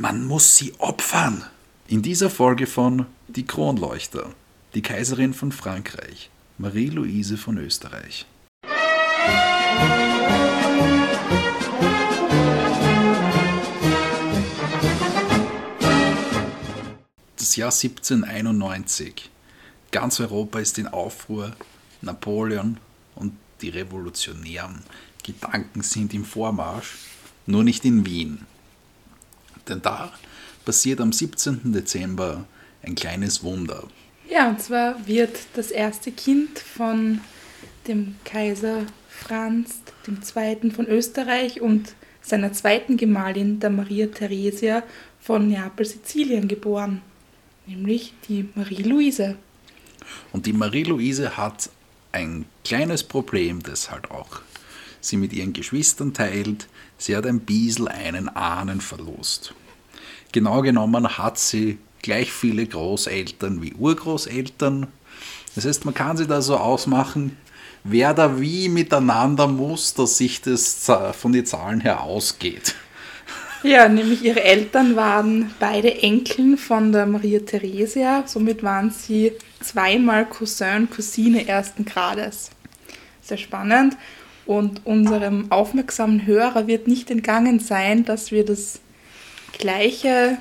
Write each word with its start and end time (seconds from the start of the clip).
Man 0.00 0.28
muss 0.28 0.54
sie 0.54 0.74
opfern. 0.78 1.42
In 1.88 2.02
dieser 2.02 2.30
Folge 2.30 2.68
von 2.68 3.06
Die 3.26 3.44
Kronleuchter, 3.44 4.30
die 4.74 4.80
Kaiserin 4.80 5.34
von 5.34 5.50
Frankreich, 5.50 6.30
Marie-Louise 6.56 7.36
von 7.36 7.58
Österreich. 7.58 8.24
Das 17.36 17.56
Jahr 17.56 17.72
1791. 17.72 19.28
Ganz 19.90 20.20
Europa 20.20 20.60
ist 20.60 20.78
in 20.78 20.86
Aufruhr. 20.86 21.56
Napoleon 22.02 22.76
und 23.16 23.32
die 23.62 23.70
revolutionären 23.70 24.84
Gedanken 25.24 25.82
sind 25.82 26.14
im 26.14 26.24
Vormarsch, 26.24 26.98
nur 27.46 27.64
nicht 27.64 27.84
in 27.84 28.06
Wien. 28.06 28.46
Denn 29.68 29.82
da 29.82 30.12
passiert 30.64 31.00
am 31.00 31.12
17. 31.12 31.72
Dezember 31.72 32.44
ein 32.82 32.94
kleines 32.94 33.42
Wunder. 33.42 33.84
Ja, 34.30 34.48
und 34.48 34.60
zwar 34.60 35.06
wird 35.06 35.36
das 35.54 35.70
erste 35.70 36.12
Kind 36.12 36.58
von 36.58 37.20
dem 37.86 38.16
Kaiser 38.24 38.84
Franz 39.08 39.80
II. 40.06 40.70
von 40.70 40.86
Österreich 40.86 41.60
und 41.60 41.94
seiner 42.20 42.52
zweiten 42.52 42.96
Gemahlin, 42.96 43.58
der 43.58 43.70
Maria 43.70 44.06
Theresia 44.06 44.82
von 45.20 45.48
Neapel, 45.48 45.86
Sizilien 45.86 46.46
geboren, 46.46 47.00
nämlich 47.66 48.12
die 48.28 48.48
Marie-Louise. 48.54 49.36
Und 50.32 50.46
die 50.46 50.52
Marie-Louise 50.52 51.36
hat 51.36 51.70
ein 52.12 52.44
kleines 52.64 53.02
Problem, 53.02 53.62
das 53.62 53.90
halt 53.90 54.10
auch 54.10 54.42
sie 55.00 55.16
mit 55.16 55.32
ihren 55.32 55.52
Geschwistern 55.52 56.12
teilt. 56.12 56.68
Sie 56.98 57.16
hat 57.16 57.26
ein 57.26 57.40
bisschen 57.40 57.88
einen 57.88 58.28
Ahnenverlust. 58.28 59.54
Genau 60.32 60.60
genommen 60.62 61.16
hat 61.16 61.38
sie 61.38 61.78
gleich 62.02 62.30
viele 62.32 62.66
Großeltern 62.66 63.62
wie 63.62 63.72
Urgroßeltern. 63.74 64.88
Das 65.54 65.64
heißt, 65.64 65.84
man 65.84 65.94
kann 65.94 66.16
sich 66.16 66.26
da 66.26 66.42
so 66.42 66.56
ausmachen, 66.56 67.36
wer 67.84 68.14
da 68.14 68.40
wie 68.40 68.68
miteinander 68.68 69.46
muss, 69.46 69.94
dass 69.94 70.18
sich 70.18 70.42
das 70.42 70.90
von 71.12 71.32
den 71.32 71.46
Zahlen 71.46 71.80
her 71.80 72.02
ausgeht. 72.02 72.74
Ja, 73.62 73.88
nämlich 73.88 74.22
ihre 74.22 74.42
Eltern 74.44 74.94
waren 74.94 75.52
beide 75.58 76.02
Enkeln 76.02 76.58
von 76.58 76.92
der 76.92 77.06
Maria 77.06 77.40
Theresia, 77.40 78.22
somit 78.26 78.62
waren 78.62 78.90
sie 78.90 79.32
zweimal 79.60 80.26
Cousin 80.26 80.88
Cousine 80.88 81.48
ersten 81.48 81.84
Grades. 81.84 82.50
Sehr 83.20 83.38
spannend. 83.38 83.96
Und 84.48 84.86
unserem 84.86 85.52
aufmerksamen 85.52 86.24
Hörer 86.24 86.66
wird 86.66 86.88
nicht 86.88 87.10
entgangen 87.10 87.60
sein, 87.60 88.06
dass 88.06 88.30
wir 88.30 88.46
das 88.46 88.80
gleiche 89.58 90.38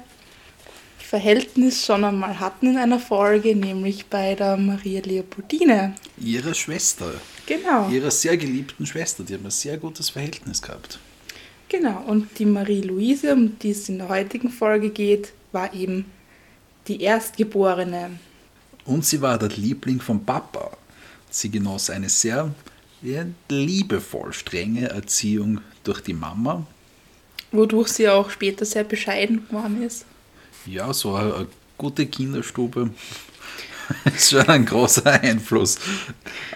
Verhältnis 0.97 1.85
schon 1.85 2.05
einmal 2.05 2.39
hatten 2.39 2.67
in 2.67 2.77
einer 2.77 3.01
Folge, 3.01 3.53
nämlich 3.53 4.05
bei 4.05 4.33
der 4.33 4.55
Maria 4.55 5.01
Leopoldine. 5.01 5.93
Ihre 6.17 6.55
Schwester. 6.55 7.15
Genau. 7.47 7.89
Ihrer 7.89 8.09
sehr 8.09 8.37
geliebten 8.37 8.85
Schwester. 8.85 9.25
Die 9.25 9.33
haben 9.33 9.43
ein 9.43 9.51
sehr 9.51 9.75
gutes 9.75 10.09
Verhältnis 10.09 10.61
gehabt. 10.61 10.99
Genau, 11.67 12.01
und 12.07 12.39
die 12.39 12.45
Marie-Louise, 12.45 13.33
um 13.33 13.59
die 13.59 13.71
es 13.71 13.89
in 13.89 13.97
der 13.97 14.07
heutigen 14.07 14.49
Folge 14.49 14.89
geht, 14.89 15.33
war 15.51 15.73
eben 15.73 16.05
die 16.87 17.01
Erstgeborene. 17.01 18.11
Und 18.85 19.03
sie 19.03 19.21
war 19.21 19.37
der 19.37 19.49
Liebling 19.49 19.99
von 19.99 20.23
Papa. 20.23 20.71
Sie 21.29 21.51
genoss 21.51 21.89
eine 21.89 22.07
sehr 22.07 22.53
ja, 23.01 23.25
liebevoll 23.49 24.33
strenge 24.33 24.89
Erziehung 24.89 25.61
durch 25.83 26.01
die 26.01 26.13
Mama. 26.13 26.65
Wodurch 27.51 27.89
sie 27.89 28.09
auch 28.09 28.29
später 28.29 28.65
sehr 28.65 28.83
bescheiden 28.83 29.47
geworden 29.47 29.81
ist. 29.81 30.05
Ja, 30.65 30.93
so 30.93 31.15
eine, 31.15 31.33
eine 31.33 31.47
gute 31.77 32.05
Kinderstube 32.05 32.89
ist 34.05 34.31
schon 34.31 34.47
ein 34.47 34.65
großer 34.65 35.21
Einfluss. 35.21 35.79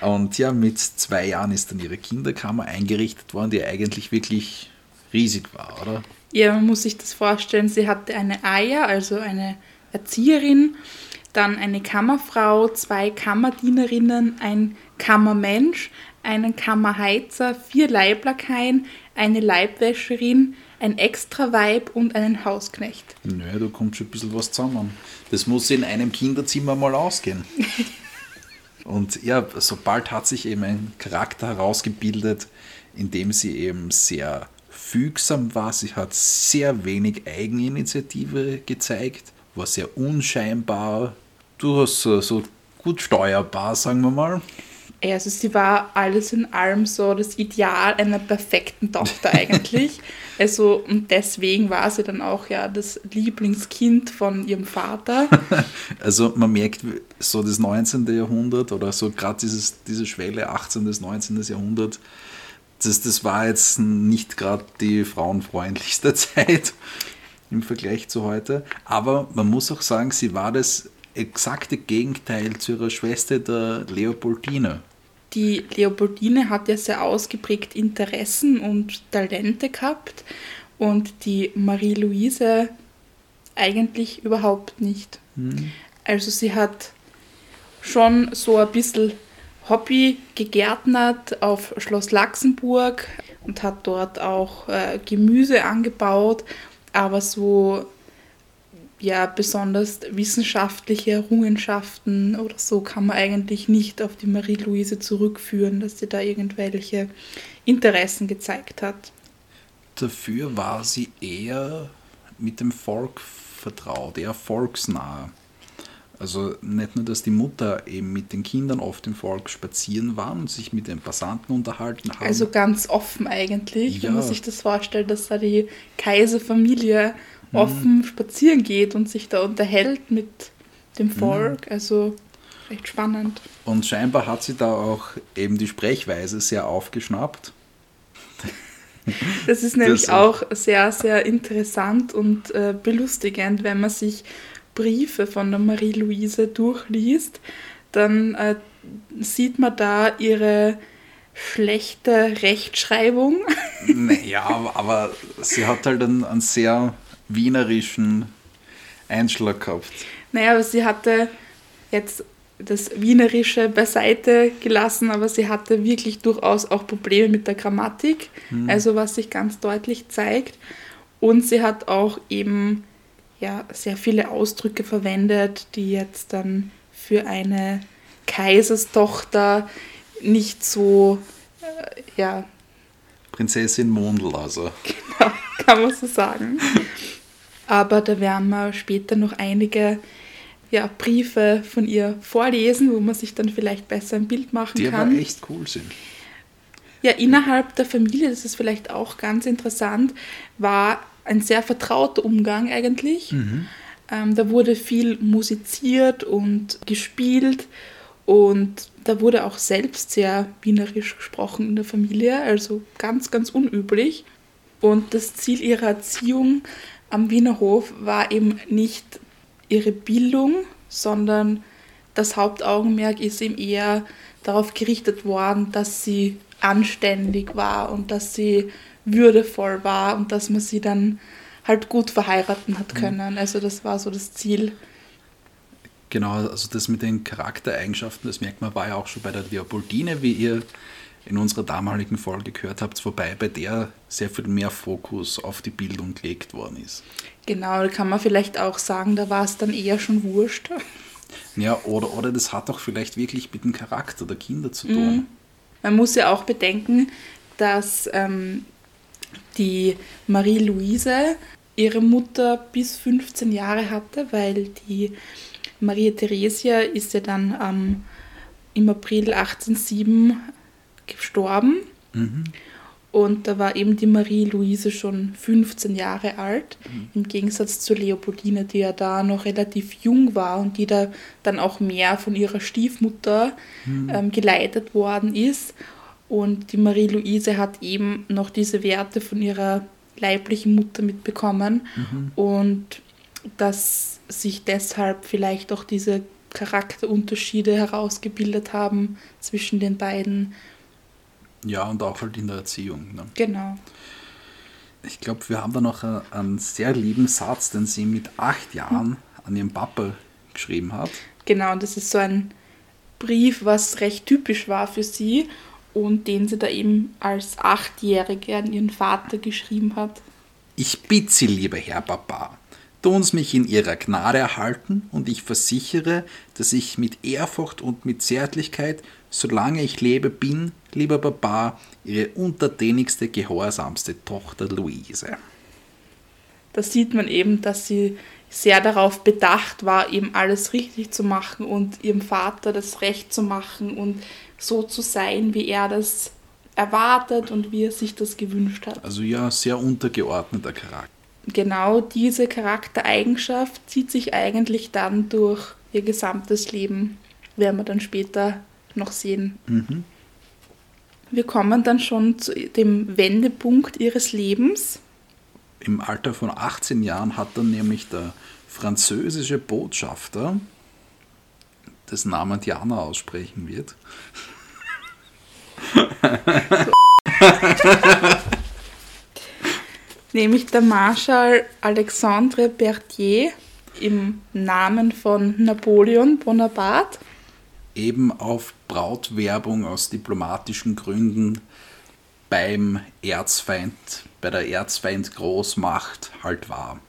Und 0.01 0.37
ja, 0.37 0.51
mit 0.51 0.79
zwei 0.79 1.27
Jahren 1.27 1.51
ist 1.51 1.71
dann 1.71 1.79
ihre 1.79 1.97
Kinderkammer 1.97 2.65
eingerichtet 2.65 3.33
worden, 3.33 3.51
die 3.51 3.63
eigentlich 3.63 4.11
wirklich 4.11 4.69
riesig 5.13 5.53
war, 5.53 5.81
oder? 5.81 6.03
Ja, 6.33 6.53
man 6.53 6.65
muss 6.65 6.83
sich 6.83 6.97
das 6.97 7.13
vorstellen. 7.13 7.69
Sie 7.69 7.87
hatte 7.87 8.15
eine 8.15 8.43
Eier, 8.43 8.87
also 8.87 9.19
eine 9.19 9.57
Erzieherin, 9.91 10.75
dann 11.33 11.57
eine 11.57 11.81
Kammerfrau, 11.81 12.69
zwei 12.69 13.09
Kammerdienerinnen, 13.09 14.37
ein 14.41 14.77
Kammermensch, 14.97 15.91
einen 16.23 16.55
Kammerheizer, 16.55 17.55
vier 17.55 17.89
Leiblackeien, 17.89 18.85
eine 19.15 19.39
Leibwäscherin, 19.39 20.55
ein 20.79 20.97
Extraweib 20.97 21.91
und 21.93 22.15
einen 22.15 22.43
Hausknecht. 22.43 23.15
Naja, 23.23 23.59
da 23.59 23.67
kommt 23.67 23.95
schon 23.95 24.07
ein 24.07 24.11
bisschen 24.11 24.33
was 24.33 24.51
zusammen. 24.51 24.91
Das 25.29 25.47
muss 25.47 25.69
in 25.69 25.83
einem 25.83 26.11
Kinderzimmer 26.11 26.75
mal 26.75 26.95
ausgehen. 26.95 27.45
und 28.83 29.21
ja, 29.23 29.45
sobald 29.57 30.11
hat 30.11 30.27
sich 30.27 30.45
eben 30.45 30.63
ein 30.63 30.93
Charakter 30.97 31.47
herausgebildet, 31.47 32.47
in 32.95 33.11
dem 33.11 33.31
sie 33.31 33.57
eben 33.57 33.91
sehr 33.91 34.47
fügsam 34.69 35.53
war. 35.53 35.71
Sie 35.71 35.93
hat 35.93 36.13
sehr 36.13 36.83
wenig 36.83 37.23
Eigeninitiative 37.27 38.61
gezeigt, 38.65 39.31
war 39.55 39.67
sehr 39.67 39.97
unscheinbar, 39.97 41.13
durchaus 41.57 42.01
so 42.01 42.43
gut 42.79 43.01
steuerbar, 43.01 43.75
sagen 43.75 44.01
wir 44.01 44.11
mal. 44.11 44.41
Also 45.03 45.31
sie 45.31 45.53
war 45.53 45.89
alles 45.95 46.31
in 46.31 46.53
allem 46.53 46.85
so 46.85 47.15
das 47.15 47.39
Ideal 47.39 47.95
einer 47.95 48.19
perfekten 48.19 48.91
Tochter 48.91 49.33
eigentlich. 49.33 49.99
also 50.37 50.83
und 50.87 51.09
deswegen 51.09 51.69
war 51.69 51.89
sie 51.89 52.03
dann 52.03 52.21
auch 52.21 52.49
ja 52.49 52.67
das 52.67 52.99
Lieblingskind 53.11 54.11
von 54.11 54.47
ihrem 54.47 54.65
Vater. 54.65 55.27
also 55.99 56.33
man 56.35 56.51
merkt 56.51 56.81
so 57.19 57.41
das 57.41 57.57
19. 57.57 58.05
Jahrhundert 58.15 58.71
oder 58.71 58.91
so 58.91 59.09
gerade 59.09 59.39
diese 59.87 60.05
Schwelle 60.05 60.49
18. 60.49 60.83
bis 60.85 61.01
19. 61.01 61.41
Jahrhundert, 61.41 61.99
das, 62.83 63.01
das 63.01 63.23
war 63.23 63.47
jetzt 63.47 63.79
nicht 63.79 64.37
gerade 64.37 64.65
die 64.79 65.03
frauenfreundlichste 65.03 66.13
Zeit 66.13 66.73
im 67.49 67.63
Vergleich 67.63 68.07
zu 68.07 68.23
heute. 68.23 68.63
Aber 68.85 69.29
man 69.33 69.47
muss 69.47 69.71
auch 69.71 69.81
sagen, 69.81 70.11
sie 70.11 70.33
war 70.33 70.51
das 70.51 70.89
exakte 71.13 71.77
Gegenteil 71.77 72.57
zu 72.57 72.73
ihrer 72.73 72.89
Schwester, 72.89 73.39
der 73.39 73.85
Leopoldine. 73.89 74.81
Die 75.33 75.65
Leopoldine 75.75 76.49
hat 76.49 76.67
ja 76.67 76.77
sehr 76.77 77.03
ausgeprägt 77.03 77.75
Interessen 77.75 78.59
und 78.59 79.01
Talente 79.11 79.69
gehabt 79.69 80.23
und 80.77 81.25
die 81.25 81.51
Marie-Louise 81.55 82.69
eigentlich 83.55 84.23
überhaupt 84.23 84.81
nicht. 84.81 85.19
Mhm. 85.35 85.71
Also 86.03 86.31
sie 86.31 86.53
hat 86.53 86.91
schon 87.81 88.29
so 88.33 88.57
ein 88.57 88.71
bisschen 88.71 89.13
Hobby 89.69 90.17
gegärtnert 90.35 91.41
auf 91.41 91.73
Schloss 91.77 92.11
Laxenburg 92.11 93.07
und 93.45 93.63
hat 93.63 93.87
dort 93.87 94.19
auch 94.19 94.67
äh, 94.67 94.99
Gemüse 95.05 95.63
angebaut, 95.63 96.43
aber 96.93 97.21
so 97.21 97.85
ja 99.01 99.25
besonders 99.25 99.99
wissenschaftliche 100.11 101.11
Errungenschaften 101.11 102.35
oder 102.35 102.55
so 102.57 102.81
kann 102.81 103.07
man 103.07 103.17
eigentlich 103.17 103.67
nicht 103.67 104.01
auf 104.01 104.15
die 104.15 104.27
Marie-Louise 104.27 104.99
zurückführen, 104.99 105.79
dass 105.79 105.99
sie 105.99 106.07
da 106.07 106.21
irgendwelche 106.21 107.09
Interessen 107.65 108.27
gezeigt 108.27 108.81
hat. 108.81 109.11
Dafür 109.95 110.55
war 110.55 110.83
sie 110.83 111.09
eher 111.19 111.89
mit 112.37 112.59
dem 112.59 112.71
Volk 112.71 113.19
vertraut, 113.19 114.17
eher 114.17 114.33
volksnah. 114.33 115.29
Also 116.21 116.55
nicht 116.61 116.95
nur, 116.95 117.03
dass 117.03 117.23
die 117.23 117.31
Mutter 117.31 117.87
eben 117.87 118.13
mit 118.13 118.31
den 118.31 118.43
Kindern 118.43 118.79
oft 118.79 119.07
im 119.07 119.15
Volk 119.15 119.49
spazieren 119.49 120.17
war 120.17 120.31
und 120.33 120.51
sich 120.51 120.71
mit 120.71 120.87
den 120.87 120.99
Passanten 120.99 121.51
unterhalten 121.51 122.11
haben. 122.11 122.23
Also 122.23 122.47
ganz 122.47 122.87
offen 122.87 123.25
eigentlich, 123.25 124.03
ja. 124.03 124.09
wenn 124.09 124.13
man 124.13 124.23
sich 124.23 124.43
das 124.43 124.61
vorstellt, 124.61 125.09
dass 125.09 125.29
da 125.29 125.39
die 125.39 125.67
Kaiserfamilie. 125.97 127.15
Offen 127.53 128.03
spazieren 128.03 128.63
geht 128.63 128.95
und 128.95 129.09
sich 129.09 129.29
da 129.29 129.41
unterhält 129.41 130.11
mit 130.11 130.29
dem 130.99 131.07
mhm. 131.07 131.11
Volk. 131.11 131.67
Mhm. 131.67 131.73
Also 131.73 132.15
recht 132.69 132.87
spannend. 132.87 133.41
Und 133.65 133.85
scheinbar 133.85 134.27
hat 134.27 134.43
sie 134.43 134.55
da 134.55 134.71
auch 134.71 135.09
eben 135.35 135.57
die 135.57 135.67
Sprechweise 135.67 136.41
sehr 136.41 136.67
aufgeschnappt. 136.67 137.51
Das 139.47 139.63
ist 139.63 139.77
nämlich 139.77 140.01
das, 140.05 140.09
auch 140.09 140.43
sehr, 140.51 140.91
sehr 140.91 141.25
interessant 141.25 142.13
und 142.13 142.53
äh, 142.55 142.73
belustigend, 142.81 143.63
wenn 143.63 143.79
man 143.79 143.89
sich 143.89 144.23
Briefe 144.73 145.27
von 145.27 145.51
der 145.51 145.59
Marie-Louise 145.59 146.47
durchliest, 146.47 147.41
dann 147.91 148.35
äh, 148.35 148.55
sieht 149.19 149.59
man 149.59 149.75
da 149.75 150.17
ihre 150.17 150.77
schlechte 151.33 152.41
Rechtschreibung. 152.41 153.37
Naja, 153.87 154.43
aber, 154.43 154.75
aber 154.75 155.11
sie 155.41 155.65
hat 155.65 155.85
halt 155.85 156.03
einen, 156.03 156.23
einen 156.23 156.41
sehr 156.41 156.93
wienerischen 157.35 158.25
Einschlag 159.07 159.59
gehabt. 159.59 159.91
Naja, 160.31 160.51
aber 160.51 160.63
sie 160.63 160.85
hatte 160.85 161.29
jetzt 161.91 162.23
das 162.57 162.91
Wienerische 162.95 163.69
beiseite 163.69 164.51
gelassen, 164.61 165.09
aber 165.11 165.27
sie 165.27 165.47
hatte 165.47 165.83
wirklich 165.83 166.19
durchaus 166.19 166.69
auch 166.69 166.85
Probleme 166.85 167.29
mit 167.29 167.47
der 167.47 167.55
Grammatik, 167.55 168.29
hm. 168.49 168.69
also 168.69 168.95
was 168.95 169.15
sich 169.15 169.29
ganz 169.29 169.59
deutlich 169.59 170.09
zeigt. 170.09 170.57
Und 171.19 171.41
sie 171.45 171.61
hat 171.61 171.87
auch 171.87 172.19
eben 172.29 172.83
ja, 173.39 173.65
sehr 173.73 173.97
viele 173.97 174.29
Ausdrücke 174.29 174.83
verwendet, 174.83 175.67
die 175.75 175.91
jetzt 175.91 176.33
dann 176.33 176.71
für 176.91 177.25
eine 177.25 177.81
Kaiserstochter 178.27 179.69
nicht 180.21 180.63
so, 180.63 181.17
äh, 181.61 182.01
ja. 182.15 182.45
Prinzessin 183.31 183.89
Mondel, 183.89 184.35
also. 184.35 184.71
Genau, 184.83 185.31
kann 185.65 185.81
man 185.81 185.93
so 185.93 186.05
sagen. 186.05 186.59
Aber 187.71 188.01
da 188.01 188.19
werden 188.19 188.49
wir 188.49 188.73
später 188.73 189.15
noch 189.15 189.31
einige 189.31 189.97
ja, 190.71 190.89
Briefe 190.97 191.63
von 191.63 191.87
ihr 191.87 192.17
vorlesen, 192.19 192.91
wo 192.91 192.99
man 192.99 193.15
sich 193.15 193.33
dann 193.33 193.47
vielleicht 193.47 193.87
besser 193.87 194.17
ein 194.17 194.27
Bild 194.27 194.51
machen 194.51 194.73
die 194.75 194.89
kann. 194.89 195.09
Die 195.11 195.15
aber 195.15 195.21
echt 195.21 195.39
cool 195.49 195.65
sind. 195.65 195.89
Ja, 197.01 197.11
innerhalb 197.11 197.73
der 197.77 197.85
Familie, 197.85 198.29
das 198.29 198.43
ist 198.43 198.57
vielleicht 198.57 198.89
auch 198.89 199.15
ganz 199.15 199.45
interessant, 199.45 200.13
war 200.57 201.01
ein 201.23 201.39
sehr 201.39 201.63
vertrauter 201.63 202.25
Umgang 202.25 202.69
eigentlich. 202.69 203.31
Mhm. 203.31 203.67
Ähm, 204.11 204.35
da 204.35 204.49
wurde 204.49 204.75
viel 204.75 205.17
musiziert 205.21 206.25
und 206.25 206.77
gespielt 206.85 207.69
und 208.25 208.89
da 209.05 209.21
wurde 209.21 209.45
auch 209.45 209.57
selbst 209.57 210.11
sehr 210.11 210.45
wienerisch 210.61 211.15
gesprochen 211.15 211.69
in 211.69 211.75
der 211.77 211.85
Familie, 211.85 212.41
also 212.41 212.81
ganz, 212.97 213.31
ganz 213.31 213.49
unüblich. 213.49 214.25
Und 214.81 215.13
das 215.13 215.35
Ziel 215.35 215.61
ihrer 215.61 215.87
Erziehung 215.87 216.63
am 217.11 217.29
Wiener 217.29 217.59
Hof 217.59 217.93
war 217.99 218.31
eben 218.31 218.59
nicht 218.69 219.19
ihre 219.69 219.91
Bildung, 219.91 220.65
sondern 220.89 221.63
das 222.13 222.35
Hauptaugenmerk 222.35 223.19
ist 223.19 223.41
eben 223.41 223.57
eher 223.57 224.05
darauf 224.43 224.73
gerichtet 224.73 225.25
worden, 225.25 225.71
dass 225.71 226.03
sie 226.03 226.37
anständig 226.59 227.55
war 227.55 227.91
und 227.91 228.11
dass 228.11 228.33
sie 228.33 228.71
würdevoll 229.05 229.83
war 229.83 230.15
und 230.17 230.31
dass 230.31 230.49
man 230.49 230.61
sie 230.61 230.81
dann 230.81 231.19
halt 231.65 231.89
gut 231.89 232.11
verheiraten 232.11 232.77
hat 232.77 232.93
mhm. 232.93 232.97
können. 232.97 233.37
Also 233.37 233.59
das 233.59 233.83
war 233.83 233.99
so 233.99 234.09
das 234.09 234.33
Ziel. 234.33 234.73
Genau, 236.09 236.33
also 236.33 236.67
das 236.69 236.89
mit 236.89 237.01
den 237.01 237.23
Charaktereigenschaften, 237.23 238.29
das 238.29 238.41
merkt 238.41 238.61
man, 238.61 238.75
war 238.75 238.89
ja 238.89 238.95
auch 238.95 239.07
schon 239.07 239.23
bei 239.23 239.31
der 239.31 239.45
Leopoldine, 239.49 240.21
wie 240.21 240.33
ihr 240.33 240.61
in 241.25 241.37
unserer 241.37 241.63
damaligen 241.63 242.17
Folge 242.17 242.51
gehört 242.51 242.81
habt, 242.81 243.03
wobei 243.05 243.35
bei 243.35 243.47
der 243.47 243.91
sehr 244.09 244.29
viel 244.29 244.47
mehr 244.47 244.69
Fokus 244.71 245.43
auf 245.43 245.61
die 245.61 245.69
Bildung 245.69 246.13
gelegt 246.15 246.53
worden 246.53 246.77
ist. 246.83 247.03
Genau, 247.45 247.83
da 247.83 247.87
kann 247.87 248.09
man 248.09 248.19
vielleicht 248.19 248.59
auch 248.59 248.77
sagen, 248.77 249.15
da 249.15 249.29
war 249.29 249.43
es 249.43 249.57
dann 249.57 249.73
eher 249.73 249.99
schon 249.99 250.23
wurscht. 250.23 250.69
Ja, 251.55 251.79
oder, 251.85 252.13
oder 252.13 252.31
das 252.31 252.53
hat 252.53 252.69
auch 252.69 252.79
vielleicht 252.79 253.17
wirklich 253.17 253.53
mit 253.53 253.63
dem 253.63 253.71
Charakter 253.71 254.25
der 254.25 254.37
Kinder 254.37 254.71
zu 254.71 254.87
tun. 254.87 255.15
Mhm. 255.15 255.27
Man 255.83 255.95
muss 255.95 256.15
ja 256.15 256.31
auch 256.31 256.43
bedenken, 256.43 257.07
dass 257.57 258.09
ähm, 258.13 258.65
die 259.57 259.95
Marie-Louise 260.27 261.35
ihre 261.75 262.01
Mutter 262.01 262.57
bis 262.57 262.97
15 262.97 263.51
Jahre 263.51 263.89
hatte, 263.89 264.27
weil 264.31 264.69
die 264.87 265.13
Maria 265.79 266.11
Theresia 266.11 266.79
ist 266.79 267.13
ja 267.13 267.19
dann 267.21 267.57
ähm, 267.61 268.03
im 268.73 268.89
April 268.89 269.33
1807 269.33 270.37
gestorben. 271.17 271.77
Mhm. 272.13 272.43
Und 273.11 273.47
da 273.47 273.59
war 273.59 273.75
eben 273.75 273.97
die 273.97 274.07
Marie-Louise 274.07 274.89
schon 274.89 275.33
15 275.33 275.95
Jahre 275.97 276.37
alt, 276.37 276.77
mhm. 276.85 277.09
im 277.13 277.27
Gegensatz 277.27 277.81
zur 277.81 277.97
Leopoldine, 277.97 278.63
die 278.63 278.79
ja 278.79 278.93
da 278.93 279.21
noch 279.21 279.43
relativ 279.43 279.93
jung 280.01 280.33
war 280.33 280.59
und 280.59 280.77
die 280.77 280.85
da 280.85 281.11
dann 281.43 281.59
auch 281.59 281.81
mehr 281.81 282.17
von 282.17 282.35
ihrer 282.35 282.61
Stiefmutter 282.61 283.51
mhm. 283.85 284.11
ähm, 284.13 284.31
geleitet 284.31 284.95
worden 284.95 285.35
ist. 285.35 285.73
Und 286.29 286.71
die 286.71 286.77
Marie-Louise 286.77 287.57
hat 287.57 287.81
eben 287.81 288.25
noch 288.29 288.49
diese 288.49 288.81
Werte 288.81 289.19
von 289.19 289.41
ihrer 289.41 289.85
leiblichen 290.17 290.75
Mutter 290.75 291.03
mitbekommen 291.03 291.87
mhm. 291.95 292.31
und 292.35 293.01
dass 293.57 294.19
sich 294.29 294.63
deshalb 294.63 295.25
vielleicht 295.25 295.73
auch 295.73 295.83
diese 295.83 296.21
Charakterunterschiede 296.53 297.75
herausgebildet 297.75 298.71
haben 298.71 299.17
zwischen 299.39 299.79
den 299.79 299.97
beiden 299.97 300.53
ja, 301.65 301.83
und 301.83 302.01
auch 302.03 302.21
halt 302.21 302.37
in 302.37 302.47
der 302.47 302.57
Erziehung. 302.57 303.13
Ne? 303.13 303.25
Genau. 303.35 303.77
Ich 305.03 305.19
glaube, 305.19 305.47
wir 305.49 305.61
haben 305.61 305.73
da 305.73 305.81
noch 305.81 306.03
einen 306.31 306.59
sehr 306.59 306.93
lieben 306.93 307.27
Satz, 307.27 307.71
den 307.71 307.85
sie 307.85 308.05
mit 308.05 308.29
acht 308.37 308.73
Jahren 308.73 309.17
an 309.43 309.55
ihren 309.55 309.71
Papa 309.71 310.13
geschrieben 310.53 310.93
hat. 310.93 311.09
Genau, 311.45 311.71
und 311.71 311.81
das 311.81 311.97
ist 311.97 312.11
so 312.11 312.19
ein 312.19 312.51
Brief, 313.17 313.65
was 313.65 314.01
recht 314.01 314.25
typisch 314.25 314.67
war 314.67 314.87
für 314.87 315.03
sie 315.03 315.49
und 315.93 316.27
den 316.27 316.47
sie 316.47 316.57
da 316.57 316.67
eben 316.67 317.15
als 317.19 317.57
Achtjährige 317.57 318.55
an 318.55 318.71
ihren 318.71 318.89
Vater 318.89 319.37
geschrieben 319.37 319.95
hat. 319.95 320.21
Ich 320.75 321.03
bitte 321.03 321.31
Sie, 321.31 321.47
lieber 321.47 321.77
Herr 321.77 322.01
Papa, 322.01 322.57
tun's 323.01 323.33
mich 323.33 323.53
in 323.53 323.67
Ihrer 323.67 323.95
Gnade 323.97 324.37
erhalten 324.37 325.07
und 325.11 325.29
ich 325.29 325.43
versichere, 325.43 326.23
dass 326.55 326.73
ich 326.73 326.97
mit 326.97 327.23
Ehrfurcht 327.23 327.81
und 327.81 328.05
mit 328.05 328.21
Zärtlichkeit, 328.21 329.03
solange 329.29 329.83
ich 329.83 330.01
lebe, 330.01 330.29
bin, 330.29 330.71
lieber 330.95 331.17
Papa, 331.17 331.79
Ihre 332.03 332.29
untertänigste, 332.29 333.27
gehorsamste 333.27 334.23
Tochter 334.23 334.67
Luise. 334.67 335.37
Da 336.73 336.83
sieht 336.83 337.13
man 337.13 337.27
eben, 337.27 337.61
dass 337.61 337.87
sie 337.87 338.17
sehr 338.49 338.81
darauf 338.81 339.23
bedacht 339.23 339.85
war, 339.85 340.11
eben 340.11 340.35
alles 340.35 340.73
richtig 340.73 341.11
zu 341.11 341.23
machen 341.23 341.65
und 341.65 342.03
ihrem 342.03 342.21
Vater 342.21 342.73
das 342.73 343.01
Recht 343.01 343.33
zu 343.33 343.43
machen 343.43 343.97
und 343.97 344.21
so 344.57 344.83
zu 344.83 345.01
sein, 345.01 345.53
wie 345.53 345.67
er 345.67 345.87
das 345.87 346.31
erwartet 346.75 347.51
und 347.51 347.71
wie 347.71 347.85
er 347.85 347.91
sich 347.91 348.15
das 348.15 348.37
gewünscht 348.37 348.87
hat. 348.87 349.03
Also 349.03 349.23
ja, 349.23 349.49
sehr 349.51 349.77
untergeordneter 349.77 350.73
Charakter. 350.73 351.09
Genau 351.47 352.01
diese 352.01 352.47
Charaktereigenschaft 352.47 353.81
zieht 353.89 354.11
sich 354.11 354.33
eigentlich 354.33 354.91
dann 354.91 355.29
durch 355.29 355.73
ihr 355.93 356.01
gesamtes 356.01 356.71
Leben, 356.71 357.17
werden 357.55 357.77
wir 357.77 357.83
dann 357.83 357.99
später 357.99 358.59
noch 358.95 359.11
sehen. 359.11 359.57
Mhm. 359.65 360.03
Wir 361.31 361.45
kommen 361.45 361.83
dann 361.83 361.99
schon 361.99 362.37
zu 362.39 362.53
dem 362.53 363.17
Wendepunkt 363.17 363.97
ihres 363.97 364.33
Lebens. 364.33 364.99
Im 365.79 366.01
Alter 366.01 366.33
von 366.33 366.51
18 366.51 367.01
Jahren 367.03 367.37
hat 367.37 367.49
dann 367.55 367.71
nämlich 367.71 368.09
der 368.09 368.33
französische 368.67 369.57
Botschafter, 369.57 370.59
dessen 372.09 372.31
Namen 372.31 372.59
Diana 372.59 372.97
aussprechen 372.97 373.67
wird, 373.67 373.95
Nämlich 380.33 380.65
der 380.67 380.81
Marschall 380.81 381.65
Alexandre 381.81 382.69
Berthier 382.69 383.51
im 383.99 384.41
Namen 384.53 385.11
von 385.11 385.55
Napoleon 385.57 386.39
Bonaparte 386.39 387.19
eben 387.95 388.31
auf 388.31 388.73
Brautwerbung 388.87 389.85
aus 389.85 390.09
diplomatischen 390.09 390.95
Gründen 390.95 391.61
beim 392.49 392.99
Erzfeind, 393.21 393.93
bei 394.41 394.49
der 394.49 394.67
Erzfeind-Großmacht 394.67 396.31
halt 396.43 396.69
war. 396.69 396.99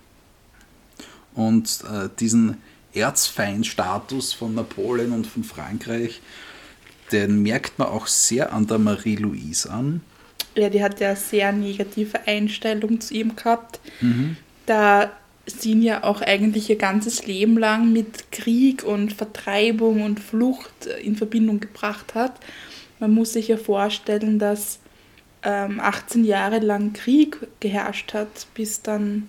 Und 1.34 1.82
äh, 1.84 2.08
diesen 2.18 2.62
Erzfeindstatus 2.94 4.32
von 4.32 4.54
Napoleon 4.54 5.12
und 5.12 5.26
von 5.26 5.44
Frankreich, 5.44 6.20
den 7.10 7.42
merkt 7.42 7.78
man 7.78 7.88
auch 7.88 8.06
sehr 8.06 8.52
an 8.52 8.66
der 8.66 8.78
Marie-Louise 8.78 9.70
an. 9.70 10.02
Ja, 10.54 10.68
die 10.68 10.82
hat 10.82 11.00
ja 11.00 11.08
eine 11.08 11.16
sehr 11.16 11.52
negative 11.52 12.26
Einstellung 12.26 13.00
zu 13.00 13.14
ihm 13.14 13.34
gehabt. 13.34 13.80
Mhm. 14.00 14.36
Da 14.66 15.10
ihn 15.64 15.82
ja 15.82 16.04
auch 16.04 16.20
eigentlich 16.20 16.70
ihr 16.70 16.76
ganzes 16.76 17.26
Leben 17.26 17.58
lang 17.58 17.92
mit 17.92 18.30
Krieg 18.30 18.84
und 18.84 19.12
Vertreibung 19.12 20.02
und 20.02 20.20
Flucht 20.20 20.86
in 21.02 21.16
Verbindung 21.16 21.60
gebracht 21.60 22.14
hat. 22.14 22.38
Man 23.00 23.12
muss 23.12 23.32
sich 23.32 23.48
ja 23.48 23.56
vorstellen, 23.56 24.38
dass 24.38 24.78
ähm, 25.42 25.80
18 25.80 26.24
Jahre 26.24 26.58
lang 26.60 26.92
Krieg 26.92 27.38
geherrscht 27.60 28.14
hat, 28.14 28.46
bis 28.54 28.82
dann 28.82 29.28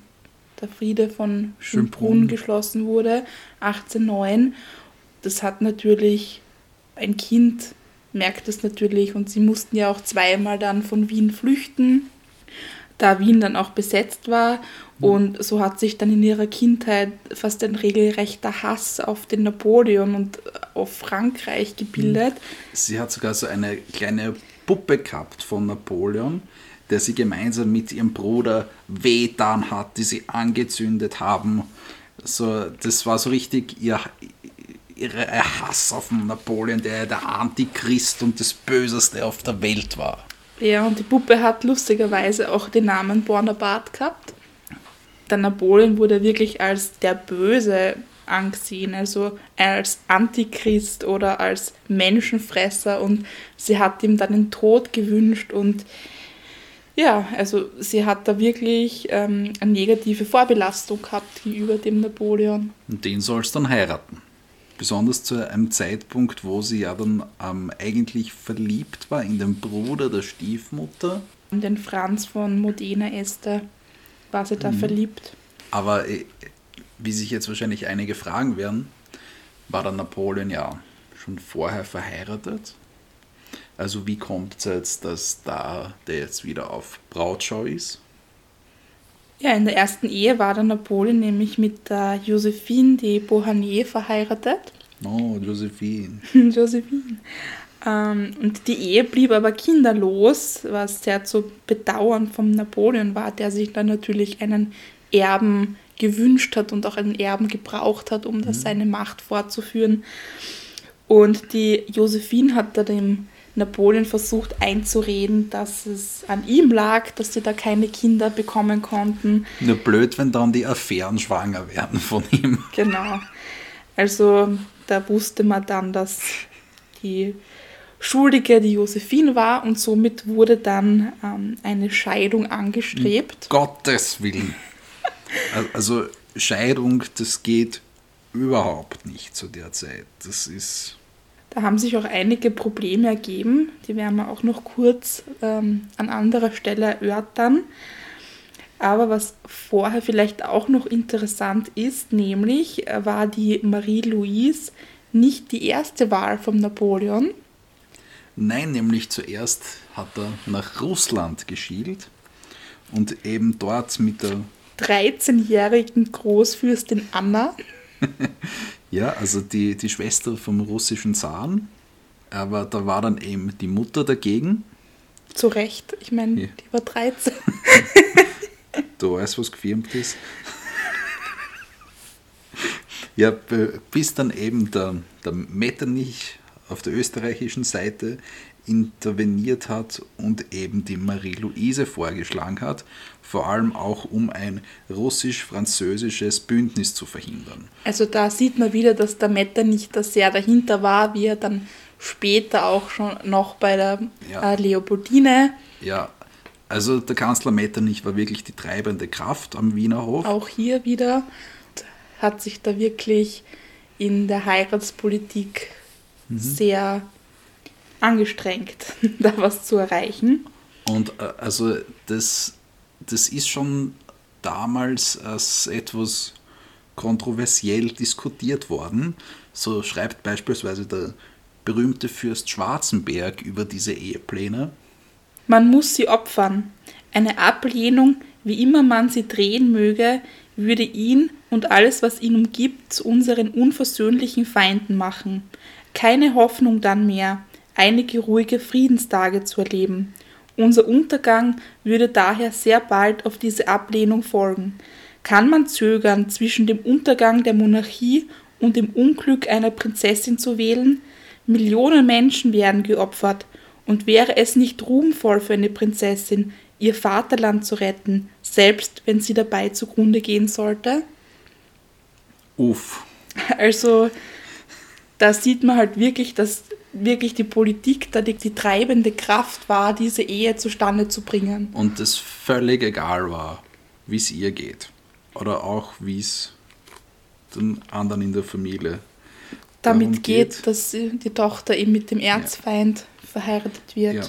der 0.62 0.68
Friede 0.68 1.10
von 1.10 1.54
Schönbrunn 1.60 2.28
geschlossen 2.28 2.86
wurde, 2.86 3.26
1809. 3.60 4.54
Das 5.24 5.42
hat 5.42 5.62
natürlich 5.62 6.42
ein 6.96 7.18
Kind 7.18 7.74
merkt 8.14 8.48
das 8.48 8.62
natürlich 8.62 9.16
und 9.16 9.30
sie 9.30 9.40
mussten 9.40 9.76
ja 9.76 9.90
auch 9.90 10.02
zweimal 10.02 10.60
dann 10.60 10.84
von 10.84 11.10
Wien 11.10 11.32
flüchten 11.32 12.10
da 13.04 13.20
Wien 13.20 13.42
dann 13.42 13.56
auch 13.56 13.72
besetzt 13.72 14.30
war. 14.30 14.60
Und 15.00 15.44
so 15.44 15.60
hat 15.60 15.82
sich 15.82 15.98
dann 15.98 16.14
in 16.14 16.24
ihrer 16.24 16.48
Kindheit 16.48 17.12
fast 17.34 17.62
ein 17.64 17.76
regelrechter 17.76 18.64
Hass 18.64 19.02
auf 19.02 19.26
den 19.26 19.44
Napoleon 19.44 20.16
und 20.16 20.40
auf 20.74 20.96
Frankreich 20.98 21.76
gebildet. 21.76 22.36
Sie 22.72 23.00
hat 23.00 23.12
sogar 23.12 23.34
so 23.34 23.48
eine 23.48 23.76
kleine 23.76 24.34
Puppe 24.66 25.00
gehabt 25.00 25.44
von 25.44 25.66
Napoleon, 25.66 26.42
der 26.90 27.02
sie 27.02 27.14
gemeinsam 27.14 27.70
mit 27.72 27.92
ihrem 27.92 28.14
Bruder 28.14 28.70
wehtan 28.88 29.70
hat, 29.70 29.98
die 29.98 30.04
sie 30.04 30.24
angezündet 30.28 31.20
haben. 31.20 31.64
So, 32.24 32.70
das 32.70 33.06
war 33.06 33.20
so 33.20 33.30
richtig 33.30 33.82
ihr, 33.82 34.00
ihre 34.96 35.28
Hass 35.28 35.92
auf 35.92 36.12
Napoleon, 36.12 36.82
der 36.82 37.08
der 37.08 37.28
Antichrist 37.28 38.24
und 38.24 38.40
das 38.40 38.54
Böseste 38.54 39.26
auf 39.26 39.44
der 39.44 39.62
Welt 39.62 39.98
war. 39.98 40.24
Ja, 40.60 40.86
und 40.86 41.00
die 41.00 41.04
Puppe 41.04 41.42
hat 41.42 41.64
lustigerweise 41.64 42.52
auch 42.52 42.70
den 42.70 42.86
Namen 42.86 43.24
Bonaparte 43.24 43.92
gehabt. 43.92 44.34
der 45.30 45.38
Napoleon 45.38 45.98
wurde 45.98 46.22
wirklich 46.22 46.62
als 46.62 47.00
der 47.00 47.16
Böse 47.16 47.96
angesehen, 48.26 48.94
also 48.94 49.38
als 49.58 50.00
Antichrist 50.08 51.04
oder 51.04 51.40
als 51.40 51.74
Menschenfresser 51.88 53.02
und 53.02 53.26
sie 53.58 53.80
hat 53.80 54.04
ihm 54.04 54.18
dann 54.18 54.32
den 54.32 54.52
Tod 54.52 54.94
gewünscht 54.94 55.52
und 55.52 55.86
ja, 56.96 57.28
also 57.36 57.70
sie 57.80 58.06
hat 58.06 58.28
da 58.28 58.38
wirklich 58.38 59.08
ähm, 59.10 59.54
eine 59.60 59.72
negative 59.72 60.26
Vorbelastung 60.26 61.02
gehabt 61.02 61.44
gegenüber 61.44 61.78
dem 61.78 62.02
Napoleon. 62.02 62.72
Und 62.88 63.04
den 63.04 63.20
soll 63.20 63.42
es 63.42 63.52
dann 63.52 63.68
heiraten. 63.68 64.22
Besonders 64.78 65.24
zu 65.24 65.48
einem 65.48 65.72
Zeitpunkt, 65.72 66.44
wo 66.44 66.62
sie 66.62 66.80
ja 66.80 66.96
dann 66.96 67.24
ähm, 67.42 67.72
eigentlich 67.80 68.34
verliebt 68.34 69.10
war 69.12 69.24
in 69.24 69.40
den 69.40 69.56
Bruder 69.56 70.10
der 70.10 70.22
Stiefmutter. 70.22 71.22
Den 71.52 71.78
Franz 71.78 72.26
von 72.26 72.60
Modena 72.60 73.12
Esther 73.12 73.62
war 74.32 74.46
sie 74.46 74.58
da 74.58 74.72
mhm. 74.72 74.80
verliebt. 74.80 75.36
Aber 75.72 76.08
äh, 76.08 76.26
wie 76.98 77.12
sich 77.12 77.30
jetzt 77.30 77.48
wahrscheinlich 77.48 77.88
einige 77.88 78.16
fragen 78.16 78.58
werden, 78.58 78.88
war 79.70 79.84
der 79.84 79.92
Napoleon 79.92 80.50
ja 80.50 80.80
schon 81.16 81.40
vorher 81.40 81.86
verheiratet. 81.86 82.76
Also 83.78 84.06
wie 84.08 84.18
kommt 84.18 84.56
es 84.58 84.66
jetzt, 84.66 85.06
dass 85.06 85.42
da 85.44 85.94
der 86.08 86.20
jetzt 86.20 86.46
wieder 86.46 86.72
auf 86.72 87.00
Brautschau 87.10 87.64
ist? 87.66 88.00
Ja, 89.44 89.52
in 89.52 89.66
der 89.66 89.76
ersten 89.76 90.08
Ehe 90.08 90.40
war 90.40 90.54
der 90.54 90.64
Napoleon 90.64 91.20
nämlich 91.20 91.58
mit 91.58 91.90
der 91.90 92.18
Josephine 92.24 92.96
de 92.96 93.20
Beauharnais 93.20 93.84
verheiratet. 93.84 94.72
Oh, 95.04 95.38
Josephine. 95.38 96.22
Josephine. 96.34 97.18
Ähm, 97.86 98.32
und 98.42 98.70
die 98.70 98.76
Ehe 98.76 99.04
blieb 99.04 99.32
aber 99.32 99.52
kinderlos, 99.52 100.62
was 100.64 101.04
sehr 101.04 101.26
zu 101.26 101.52
bedauern 101.68 102.28
vom 102.28 102.52
Napoleon 102.52 103.16
war, 103.16 103.32
der 103.32 103.52
sich 103.52 103.74
dann 103.74 103.88
natürlich 103.88 104.42
einen 104.42 104.72
Erben 105.12 105.76
gewünscht 106.00 106.56
hat 106.56 106.72
und 106.72 106.86
auch 106.86 106.96
einen 106.96 107.20
Erben 107.20 107.50
gebraucht 107.50 108.12
hat, 108.12 108.26
um 108.26 108.44
das 108.44 108.60
mhm. 108.60 108.62
seine 108.62 108.86
Macht 108.86 109.22
fortzuführen. 109.22 110.06
Und 111.10 111.52
die 111.52 111.84
Josephine 111.92 112.56
hat 112.56 112.78
da 112.78 112.84
dem 112.84 113.28
Napoleon 113.56 114.06
versucht 114.06 114.62
einzureden, 114.62 115.50
dass 115.50 115.86
es 115.86 116.24
an 116.28 116.48
ihm 116.48 116.72
lag, 116.72 117.12
dass 117.12 117.34
sie 117.34 117.42
da 117.42 117.54
keine 117.54 117.88
Kinder 117.88 118.30
bekommen 118.30 118.82
konnten. 118.82 119.46
Nur 119.60 119.76
blöd, 119.76 120.18
wenn 120.18 120.32
dann 120.32 120.52
die 120.52 120.66
Affären 120.66 121.20
schwanger 121.20 121.70
werden 121.74 122.00
von 122.00 122.24
ihm. 122.32 122.64
Genau. 122.76 123.20
Also 123.96 124.58
da 124.88 125.08
wusste 125.08 125.44
man 125.44 125.66
dann, 125.66 125.94
dass 125.94 126.22
die 127.04 127.36
Schuldige 128.00 128.60
die 128.60 128.74
Josephine 128.74 129.36
war 129.36 129.64
und 129.64 129.80
somit 129.80 130.28
wurde 130.28 130.58
dann 130.58 131.14
ähm, 131.24 131.58
eine 131.64 131.90
Scheidung 131.90 132.48
angestrebt. 132.48 133.48
Um 133.50 133.50
Gottes 133.50 134.22
Willen. 134.22 134.56
Also 135.74 136.06
Scheidung, 136.36 137.04
das 137.18 137.44
geht 137.44 137.82
überhaupt 138.34 139.06
nicht 139.06 139.36
zu 139.36 139.48
der 139.48 139.72
Zeit. 139.72 140.06
Das 140.26 140.48
ist. 140.48 140.98
Da 141.54 141.62
haben 141.62 141.78
sich 141.78 141.96
auch 141.98 142.06
einige 142.06 142.50
Probleme 142.50 143.08
ergeben, 143.08 143.72
die 143.88 143.96
werden 143.96 144.16
wir 144.16 144.30
auch 144.30 144.42
noch 144.42 144.64
kurz 144.64 145.24
ähm, 145.44 145.88
an 145.98 146.10
anderer 146.10 146.52
Stelle 146.52 146.86
erörtern. 146.86 147.64
Aber 148.80 149.08
was 149.08 149.36
vorher 149.46 150.02
vielleicht 150.02 150.44
auch 150.44 150.68
noch 150.68 150.88
interessant 150.88 151.72
ist, 151.76 152.12
nämlich 152.12 152.88
äh, 152.88 153.06
war 153.06 153.28
die 153.28 153.60
Marie-Louise 153.62 154.72
nicht 155.12 155.52
die 155.52 155.68
erste 155.68 156.10
Wahl 156.10 156.40
von 156.40 156.58
Napoleon. 156.58 157.32
Nein, 158.36 158.72
nämlich 158.72 159.12
zuerst 159.12 159.64
hat 159.94 160.18
er 160.18 160.34
nach 160.48 160.82
Russland 160.82 161.48
geschielt 161.48 162.10
und 162.92 163.26
eben 163.26 163.60
dort 163.60 164.00
mit 164.00 164.24
der 164.24 164.42
13-jährigen 164.80 166.12
Großfürstin 166.12 167.08
Anna. 167.12 167.56
ja, 168.94 169.14
also 169.14 169.42
die, 169.42 169.76
die 169.76 169.90
Schwester 169.90 170.38
vom 170.38 170.62
russischen 170.62 171.16
Zaren. 171.16 171.68
Aber 172.30 172.66
da 172.66 172.86
war 172.86 173.02
dann 173.02 173.18
eben 173.18 173.58
die 173.58 173.68
Mutter 173.68 174.04
dagegen. 174.04 174.64
Zu 175.34 175.48
Recht, 175.48 175.98
ich 176.00 176.12
meine, 176.12 176.42
ja. 176.42 176.48
die 176.48 176.72
war 176.74 176.82
13. 176.82 177.34
du 179.00 179.14
weißt, 179.14 179.40
was 179.40 179.52
gefilmt 179.52 179.94
ist. 179.96 180.16
ja, 183.16 183.32
bis 183.90 184.14
dann 184.14 184.30
eben 184.30 184.70
der, 184.70 184.98
der 185.26 185.32
Metternich 185.32 186.38
auf 186.70 186.84
der 186.84 186.94
österreichischen 186.94 187.64
Seite 187.64 188.20
interveniert 188.68 189.70
hat 189.70 190.04
und 190.18 190.54
eben 190.54 190.86
die 190.86 190.98
Marie-Louise 190.98 191.88
vorgeschlagen 191.88 192.62
hat, 192.62 192.86
vor 193.24 193.48
allem 193.48 193.76
auch 193.76 194.06
um 194.06 194.30
ein 194.30 194.62
russisch-französisches 194.92 196.42
Bündnis 196.42 196.94
zu 196.94 197.08
verhindern. 197.08 197.68
Also 197.84 198.06
da 198.06 198.30
sieht 198.30 198.60
man 198.60 198.74
wieder, 198.74 198.94
dass 198.94 199.18
der 199.18 199.30
Metter 199.30 199.64
nicht 199.64 199.96
da 199.96 200.04
sehr 200.04 200.30
dahinter 200.30 200.84
war, 200.84 201.16
wie 201.16 201.26
er 201.26 201.36
dann 201.36 201.68
später 201.98 202.68
auch 202.68 202.90
schon 202.90 203.18
noch 203.24 203.56
bei 203.56 203.76
der 203.76 204.00
ja. 204.32 204.54
äh, 204.54 204.62
Leopoldine. 204.62 205.54
Ja, 205.82 206.10
also 206.70 207.00
der 207.00 207.16
Kanzler 207.16 207.52
Metternich 207.52 208.04
war 208.06 208.16
wirklich 208.16 208.44
die 208.44 208.52
treibende 208.52 209.08
Kraft 209.08 209.56
am 209.56 209.76
Wiener 209.76 210.06
Hof. 210.06 210.26
Auch 210.26 210.48
hier 210.48 210.86
wieder 210.86 211.24
hat 212.20 212.42
sich 212.42 212.62
da 212.62 212.78
wirklich 212.78 213.44
in 213.98 214.28
der 214.28 214.46
Heiratspolitik 214.46 215.70
mhm. 216.30 216.40
sehr 216.40 217.02
angestrengt, 218.00 218.86
da 219.20 219.34
was 219.38 219.66
zu 219.66 219.78
erreichen. 219.78 220.46
Und 220.90 221.14
äh, 221.20 221.34
also 221.38 221.78
das, 222.08 222.54
das 223.08 223.30
ist 223.30 223.48
schon 223.48 223.96
damals 224.42 225.18
als 225.18 225.68
etwas 225.68 226.34
kontroversiell 226.96 227.88
diskutiert 227.88 228.70
worden. 228.70 229.16
So 229.52 229.84
schreibt 229.84 230.24
beispielsweise 230.24 230.86
der 230.86 231.14
berühmte 231.66 232.10
Fürst 232.10 232.50
Schwarzenberg 232.50 233.42
über 233.42 233.66
diese 233.66 233.94
Ehepläne. 233.94 234.72
Man 235.48 235.70
muss 235.70 235.96
sie 235.96 236.08
opfern. 236.08 236.72
Eine 237.14 237.38
Ablehnung, 237.38 238.18
wie 238.44 238.62
immer 238.62 238.84
man 238.84 239.10
sie 239.10 239.28
drehen 239.28 239.72
möge, 239.72 240.22
würde 240.56 240.84
ihn 240.84 241.32
und 241.50 241.72
alles, 241.72 242.02
was 242.02 242.22
ihn 242.22 242.36
umgibt, 242.36 242.94
zu 242.94 243.06
unseren 243.06 243.50
unversöhnlichen 243.50 244.46
Feinden 244.46 244.96
machen. 244.96 245.44
Keine 245.94 246.36
Hoffnung 246.36 246.82
dann 246.82 247.08
mehr, 247.08 247.44
einige 247.76 248.20
ruhige 248.20 248.60
Friedenstage 248.60 249.44
zu 249.44 249.62
erleben. 249.62 250.14
Unser 250.56 250.88
Untergang 250.88 251.56
würde 251.84 252.10
daher 252.10 252.52
sehr 252.52 252.80
bald 252.80 253.26
auf 253.26 253.38
diese 253.38 253.68
Ablehnung 253.68 254.24
folgen. 254.24 254.76
Kann 255.24 255.50
man 255.50 255.68
zögern, 255.68 256.30
zwischen 256.30 256.68
dem 256.68 256.80
Untergang 256.80 257.44
der 257.44 257.54
Monarchie 257.54 258.28
und 258.60 258.76
dem 258.76 258.90
Unglück 258.90 259.50
einer 259.50 259.72
Prinzessin 259.72 260.38
zu 260.38 260.58
wählen? 260.58 261.02
Millionen 261.48 262.06
Menschen 262.06 262.54
werden 262.54 262.84
geopfert, 262.84 263.46
und 263.86 264.08
wäre 264.08 264.38
es 264.38 264.56
nicht 264.56 264.88
ruhmvoll 264.88 265.40
für 265.40 265.54
eine 265.54 265.70
Prinzessin, 265.70 266.54
ihr 266.80 266.96
Vaterland 266.96 267.66
zu 267.66 267.76
retten, 267.76 268.30
selbst 268.42 269.02
wenn 269.06 269.20
sie 269.20 269.34
dabei 269.34 269.70
zugrunde 269.70 270.22
gehen 270.22 270.48
sollte? 270.48 271.04
Uff. 272.58 273.06
Also, 273.58 274.10
da 275.18 275.34
sieht 275.34 275.64
man 275.64 275.78
halt 275.78 275.98
wirklich, 275.98 276.34
dass 276.34 276.64
wirklich 276.94 277.34
die 277.34 277.44
Politik 277.44 278.12
da 278.12 278.22
die, 278.22 278.36
die 278.36 278.54
treibende 278.54 279.12
Kraft 279.12 279.68
war, 279.68 279.94
diese 279.94 280.22
Ehe 280.22 280.56
zustande 280.56 281.08
zu 281.08 281.22
bringen. 281.22 281.70
Und 281.74 282.00
es 282.00 282.18
völlig 282.18 282.84
egal 282.84 283.30
war, 283.32 283.64
wie 284.08 284.18
es 284.18 284.32
ihr 284.32 284.52
geht. 284.52 284.90
Oder 285.34 285.64
auch, 285.64 285.94
wie 286.00 286.20
es 286.20 286.54
den 287.56 287.82
anderen 287.92 288.22
in 288.22 288.34
der 288.34 288.44
Familie 288.44 289.00
damit 289.82 290.24
geht, 290.24 290.56
geht, 290.56 290.68
dass 290.68 290.92
die 290.92 291.30
Tochter 291.34 291.76
eben 291.76 291.92
mit 291.92 292.12
dem 292.12 292.20
Erzfeind 292.20 293.00
ja. 293.00 293.28
verheiratet 293.28 293.96
wird. 293.96 294.16
Ja. 294.16 294.24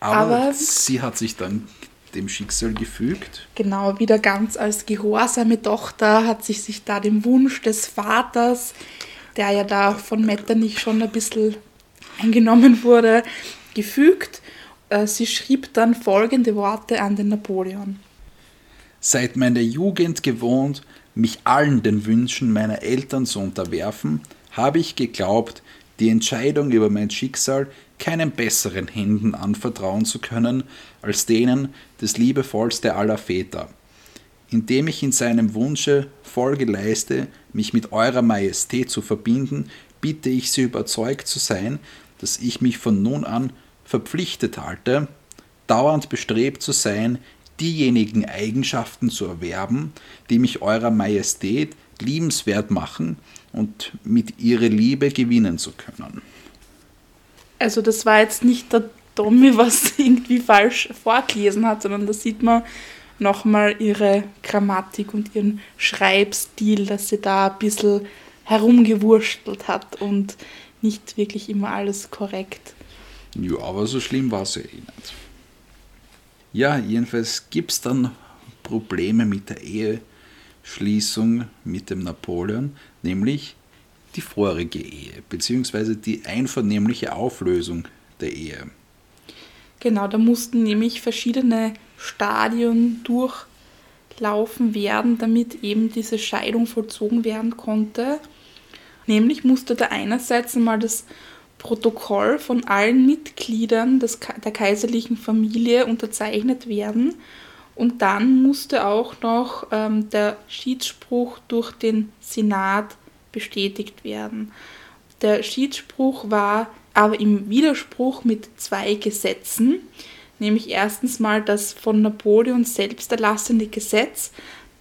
Aber, 0.00 0.36
Aber, 0.36 0.52
sie 0.52 1.00
hat 1.00 1.16
sich 1.16 1.36
dann 1.36 1.66
dem 2.14 2.28
Schicksal 2.28 2.74
gefügt. 2.74 3.48
Genau, 3.54 3.98
wieder 3.98 4.18
ganz 4.18 4.56
als 4.56 4.86
gehorsame 4.86 5.60
Tochter 5.60 6.26
hat 6.26 6.44
sich 6.44 6.62
sich 6.62 6.84
da 6.84 7.00
dem 7.00 7.24
Wunsch 7.24 7.60
des 7.62 7.86
Vaters, 7.86 8.74
der 9.36 9.50
ja 9.50 9.64
da 9.64 9.94
von 9.94 10.24
Metternich 10.24 10.78
schon 10.78 11.02
ein 11.02 11.10
bisschen 11.10 11.56
eingenommen 12.20 12.82
wurde, 12.82 13.22
gefügt. 13.74 14.42
Äh, 14.88 15.06
sie 15.06 15.26
schrieb 15.26 15.72
dann 15.74 15.94
folgende 15.94 16.54
Worte 16.54 17.00
an 17.00 17.16
den 17.16 17.28
Napoleon. 17.28 17.98
Seit 19.00 19.36
meiner 19.36 19.60
Jugend 19.60 20.22
gewohnt, 20.22 20.82
mich 21.14 21.38
allen 21.44 21.82
den 21.82 22.06
Wünschen 22.06 22.52
meiner 22.52 22.82
Eltern 22.82 23.26
zu 23.26 23.40
unterwerfen, 23.40 24.20
habe 24.52 24.78
ich 24.78 24.96
geglaubt, 24.96 25.62
die 26.00 26.08
Entscheidung 26.08 26.70
über 26.70 26.90
mein 26.90 27.10
Schicksal 27.10 27.68
keinen 27.98 28.32
besseren 28.32 28.88
Händen 28.88 29.34
anvertrauen 29.34 30.04
zu 30.04 30.18
können 30.18 30.64
als 31.02 31.26
denen 31.26 31.68
des 32.00 32.16
liebevollste 32.16 32.94
aller 32.96 33.18
Väter. 33.18 33.68
Indem 34.50 34.88
ich 34.88 35.02
in 35.02 35.12
seinem 35.12 35.54
Wunsche 35.54 36.08
Folge 36.22 36.64
leiste, 36.64 37.28
mich 37.52 37.72
mit 37.72 37.92
eurer 37.92 38.22
Majestät 38.22 38.90
zu 38.90 39.02
verbinden, 39.02 39.66
bitte 40.00 40.30
ich 40.30 40.50
Sie 40.50 40.62
überzeugt 40.62 41.26
zu 41.26 41.38
sein, 41.38 41.78
dass 42.24 42.38
ich 42.38 42.62
mich 42.62 42.78
von 42.78 43.02
nun 43.02 43.24
an 43.24 43.52
verpflichtet 43.84 44.56
halte, 44.56 45.08
dauernd 45.66 46.08
bestrebt 46.08 46.62
zu 46.62 46.72
sein, 46.72 47.18
diejenigen 47.60 48.24
Eigenschaften 48.24 49.10
zu 49.10 49.26
erwerben, 49.26 49.92
die 50.30 50.38
mich 50.38 50.62
eurer 50.62 50.90
Majestät 50.90 51.76
liebenswert 52.00 52.70
machen 52.70 53.18
und 53.52 53.92
mit 54.04 54.40
ihrer 54.40 54.70
Liebe 54.70 55.10
gewinnen 55.10 55.58
zu 55.58 55.72
können. 55.72 56.22
Also 57.58 57.82
das 57.82 58.06
war 58.06 58.20
jetzt 58.20 58.42
nicht 58.42 58.72
der 58.72 58.88
Tommy, 59.14 59.54
was 59.54 59.92
irgendwie 59.98 60.38
falsch 60.38 60.88
vorgelesen 61.04 61.66
hat, 61.66 61.82
sondern 61.82 62.06
da 62.06 62.14
sieht 62.14 62.42
man 62.42 62.62
nochmal 63.18 63.76
ihre 63.80 64.24
Grammatik 64.42 65.12
und 65.12 65.34
ihren 65.34 65.60
Schreibstil, 65.76 66.86
dass 66.86 67.10
sie 67.10 67.20
da 67.20 67.48
ein 67.48 67.58
bisschen 67.58 68.06
herumgewurschtelt 68.44 69.68
hat 69.68 70.00
und 70.00 70.38
nicht 70.84 71.16
wirklich 71.16 71.48
immer 71.48 71.70
alles 71.70 72.10
korrekt. 72.10 72.74
Ja, 73.34 73.58
aber 73.58 73.86
so 73.88 73.98
schlimm 73.98 74.30
war 74.30 74.42
es 74.42 74.54
ja 74.54 74.62
eh 74.62 74.76
nicht. 74.76 75.14
Ja, 76.52 76.78
jedenfalls 76.78 77.50
gibt 77.50 77.72
es 77.72 77.80
dann 77.80 78.12
Probleme 78.62 79.26
mit 79.26 79.50
der 79.50 79.60
Eheschließung 80.62 81.46
mit 81.64 81.90
dem 81.90 82.04
Napoleon, 82.04 82.76
nämlich 83.02 83.56
die 84.14 84.20
vorige 84.20 84.78
Ehe, 84.78 85.22
beziehungsweise 85.28 85.96
die 85.96 86.24
einvernehmliche 86.24 87.12
Auflösung 87.12 87.88
der 88.20 88.32
Ehe. 88.32 88.70
Genau, 89.80 90.06
da 90.06 90.18
mussten 90.18 90.62
nämlich 90.62 91.00
verschiedene 91.00 91.74
Stadien 91.98 93.02
durchlaufen 93.04 94.74
werden, 94.74 95.18
damit 95.18 95.62
eben 95.62 95.92
diese 95.92 96.18
Scheidung 96.18 96.66
vollzogen 96.66 97.24
werden 97.24 97.56
konnte. 97.56 98.20
Nämlich 99.06 99.44
musste 99.44 99.74
da 99.74 99.86
einerseits 99.86 100.56
einmal 100.56 100.78
das 100.78 101.04
Protokoll 101.58 102.38
von 102.38 102.64
allen 102.64 103.06
Mitgliedern 103.06 103.98
des, 103.98 104.18
der 104.44 104.52
kaiserlichen 104.52 105.16
Familie 105.16 105.86
unterzeichnet 105.86 106.68
werden 106.68 107.14
und 107.74 108.02
dann 108.02 108.42
musste 108.42 108.86
auch 108.86 109.20
noch 109.22 109.66
ähm, 109.70 110.10
der 110.10 110.36
Schiedsspruch 110.46 111.38
durch 111.48 111.72
den 111.72 112.12
Senat 112.20 112.96
bestätigt 113.32 114.04
werden. 114.04 114.52
Der 115.22 115.42
Schiedsspruch 115.42 116.30
war 116.30 116.68
aber 116.92 117.18
im 117.18 117.48
Widerspruch 117.48 118.24
mit 118.24 118.48
zwei 118.56 118.94
Gesetzen, 118.94 119.80
nämlich 120.38 120.70
erstens 120.70 121.18
mal 121.18 121.42
das 121.42 121.72
von 121.72 122.02
Napoleon 122.02 122.64
selbst 122.64 123.10
erlassene 123.10 123.66
Gesetz, 123.66 124.30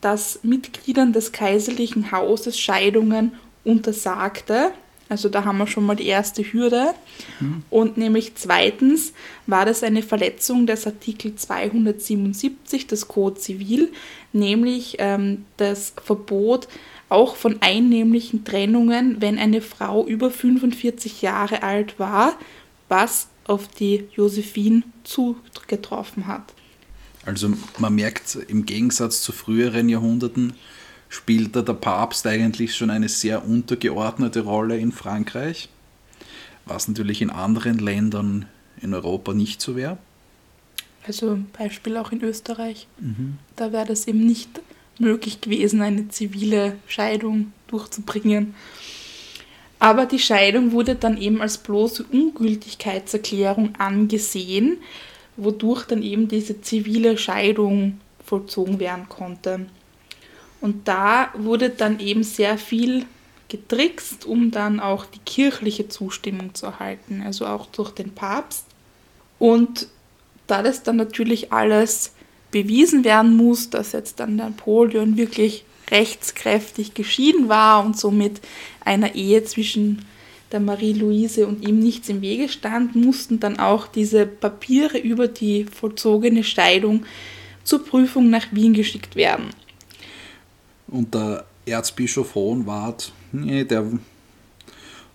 das 0.01 0.39
Mitgliedern 0.44 1.13
des 1.13 1.32
kaiserlichen 1.32 2.12
Hauses 2.12 2.60
Scheidungen 2.60 3.32
untersagte 3.63 4.72
also 5.13 5.29
da 5.29 5.46
haben 5.46 5.60
wir 5.60 5.67
schon 5.67 5.86
mal 5.86 5.96
die 5.96 6.08
erste 6.08 6.41
Hürde. 6.41 6.96
Mhm. 7.39 7.63
Und 7.70 7.98
nämlich 7.98 8.34
zweitens 8.34 9.13
war 9.46 9.63
das 9.63 9.84
eine 9.84 10.01
Verletzung 10.01 10.65
des 10.65 10.88
Artikel 10.88 11.36
277 11.36 12.88
des 12.88 13.08
Code 13.08 13.39
Zivil, 13.39 13.91
nämlich 14.32 14.96
ähm, 14.98 15.46
das 15.58 15.93
Verbot 16.03 16.67
auch 17.10 17.36
von 17.36 17.58
einnehmlichen 17.62 18.43
Trennungen, 18.43 19.17
wenn 19.20 19.38
eine 19.38 19.62
Frau 19.62 20.03
über 20.08 20.32
45 20.32 21.22
Jahre 21.22 21.62
alt 21.62 22.00
war, 22.00 22.34
was 22.89 23.27
auf 23.46 23.67
die 23.67 24.05
Josephine 24.15 24.82
zugetroffen 25.03 26.25
hat. 26.25 26.53
Also 27.24 27.53
man 27.77 27.93
merkt 27.93 28.36
im 28.48 28.65
Gegensatz 28.65 29.22
zu 29.22 29.32
früheren 29.32 29.89
Jahrhunderten, 29.89 30.53
spielt 31.13 31.55
da 31.55 31.62
der 31.62 31.74
Papst 31.74 32.25
eigentlich 32.25 32.75
schon 32.75 32.89
eine 32.89 33.08
sehr 33.08 33.46
untergeordnete 33.46 34.41
Rolle 34.41 34.77
in 34.77 34.91
Frankreich, 34.91 35.70
was 36.65 36.88
natürlich 36.88 37.22
in 37.22 37.29
anderen 37.29 37.77
Ländern 37.77 38.48
in 38.82 38.96
Europa 38.96 39.34
nicht 39.34 39.62
so 39.62 39.75
wäre. 39.75 40.00
Also 41.05 41.38
Beispiel 41.58 41.98
auch 41.98 42.12
in 42.12 42.24
Österreich. 42.24 42.88
Mhm. 43.00 43.38
Da 43.55 43.72
wäre 43.72 43.86
das 43.86 44.08
eben 44.08 44.25
nicht 44.25 44.62
möglich 44.98 45.39
gewesen, 45.39 45.82
eine 45.82 46.08
zivile 46.10 46.77
Scheidung 46.88 47.53
durchzubringen. 47.67 48.55
Aber 49.77 50.08
die 50.08 50.20
Scheidung 50.20 50.71
wurde 50.71 50.95
dann 50.95 51.17
eben 51.17 51.41
als 51.41 51.60
bloße 51.60 52.06
Ungültigkeitserklärung 52.12 53.76
angesehen, 53.78 54.78
wodurch 55.38 55.86
dann 55.86 56.02
eben 56.02 56.28
diese 56.28 56.62
zivile 56.62 57.17
Scheidung 57.19 57.99
vollzogen 58.26 58.80
werden 58.80 59.10
konnte. 59.10 59.67
Und 60.63 60.88
da 60.88 61.28
wurde 61.34 61.69
dann 61.71 61.99
eben 61.99 62.23
sehr 62.23 62.58
viel 62.58 63.06
getrickst, 63.49 64.26
um 64.26 64.49
dann 64.49 64.80
auch 64.80 65.06
die 65.06 65.19
kirchliche 65.19 65.89
Zustimmung 65.89 66.56
zu 66.56 66.67
erhalten, 66.67 67.21
also 67.26 67.45
auch 67.45 67.65
durch 67.65 67.91
den 67.91 68.12
Papst. 68.12 68.63
Und 69.39 69.89
da 70.47 70.63
das 70.63 70.82
dann 70.82 70.95
natürlich 70.95 71.52
alles 71.52 72.13
bewiesen 72.52 73.04
werden 73.04 73.36
muss, 73.36 73.71
dass 73.71 73.91
jetzt 73.91 74.21
dann 74.21 74.38
Napoleon 74.38 75.17
wirklich 75.17 75.65
rechtskräftig 75.91 76.93
geschieden 76.93 77.49
war 77.49 77.86
und 77.86 77.99
somit 77.99 78.39
einer 78.86 79.15
Ehe 79.15 79.43
zwischen 79.43 80.06
der 80.54 80.62
Marie-Louise 80.62 81.45
und 81.45 81.67
ihm 81.67 81.80
nichts 81.80 82.08
im 82.08 82.21
Wege 82.21 82.47
stand, 82.47 82.95
mussten 82.95 83.41
dann 83.41 83.60
auch 83.60 83.86
diese 83.86 84.26
Papiere 84.26 84.97
über 84.97 85.28
die 85.28 85.65
vollzogene 85.65 86.45
Scheidung 86.45 87.06
zur 87.65 87.84
Prüfung 87.84 88.30
nach 88.30 88.45
Wien 88.52 88.73
geschickt 88.73 89.17
werden. 89.17 89.49
Und 90.93 91.15
der 91.15 91.45
Erzbischof 91.65 92.36
Hohenwart, 92.36 93.13
nee, 93.32 93.63
der 93.63 93.84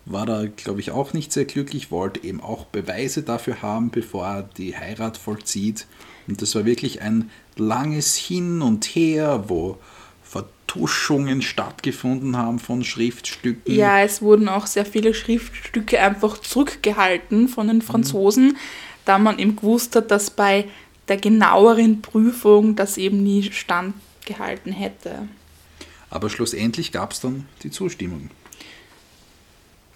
war 0.06 0.26
da, 0.26 0.46
glaube 0.46 0.80
ich, 0.80 0.90
auch 0.90 1.12
nicht 1.12 1.32
sehr 1.32 1.44
glücklich, 1.44 1.92
wollte 1.92 2.24
eben 2.24 2.40
auch 2.40 2.64
Beweise 2.64 3.22
dafür 3.22 3.62
haben, 3.62 3.90
bevor 3.90 4.26
er 4.26 4.42
die 4.42 4.76
Heirat 4.76 5.16
vollzieht. 5.16 5.86
Und 6.26 6.42
das 6.42 6.56
war 6.56 6.64
wirklich 6.64 7.00
ein 7.00 7.30
langes 7.54 8.16
Hin 8.16 8.60
und 8.60 8.86
Her, 8.86 9.44
wo 9.46 9.78
Vertuschungen 10.24 11.42
stattgefunden 11.42 12.36
haben 12.36 12.58
von 12.58 12.82
Schriftstücken. 12.82 13.72
Ja, 13.72 14.00
es 14.00 14.20
wurden 14.20 14.48
auch 14.48 14.66
sehr 14.66 14.84
viele 14.84 15.14
Schriftstücke 15.14 16.00
einfach 16.00 16.38
zurückgehalten 16.38 17.46
von 17.46 17.68
den 17.68 17.82
Franzosen, 17.82 18.48
mhm. 18.48 18.56
da 19.04 19.20
man 19.20 19.38
eben 19.38 19.54
gewusst 19.54 19.94
hat, 19.94 20.10
dass 20.10 20.30
bei 20.30 20.64
der 21.06 21.18
genaueren 21.18 22.02
Prüfung 22.02 22.74
das 22.74 22.98
eben 22.98 23.22
nie 23.22 23.44
standgehalten 23.44 24.72
hätte. 24.72 25.28
Aber 26.10 26.30
schlussendlich 26.30 26.92
gab 26.92 27.12
es 27.12 27.20
dann 27.20 27.46
die 27.62 27.70
Zustimmung. 27.70 28.30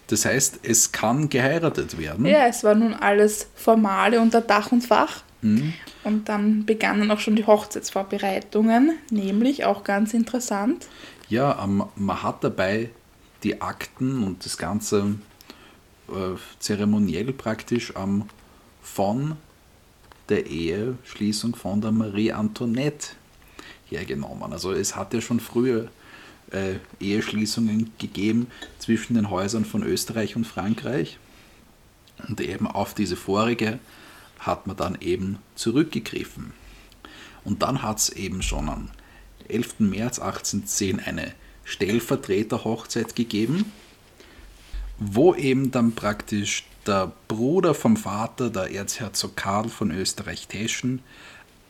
Das 0.07 0.25
heißt, 0.25 0.59
es 0.63 0.91
kann 0.91 1.29
geheiratet 1.29 1.97
werden. 1.97 2.25
Ja, 2.25 2.45
es 2.47 2.63
war 2.63 2.75
nun 2.75 2.93
alles 2.93 3.47
Formale 3.55 4.19
unter 4.21 4.41
Dach 4.41 4.71
und 4.71 4.81
Fach. 4.81 5.23
Mhm. 5.41 5.73
Und 6.03 6.29
dann 6.29 6.65
begannen 6.65 7.09
auch 7.11 7.19
schon 7.19 7.35
die 7.35 7.45
Hochzeitsvorbereitungen, 7.45 8.97
nämlich 9.09 9.65
auch 9.65 9.83
ganz 9.83 10.13
interessant. 10.13 10.87
Ja, 11.29 11.67
man 11.95 12.23
hat 12.23 12.43
dabei 12.43 12.89
die 13.43 13.61
Akten 13.61 14.23
und 14.23 14.45
das 14.45 14.57
ganze 14.57 15.15
äh, 16.09 16.37
zeremoniell 16.59 17.33
praktisch 17.33 17.93
ähm, 17.97 18.25
von 18.81 19.37
der 20.29 20.45
Eheschließung 20.45 21.55
von 21.55 21.81
der 21.81 21.91
Marie 21.91 22.31
Antoinette 22.31 23.09
hergenommen. 23.85 24.53
Also 24.53 24.71
es 24.71 24.95
hat 24.95 25.13
ja 25.13 25.21
schon 25.21 25.39
früher 25.39 25.89
äh, 26.53 26.75
Eheschließungen 26.99 27.91
gegeben 27.97 28.47
zwischen 28.79 29.15
den 29.15 29.29
Häusern 29.29 29.65
von 29.65 29.83
Österreich 29.83 30.35
und 30.35 30.45
Frankreich. 30.45 31.17
Und 32.27 32.39
eben 32.41 32.67
auf 32.67 32.93
diese 32.93 33.15
vorige 33.15 33.79
hat 34.39 34.67
man 34.67 34.77
dann 34.77 34.97
eben 35.01 35.39
zurückgegriffen. 35.55 36.53
Und 37.43 37.61
dann 37.61 37.81
hat 37.81 37.99
es 37.99 38.09
eben 38.09 38.41
schon 38.41 38.69
am 38.69 38.89
11. 39.49 39.79
März 39.79 40.19
1810 40.19 40.99
eine 40.99 41.33
Stellvertreterhochzeit 41.65 43.15
gegeben, 43.15 43.71
wo 44.99 45.33
eben 45.35 45.71
dann 45.71 45.93
praktisch 45.93 46.65
der 46.85 47.11
Bruder 47.27 47.73
vom 47.73 47.97
Vater, 47.97 48.49
der 48.49 48.71
Erzherzog 48.71 49.35
Karl 49.35 49.69
von 49.69 49.91
Österreich-Teschen, 49.91 51.01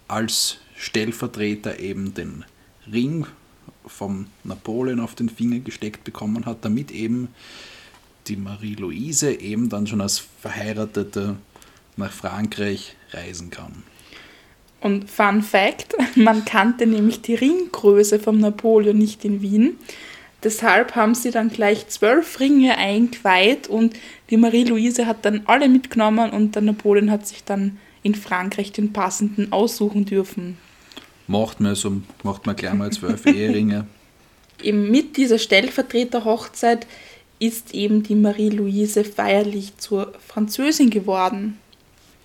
als 0.07 0.57
Stellvertreter 0.75 1.79
eben 1.79 2.13
den 2.13 2.45
Ring 2.91 3.27
vom 3.85 4.27
Napoleon 4.43 4.99
auf 4.99 5.15
den 5.15 5.29
Finger 5.29 5.59
gesteckt 5.59 6.03
bekommen 6.03 6.45
hat, 6.45 6.65
damit 6.65 6.91
eben 6.91 7.29
die 8.27 8.37
Marie-Louise 8.37 9.33
eben 9.33 9.69
dann 9.69 9.87
schon 9.87 10.01
als 10.01 10.23
Verheiratete 10.41 11.35
nach 11.97 12.11
Frankreich 12.11 12.95
reisen 13.11 13.49
kann. 13.49 13.83
Und 14.81 15.09
Fun 15.09 15.41
Fact: 15.41 15.95
Man 16.15 16.45
kannte 16.45 16.85
nämlich 16.85 17.21
die 17.21 17.35
Ringgröße 17.35 18.19
vom 18.19 18.39
Napoleon 18.39 18.97
nicht 18.97 19.23
in 19.25 19.41
Wien. 19.41 19.77
Deshalb 20.43 20.95
haben 20.95 21.15
sie 21.15 21.31
dann 21.31 21.49
gleich 21.49 21.87
zwölf 21.87 22.41
Ringe 22.41 22.77
eingeweiht 22.77 23.67
und 23.69 23.95
die 24.29 24.35
Marie-Louise 24.35 25.07
hat 25.07 25.23
dann 25.23 25.43
alle 25.45 25.69
mitgenommen 25.69 26.31
und 26.31 26.55
der 26.55 26.61
Napoleon 26.61 27.11
hat 27.11 27.25
sich 27.25 27.45
dann 27.45 27.77
in 28.01 28.13
Frankreich 28.13 28.73
den 28.73 28.91
passenden 28.91 29.53
aussuchen 29.53 30.03
dürfen. 30.03 30.57
Macht 31.27 31.59
man 31.59 31.75
so, 31.75 32.01
macht 32.23 32.45
man 32.45 32.55
gleich 32.55 32.73
mal 32.73 32.91
zwölf 32.91 33.25
Eheringe. 33.25 33.87
Eben 34.61 34.91
mit 34.91 35.17
dieser 35.17 35.39
Stellvertreterhochzeit 35.39 36.87
ist 37.39 37.73
eben 37.73 38.03
die 38.03 38.15
Marie-Louise 38.15 39.03
feierlich 39.03 39.75
zur 39.77 40.13
Französin 40.25 40.89
geworden. 40.89 41.57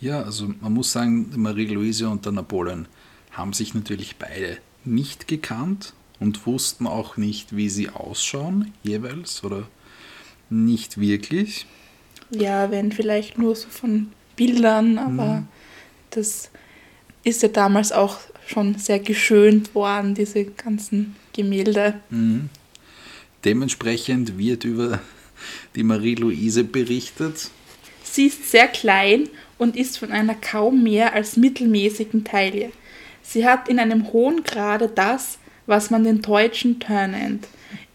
Ja, 0.00 0.22
also 0.22 0.52
man 0.60 0.74
muss 0.74 0.92
sagen, 0.92 1.30
Marie-Louise 1.34 2.08
und 2.08 2.24
der 2.24 2.32
Napoleon 2.32 2.86
haben 3.32 3.52
sich 3.52 3.74
natürlich 3.74 4.16
beide 4.16 4.58
nicht 4.84 5.26
gekannt 5.26 5.94
und 6.20 6.46
wussten 6.46 6.86
auch 6.86 7.16
nicht, 7.16 7.56
wie 7.56 7.68
sie 7.68 7.88
ausschauen 7.88 8.72
jeweils 8.84 9.42
oder 9.42 9.66
nicht 10.50 11.00
wirklich. 11.00 11.66
Ja, 12.30 12.70
wenn 12.70 12.92
vielleicht 12.92 13.38
nur 13.38 13.56
so 13.56 13.68
von 13.68 14.12
Bildern, 14.36 14.98
aber 14.98 15.40
mhm. 15.40 15.48
das 16.10 16.50
ist 17.24 17.42
ja 17.42 17.48
damals 17.48 17.90
auch 17.92 18.18
schon 18.48 18.76
sehr 18.76 18.98
geschönt 18.98 19.74
worden, 19.74 20.14
diese 20.14 20.44
ganzen 20.44 21.16
Gemälde. 21.32 22.00
Mhm. 22.10 22.48
Dementsprechend 23.44 24.38
wird 24.38 24.64
über 24.64 25.00
die 25.76 25.84
Marie-Louise 25.84 26.64
berichtet. 26.64 27.50
Sie 28.02 28.26
ist 28.26 28.50
sehr 28.50 28.66
klein 28.66 29.28
und 29.58 29.76
ist 29.76 29.98
von 29.98 30.10
einer 30.10 30.34
kaum 30.34 30.82
mehr 30.82 31.12
als 31.12 31.36
mittelmäßigen 31.36 32.24
Taille. 32.24 32.72
Sie 33.22 33.46
hat 33.46 33.68
in 33.68 33.78
einem 33.78 34.12
hohen 34.12 34.42
Grade 34.42 34.90
das, 34.92 35.38
was 35.66 35.90
man 35.90 36.04
den 36.04 36.22
deutschen 36.22 36.80
Turn 36.80 37.12
nennt. 37.12 37.46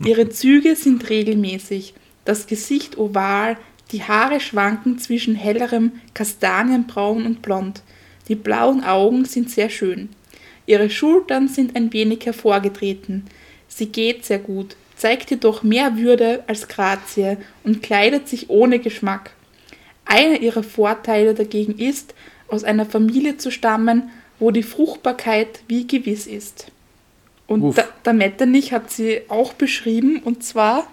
Ihre 0.03 0.29
Züge 0.29 0.75
sind 0.75 1.09
regelmäßig, 1.09 1.95
das 2.23 2.47
Gesicht 2.47 2.97
oval, 2.97 3.57
die 3.91 4.03
Haare 4.03 4.39
schwanken 4.39 4.97
zwischen 4.97 5.35
hellerem 5.35 5.93
Kastanienbraun 6.13 7.25
und 7.25 7.41
Blond. 7.41 7.81
Die 8.27 8.35
blauen 8.35 8.83
Augen 8.83 9.25
sind 9.25 9.49
sehr 9.49 9.69
schön. 9.69 10.09
Ihre 10.65 10.89
Schultern 10.89 11.47
sind 11.47 11.75
ein 11.75 11.91
wenig 11.93 12.25
hervorgetreten. 12.25 13.25
Sie 13.67 13.87
geht 13.87 14.25
sehr 14.25 14.39
gut, 14.39 14.75
zeigt 14.95 15.31
jedoch 15.31 15.63
mehr 15.63 15.97
Würde 15.97 16.43
als 16.47 16.67
Grazie 16.67 17.37
und 17.63 17.83
kleidet 17.83 18.27
sich 18.27 18.49
ohne 18.49 18.79
Geschmack. 18.79 19.31
Einer 20.05 20.39
ihrer 20.41 20.63
Vorteile 20.63 21.33
dagegen 21.33 21.77
ist, 21.77 22.13
aus 22.47 22.63
einer 22.63 22.85
Familie 22.85 23.37
zu 23.37 23.51
stammen, 23.51 24.09
wo 24.39 24.51
die 24.51 24.63
Fruchtbarkeit 24.63 25.61
wie 25.67 25.87
gewiss 25.87 26.27
ist. 26.27 26.71
Und 27.47 27.77
der, 27.77 27.89
der 28.05 28.13
Metternich 28.13 28.73
hat 28.73 28.91
sie 28.91 29.21
auch 29.27 29.53
beschrieben, 29.53 30.21
und 30.23 30.43
zwar 30.43 30.87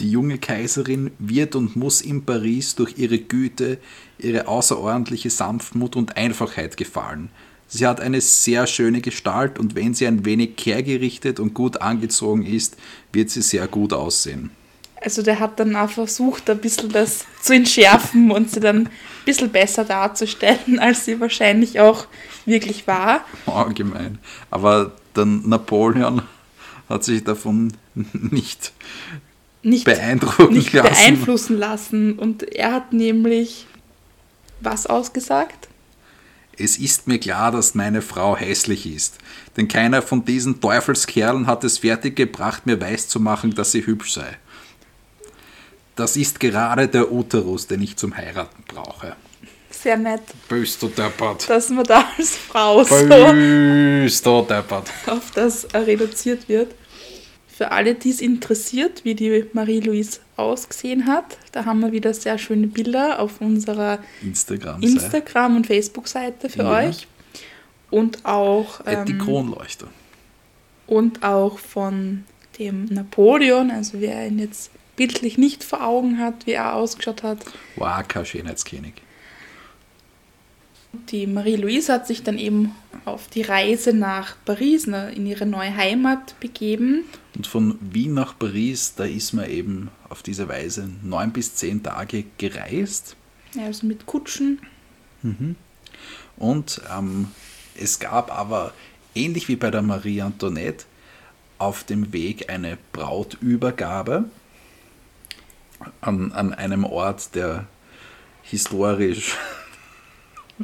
die 0.00 0.10
junge 0.10 0.38
Kaiserin 0.38 1.10
wird 1.18 1.54
und 1.54 1.76
muss 1.76 2.00
in 2.00 2.24
Paris 2.24 2.74
durch 2.74 2.96
ihre 2.96 3.18
Güte, 3.18 3.78
ihre 4.18 4.48
außerordentliche 4.48 5.28
Sanftmut 5.28 5.94
und 5.94 6.16
Einfachheit 6.16 6.76
gefallen. 6.76 7.30
Sie 7.72 7.86
hat 7.86 8.00
eine 8.00 8.20
sehr 8.20 8.66
schöne 8.66 9.00
Gestalt 9.00 9.58
und 9.58 9.76
wenn 9.76 9.94
sie 9.94 10.06
ein 10.06 10.24
wenig 10.24 10.56
kehrgerichtet 10.56 11.38
und 11.38 11.54
gut 11.54 11.80
angezogen 11.80 12.44
ist, 12.44 12.76
wird 13.12 13.30
sie 13.30 13.42
sehr 13.42 13.68
gut 13.68 13.92
aussehen. 13.92 14.50
Also 15.00 15.22
der 15.22 15.38
hat 15.38 15.58
dann 15.60 15.76
auch 15.76 15.88
versucht, 15.88 16.50
ein 16.50 16.58
bisschen 16.58 16.90
das 16.90 17.24
zu 17.40 17.54
entschärfen 17.54 18.32
und 18.32 18.50
sie 18.50 18.58
dann 18.58 18.86
ein 18.86 18.90
bisschen 19.24 19.50
besser 19.50 19.84
darzustellen, 19.84 20.78
als 20.80 21.04
sie 21.04 21.20
wahrscheinlich 21.20 21.78
auch 21.78 22.06
wirklich 22.44 22.88
war. 22.88 23.24
Allgemein. 23.46 24.18
Aber 24.50 24.92
dann 25.14 25.48
Napoleon 25.48 26.22
hat 26.88 27.04
sich 27.04 27.22
davon 27.22 27.72
nicht 27.94 28.72
nicht, 29.62 29.84
beeindrucken 29.84 30.54
nicht 30.54 30.72
lassen. 30.72 30.88
beeinflussen 30.90 31.58
lassen. 31.58 32.18
Und 32.18 32.42
er 32.42 32.72
hat 32.72 32.92
nämlich 32.92 33.66
was 34.60 34.86
ausgesagt? 34.86 35.68
Es 36.58 36.76
ist 36.76 37.06
mir 37.06 37.18
klar, 37.18 37.52
dass 37.52 37.74
meine 37.74 38.02
Frau 38.02 38.36
hässlich 38.36 38.86
ist, 38.86 39.18
denn 39.56 39.68
keiner 39.68 40.02
von 40.02 40.24
diesen 40.24 40.60
Teufelskerlen 40.60 41.46
hat 41.46 41.64
es 41.64 41.78
fertiggebracht, 41.78 42.66
mir 42.66 42.80
weiszumachen, 42.80 43.54
dass 43.54 43.72
sie 43.72 43.86
hübsch 43.86 44.12
sei. 44.12 44.38
Das 45.96 46.16
ist 46.16 46.40
gerade 46.40 46.88
der 46.88 47.12
Uterus, 47.12 47.66
den 47.66 47.82
ich 47.82 47.96
zum 47.96 48.16
Heiraten 48.16 48.62
brauche. 48.66 49.16
Sehr 49.70 49.96
nett. 49.96 50.22
Böst 50.48 50.82
du 50.82 50.88
deppert. 50.88 51.48
Dass 51.48 51.70
man 51.70 51.84
da 51.84 52.04
als 52.18 52.36
Frau 52.36 52.84
Böst 52.84 54.24
so 54.24 54.42
deppert. 54.42 54.90
auf 55.06 55.30
das 55.34 55.66
reduziert 55.74 56.48
wird. 56.48 56.74
Für 57.60 57.72
alle, 57.72 57.94
die 57.94 58.08
es 58.08 58.22
interessiert, 58.22 59.04
wie 59.04 59.14
die 59.14 59.44
Marie-Louise 59.52 60.20
ausgesehen 60.36 61.06
hat, 61.06 61.36
da 61.52 61.66
haben 61.66 61.80
wir 61.80 61.92
wieder 61.92 62.14
sehr 62.14 62.38
schöne 62.38 62.68
Bilder 62.68 63.18
auf 63.18 63.42
unserer 63.42 63.98
Instagram, 64.22 64.80
Instagram 64.80 65.56
und 65.56 65.66
Facebook-Seite 65.66 66.48
für 66.48 66.62
ja. 66.62 66.88
euch. 66.88 67.06
Und 67.90 68.24
auch. 68.24 68.80
Ähm, 68.86 69.04
die 69.04 69.18
Kronleuchter. 69.18 69.88
Und 70.86 71.22
auch 71.22 71.58
von 71.58 72.24
dem 72.58 72.86
Napoleon, 72.86 73.70
also 73.70 74.00
wer 74.00 74.26
ihn 74.26 74.38
jetzt 74.38 74.70
bildlich 74.96 75.36
nicht 75.36 75.62
vor 75.62 75.86
Augen 75.86 76.16
hat, 76.16 76.46
wie 76.46 76.52
er 76.52 76.76
ausgeschaut 76.76 77.22
hat. 77.22 77.44
Wow, 77.76 78.08
kein 78.08 78.24
Schönheitskönig. 78.24 78.94
Die 80.92 81.26
Marie-Louise 81.26 81.92
hat 81.92 82.06
sich 82.06 82.22
dann 82.22 82.38
eben 82.38 82.74
auf 83.04 83.28
die 83.28 83.42
Reise 83.42 83.92
nach 83.92 84.36
Paris, 84.44 84.86
in 84.86 85.26
ihre 85.26 85.46
neue 85.46 85.76
Heimat 85.76 86.38
begeben. 86.40 87.04
Und 87.36 87.46
von 87.46 87.78
Wien 87.80 88.14
nach 88.14 88.36
Paris, 88.38 88.94
da 88.96 89.04
ist 89.04 89.32
man 89.32 89.48
eben 89.48 89.90
auf 90.08 90.22
diese 90.22 90.48
Weise 90.48 90.88
neun 91.02 91.32
bis 91.32 91.54
zehn 91.54 91.82
Tage 91.82 92.24
gereist. 92.38 93.16
Ja, 93.54 93.64
also 93.64 93.86
mit 93.86 94.06
Kutschen. 94.06 94.60
Mhm. 95.22 95.56
Und 96.36 96.80
ähm, 96.96 97.28
es 97.74 98.00
gab 98.00 98.36
aber, 98.36 98.72
ähnlich 99.14 99.48
wie 99.48 99.56
bei 99.56 99.70
der 99.70 99.82
Marie 99.82 100.22
Antoinette, 100.22 100.86
auf 101.58 101.84
dem 101.84 102.12
Weg 102.12 102.50
eine 102.50 102.78
Brautübergabe 102.92 104.24
an, 106.00 106.32
an 106.32 106.54
einem 106.54 106.84
Ort, 106.84 107.34
der 107.34 107.66
historisch 108.42 109.36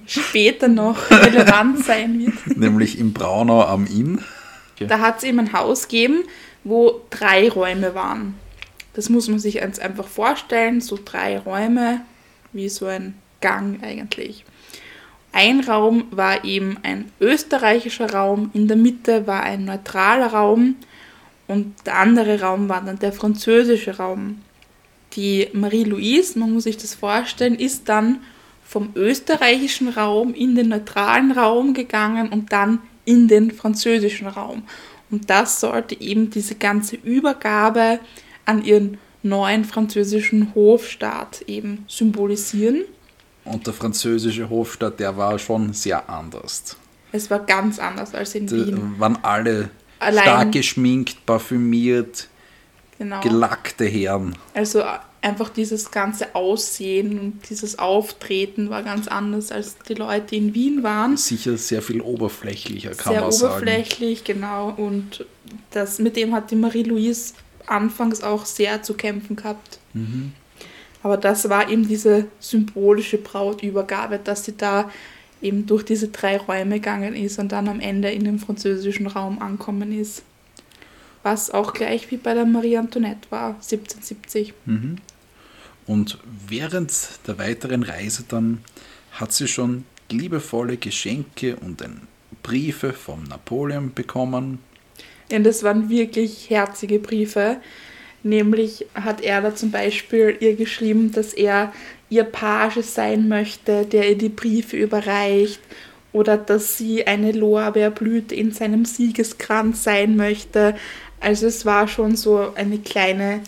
später 0.07 0.69
noch 0.69 1.11
relevant 1.11 1.85
sein 1.85 2.19
wird. 2.19 2.57
Nämlich 2.57 2.99
im 2.99 3.13
Braunau 3.13 3.63
am 3.63 3.87
Inn. 3.87 4.21
Da 4.81 4.99
hat 5.01 5.19
es 5.19 5.25
eben 5.25 5.39
ein 5.39 5.53
Haus 5.53 5.89
gegeben, 5.89 6.25
wo 6.65 7.01
drei 7.11 7.49
Räume 7.49 7.95
waren. 7.95 8.35
Das 8.93 9.09
muss 9.09 9.29
man 9.29 9.39
sich 9.39 9.55
jetzt 9.55 9.81
einfach 9.81 10.07
vorstellen, 10.07 10.81
so 10.81 10.99
drei 11.03 11.39
Räume, 11.39 12.01
wie 12.53 12.69
so 12.69 12.87
ein 12.87 13.15
Gang 13.41 13.83
eigentlich. 13.83 14.45
Ein 15.33 15.61
Raum 15.61 16.05
war 16.11 16.45
eben 16.45 16.79
ein 16.83 17.11
österreichischer 17.21 18.11
Raum, 18.13 18.51
in 18.55 18.69
der 18.69 18.77
Mitte 18.79 19.27
war 19.27 19.43
ein 19.43 19.67
neutraler 19.67 20.29
Raum 20.29 20.77
und 21.47 21.75
der 21.85 21.99
andere 21.99 22.41
Raum 22.41 22.71
war 22.71 22.83
dann 22.83 22.99
der 22.99 23.13
französische 23.13 23.99
Raum. 23.99 24.41
Die 25.13 25.49
Marie-Louise, 25.53 26.39
man 26.39 26.53
muss 26.53 26.65
sich 26.65 26.79
das 26.79 26.95
vorstellen, 26.95 27.55
ist 27.55 27.89
dann 27.89 28.21
vom 28.67 28.91
österreichischen 28.95 29.89
Raum 29.89 30.35
in 30.35 30.55
den 30.55 30.69
neutralen 30.69 31.33
Raum 31.33 31.73
gegangen 31.75 32.29
und 32.31 32.53
dann 32.53 32.81
in 33.05 33.29
den 33.29 33.51
französischen 33.53 34.27
Raum. 34.27 34.65
Und 35.11 35.31
das 35.31 35.61
sollte 35.61 36.01
eben 36.01 36.31
diese 36.31 36.57
ganze 36.57 36.97
Übergabe 36.97 38.01
an 38.45 38.65
ihren 38.65 38.99
neuen 39.23 39.65
französischen 39.65 40.55
Hofstaat 40.55 41.43
eben 41.47 41.85
symbolisieren. 41.89 42.83
Und 43.45 43.67
der 43.67 43.75
französische 43.75 44.51
Hofstaat, 44.51 44.99
der 44.99 45.17
war 45.17 45.39
schon 45.39 45.73
sehr 45.73 46.09
anders. 46.09 46.77
Es 47.13 47.31
war 47.31 47.39
ganz 47.41 47.79
anders 47.79 48.15
als 48.15 48.35
in 48.35 48.47
Die 48.49 48.67
Wien. 48.67 48.95
waren 48.99 49.19
alle 49.23 49.71
Allein, 50.01 50.25
stark 50.25 50.53
geschminkt, 50.53 51.25
parfümiert, 51.25 52.29
genau. 52.99 53.21
gelackte 53.21 53.85
Herren. 53.85 54.37
Also 54.55 54.83
einfach 55.27 55.49
dieses 55.49 55.91
ganze 55.91 56.37
Aussehen 56.37 57.19
und 57.19 57.51
dieses 57.51 57.81
Auftreten 57.81 58.71
war 58.71 58.85
ganz 58.85 59.09
anders, 59.09 59.51
als 59.51 59.77
die 59.89 59.95
Leute 59.95 60.37
in 60.37 60.55
Wien 60.55 60.85
waren. 60.85 61.17
Sicher 61.17 61.57
sehr 61.57 61.83
viel 61.83 62.01
oberflächlicher, 62.01 62.91
kann 62.91 63.13
sehr 63.13 63.23
man 63.23 63.33
sagen. 63.33 63.41
Sehr 63.41 63.51
oberflächlich, 63.51 64.23
genau. 64.23 64.73
Und 64.77 65.27
das, 65.73 65.99
mit 65.99 66.17
dem 66.17 66.33
hat 66.33 66.53
die 66.53 66.57
Marie-Louise 66.57 67.35
anfangs 67.67 68.23
auch 68.23 68.47
sehr 68.47 68.85
zu 68.85 68.95
kämpfen 68.95 69.35
gehabt. 69.35 69.81
Mhm. 69.95 70.33
Aber 71.03 71.17
das 71.17 71.49
war 71.49 71.69
eben 71.69 71.89
diese 71.89 72.27
symbolische 72.39 73.19
Brautübergabe, 73.19 74.21
dass 74.23 74.45
sie 74.45 74.57
da 74.57 74.91
eben 75.43 75.67
durch 75.67 75.85
diese 75.85 76.09
drei 76.09 76.37
Räume 76.39 76.77
gegangen 76.77 77.15
ist 77.15 77.41
und 77.41 77.51
dann 77.51 77.69
am 77.69 77.81
Ende 77.81 78.11
in 78.11 78.25
den 78.25 78.39
französischen 78.39 79.09
Raum 79.09 79.43
ankommen 79.43 79.93
ist. 79.93 80.23
Was 81.25 81.51
auch 81.51 81.73
gleich 81.73 82.13
wie 82.13 82.17
bei 82.17 82.35
der 82.35 82.47
Marie 82.47 82.77
Antoinette 82.77 83.29
war, 83.31 83.55
1770. 83.55 84.55
Mhm. 84.67 84.99
Und 85.87 86.19
während 86.49 86.93
der 87.27 87.39
weiteren 87.39 87.83
Reise 87.83 88.25
dann 88.29 88.63
hat 89.13 89.33
sie 89.33 89.49
schon 89.49 89.85
liebevolle 90.11 90.77
Geschenke 90.77 91.57
und 91.57 91.83
Briefe 92.43 92.93
vom 92.93 93.25
Napoleon 93.25 93.93
bekommen. 93.95 94.59
Ja, 95.31 95.39
das 95.39 95.63
waren 95.63 95.89
wirklich 95.89 96.51
herzige 96.51 96.99
Briefe. 96.99 97.59
Nämlich 98.23 98.87
hat 98.95 99.21
er 99.21 99.41
da 99.41 99.55
zum 99.55 99.71
Beispiel 99.71 100.37
ihr 100.41 100.57
geschrieben, 100.57 101.13
dass 101.13 101.33
er 101.33 101.73
ihr 102.09 102.25
Page 102.25 102.83
sein 102.83 103.29
möchte, 103.29 103.85
der 103.85 104.11
ihr 104.11 104.19
die 104.19 104.29
Briefe 104.29 104.77
überreicht. 104.77 105.61
Oder 106.13 106.37
dass 106.37 106.79
sie 106.79 107.07
eine 107.07 107.33
Lorbeerblüte 107.33 108.35
in 108.35 108.53
seinem 108.53 108.85
Siegeskranz 108.85 109.85
sein 109.85 110.17
möchte. 110.17 110.75
Also 111.21 111.47
es 111.47 111.67
war 111.67 111.89
schon 111.89 112.17
so 112.17 112.53
eine 112.55 112.79
kleine 112.79 113.43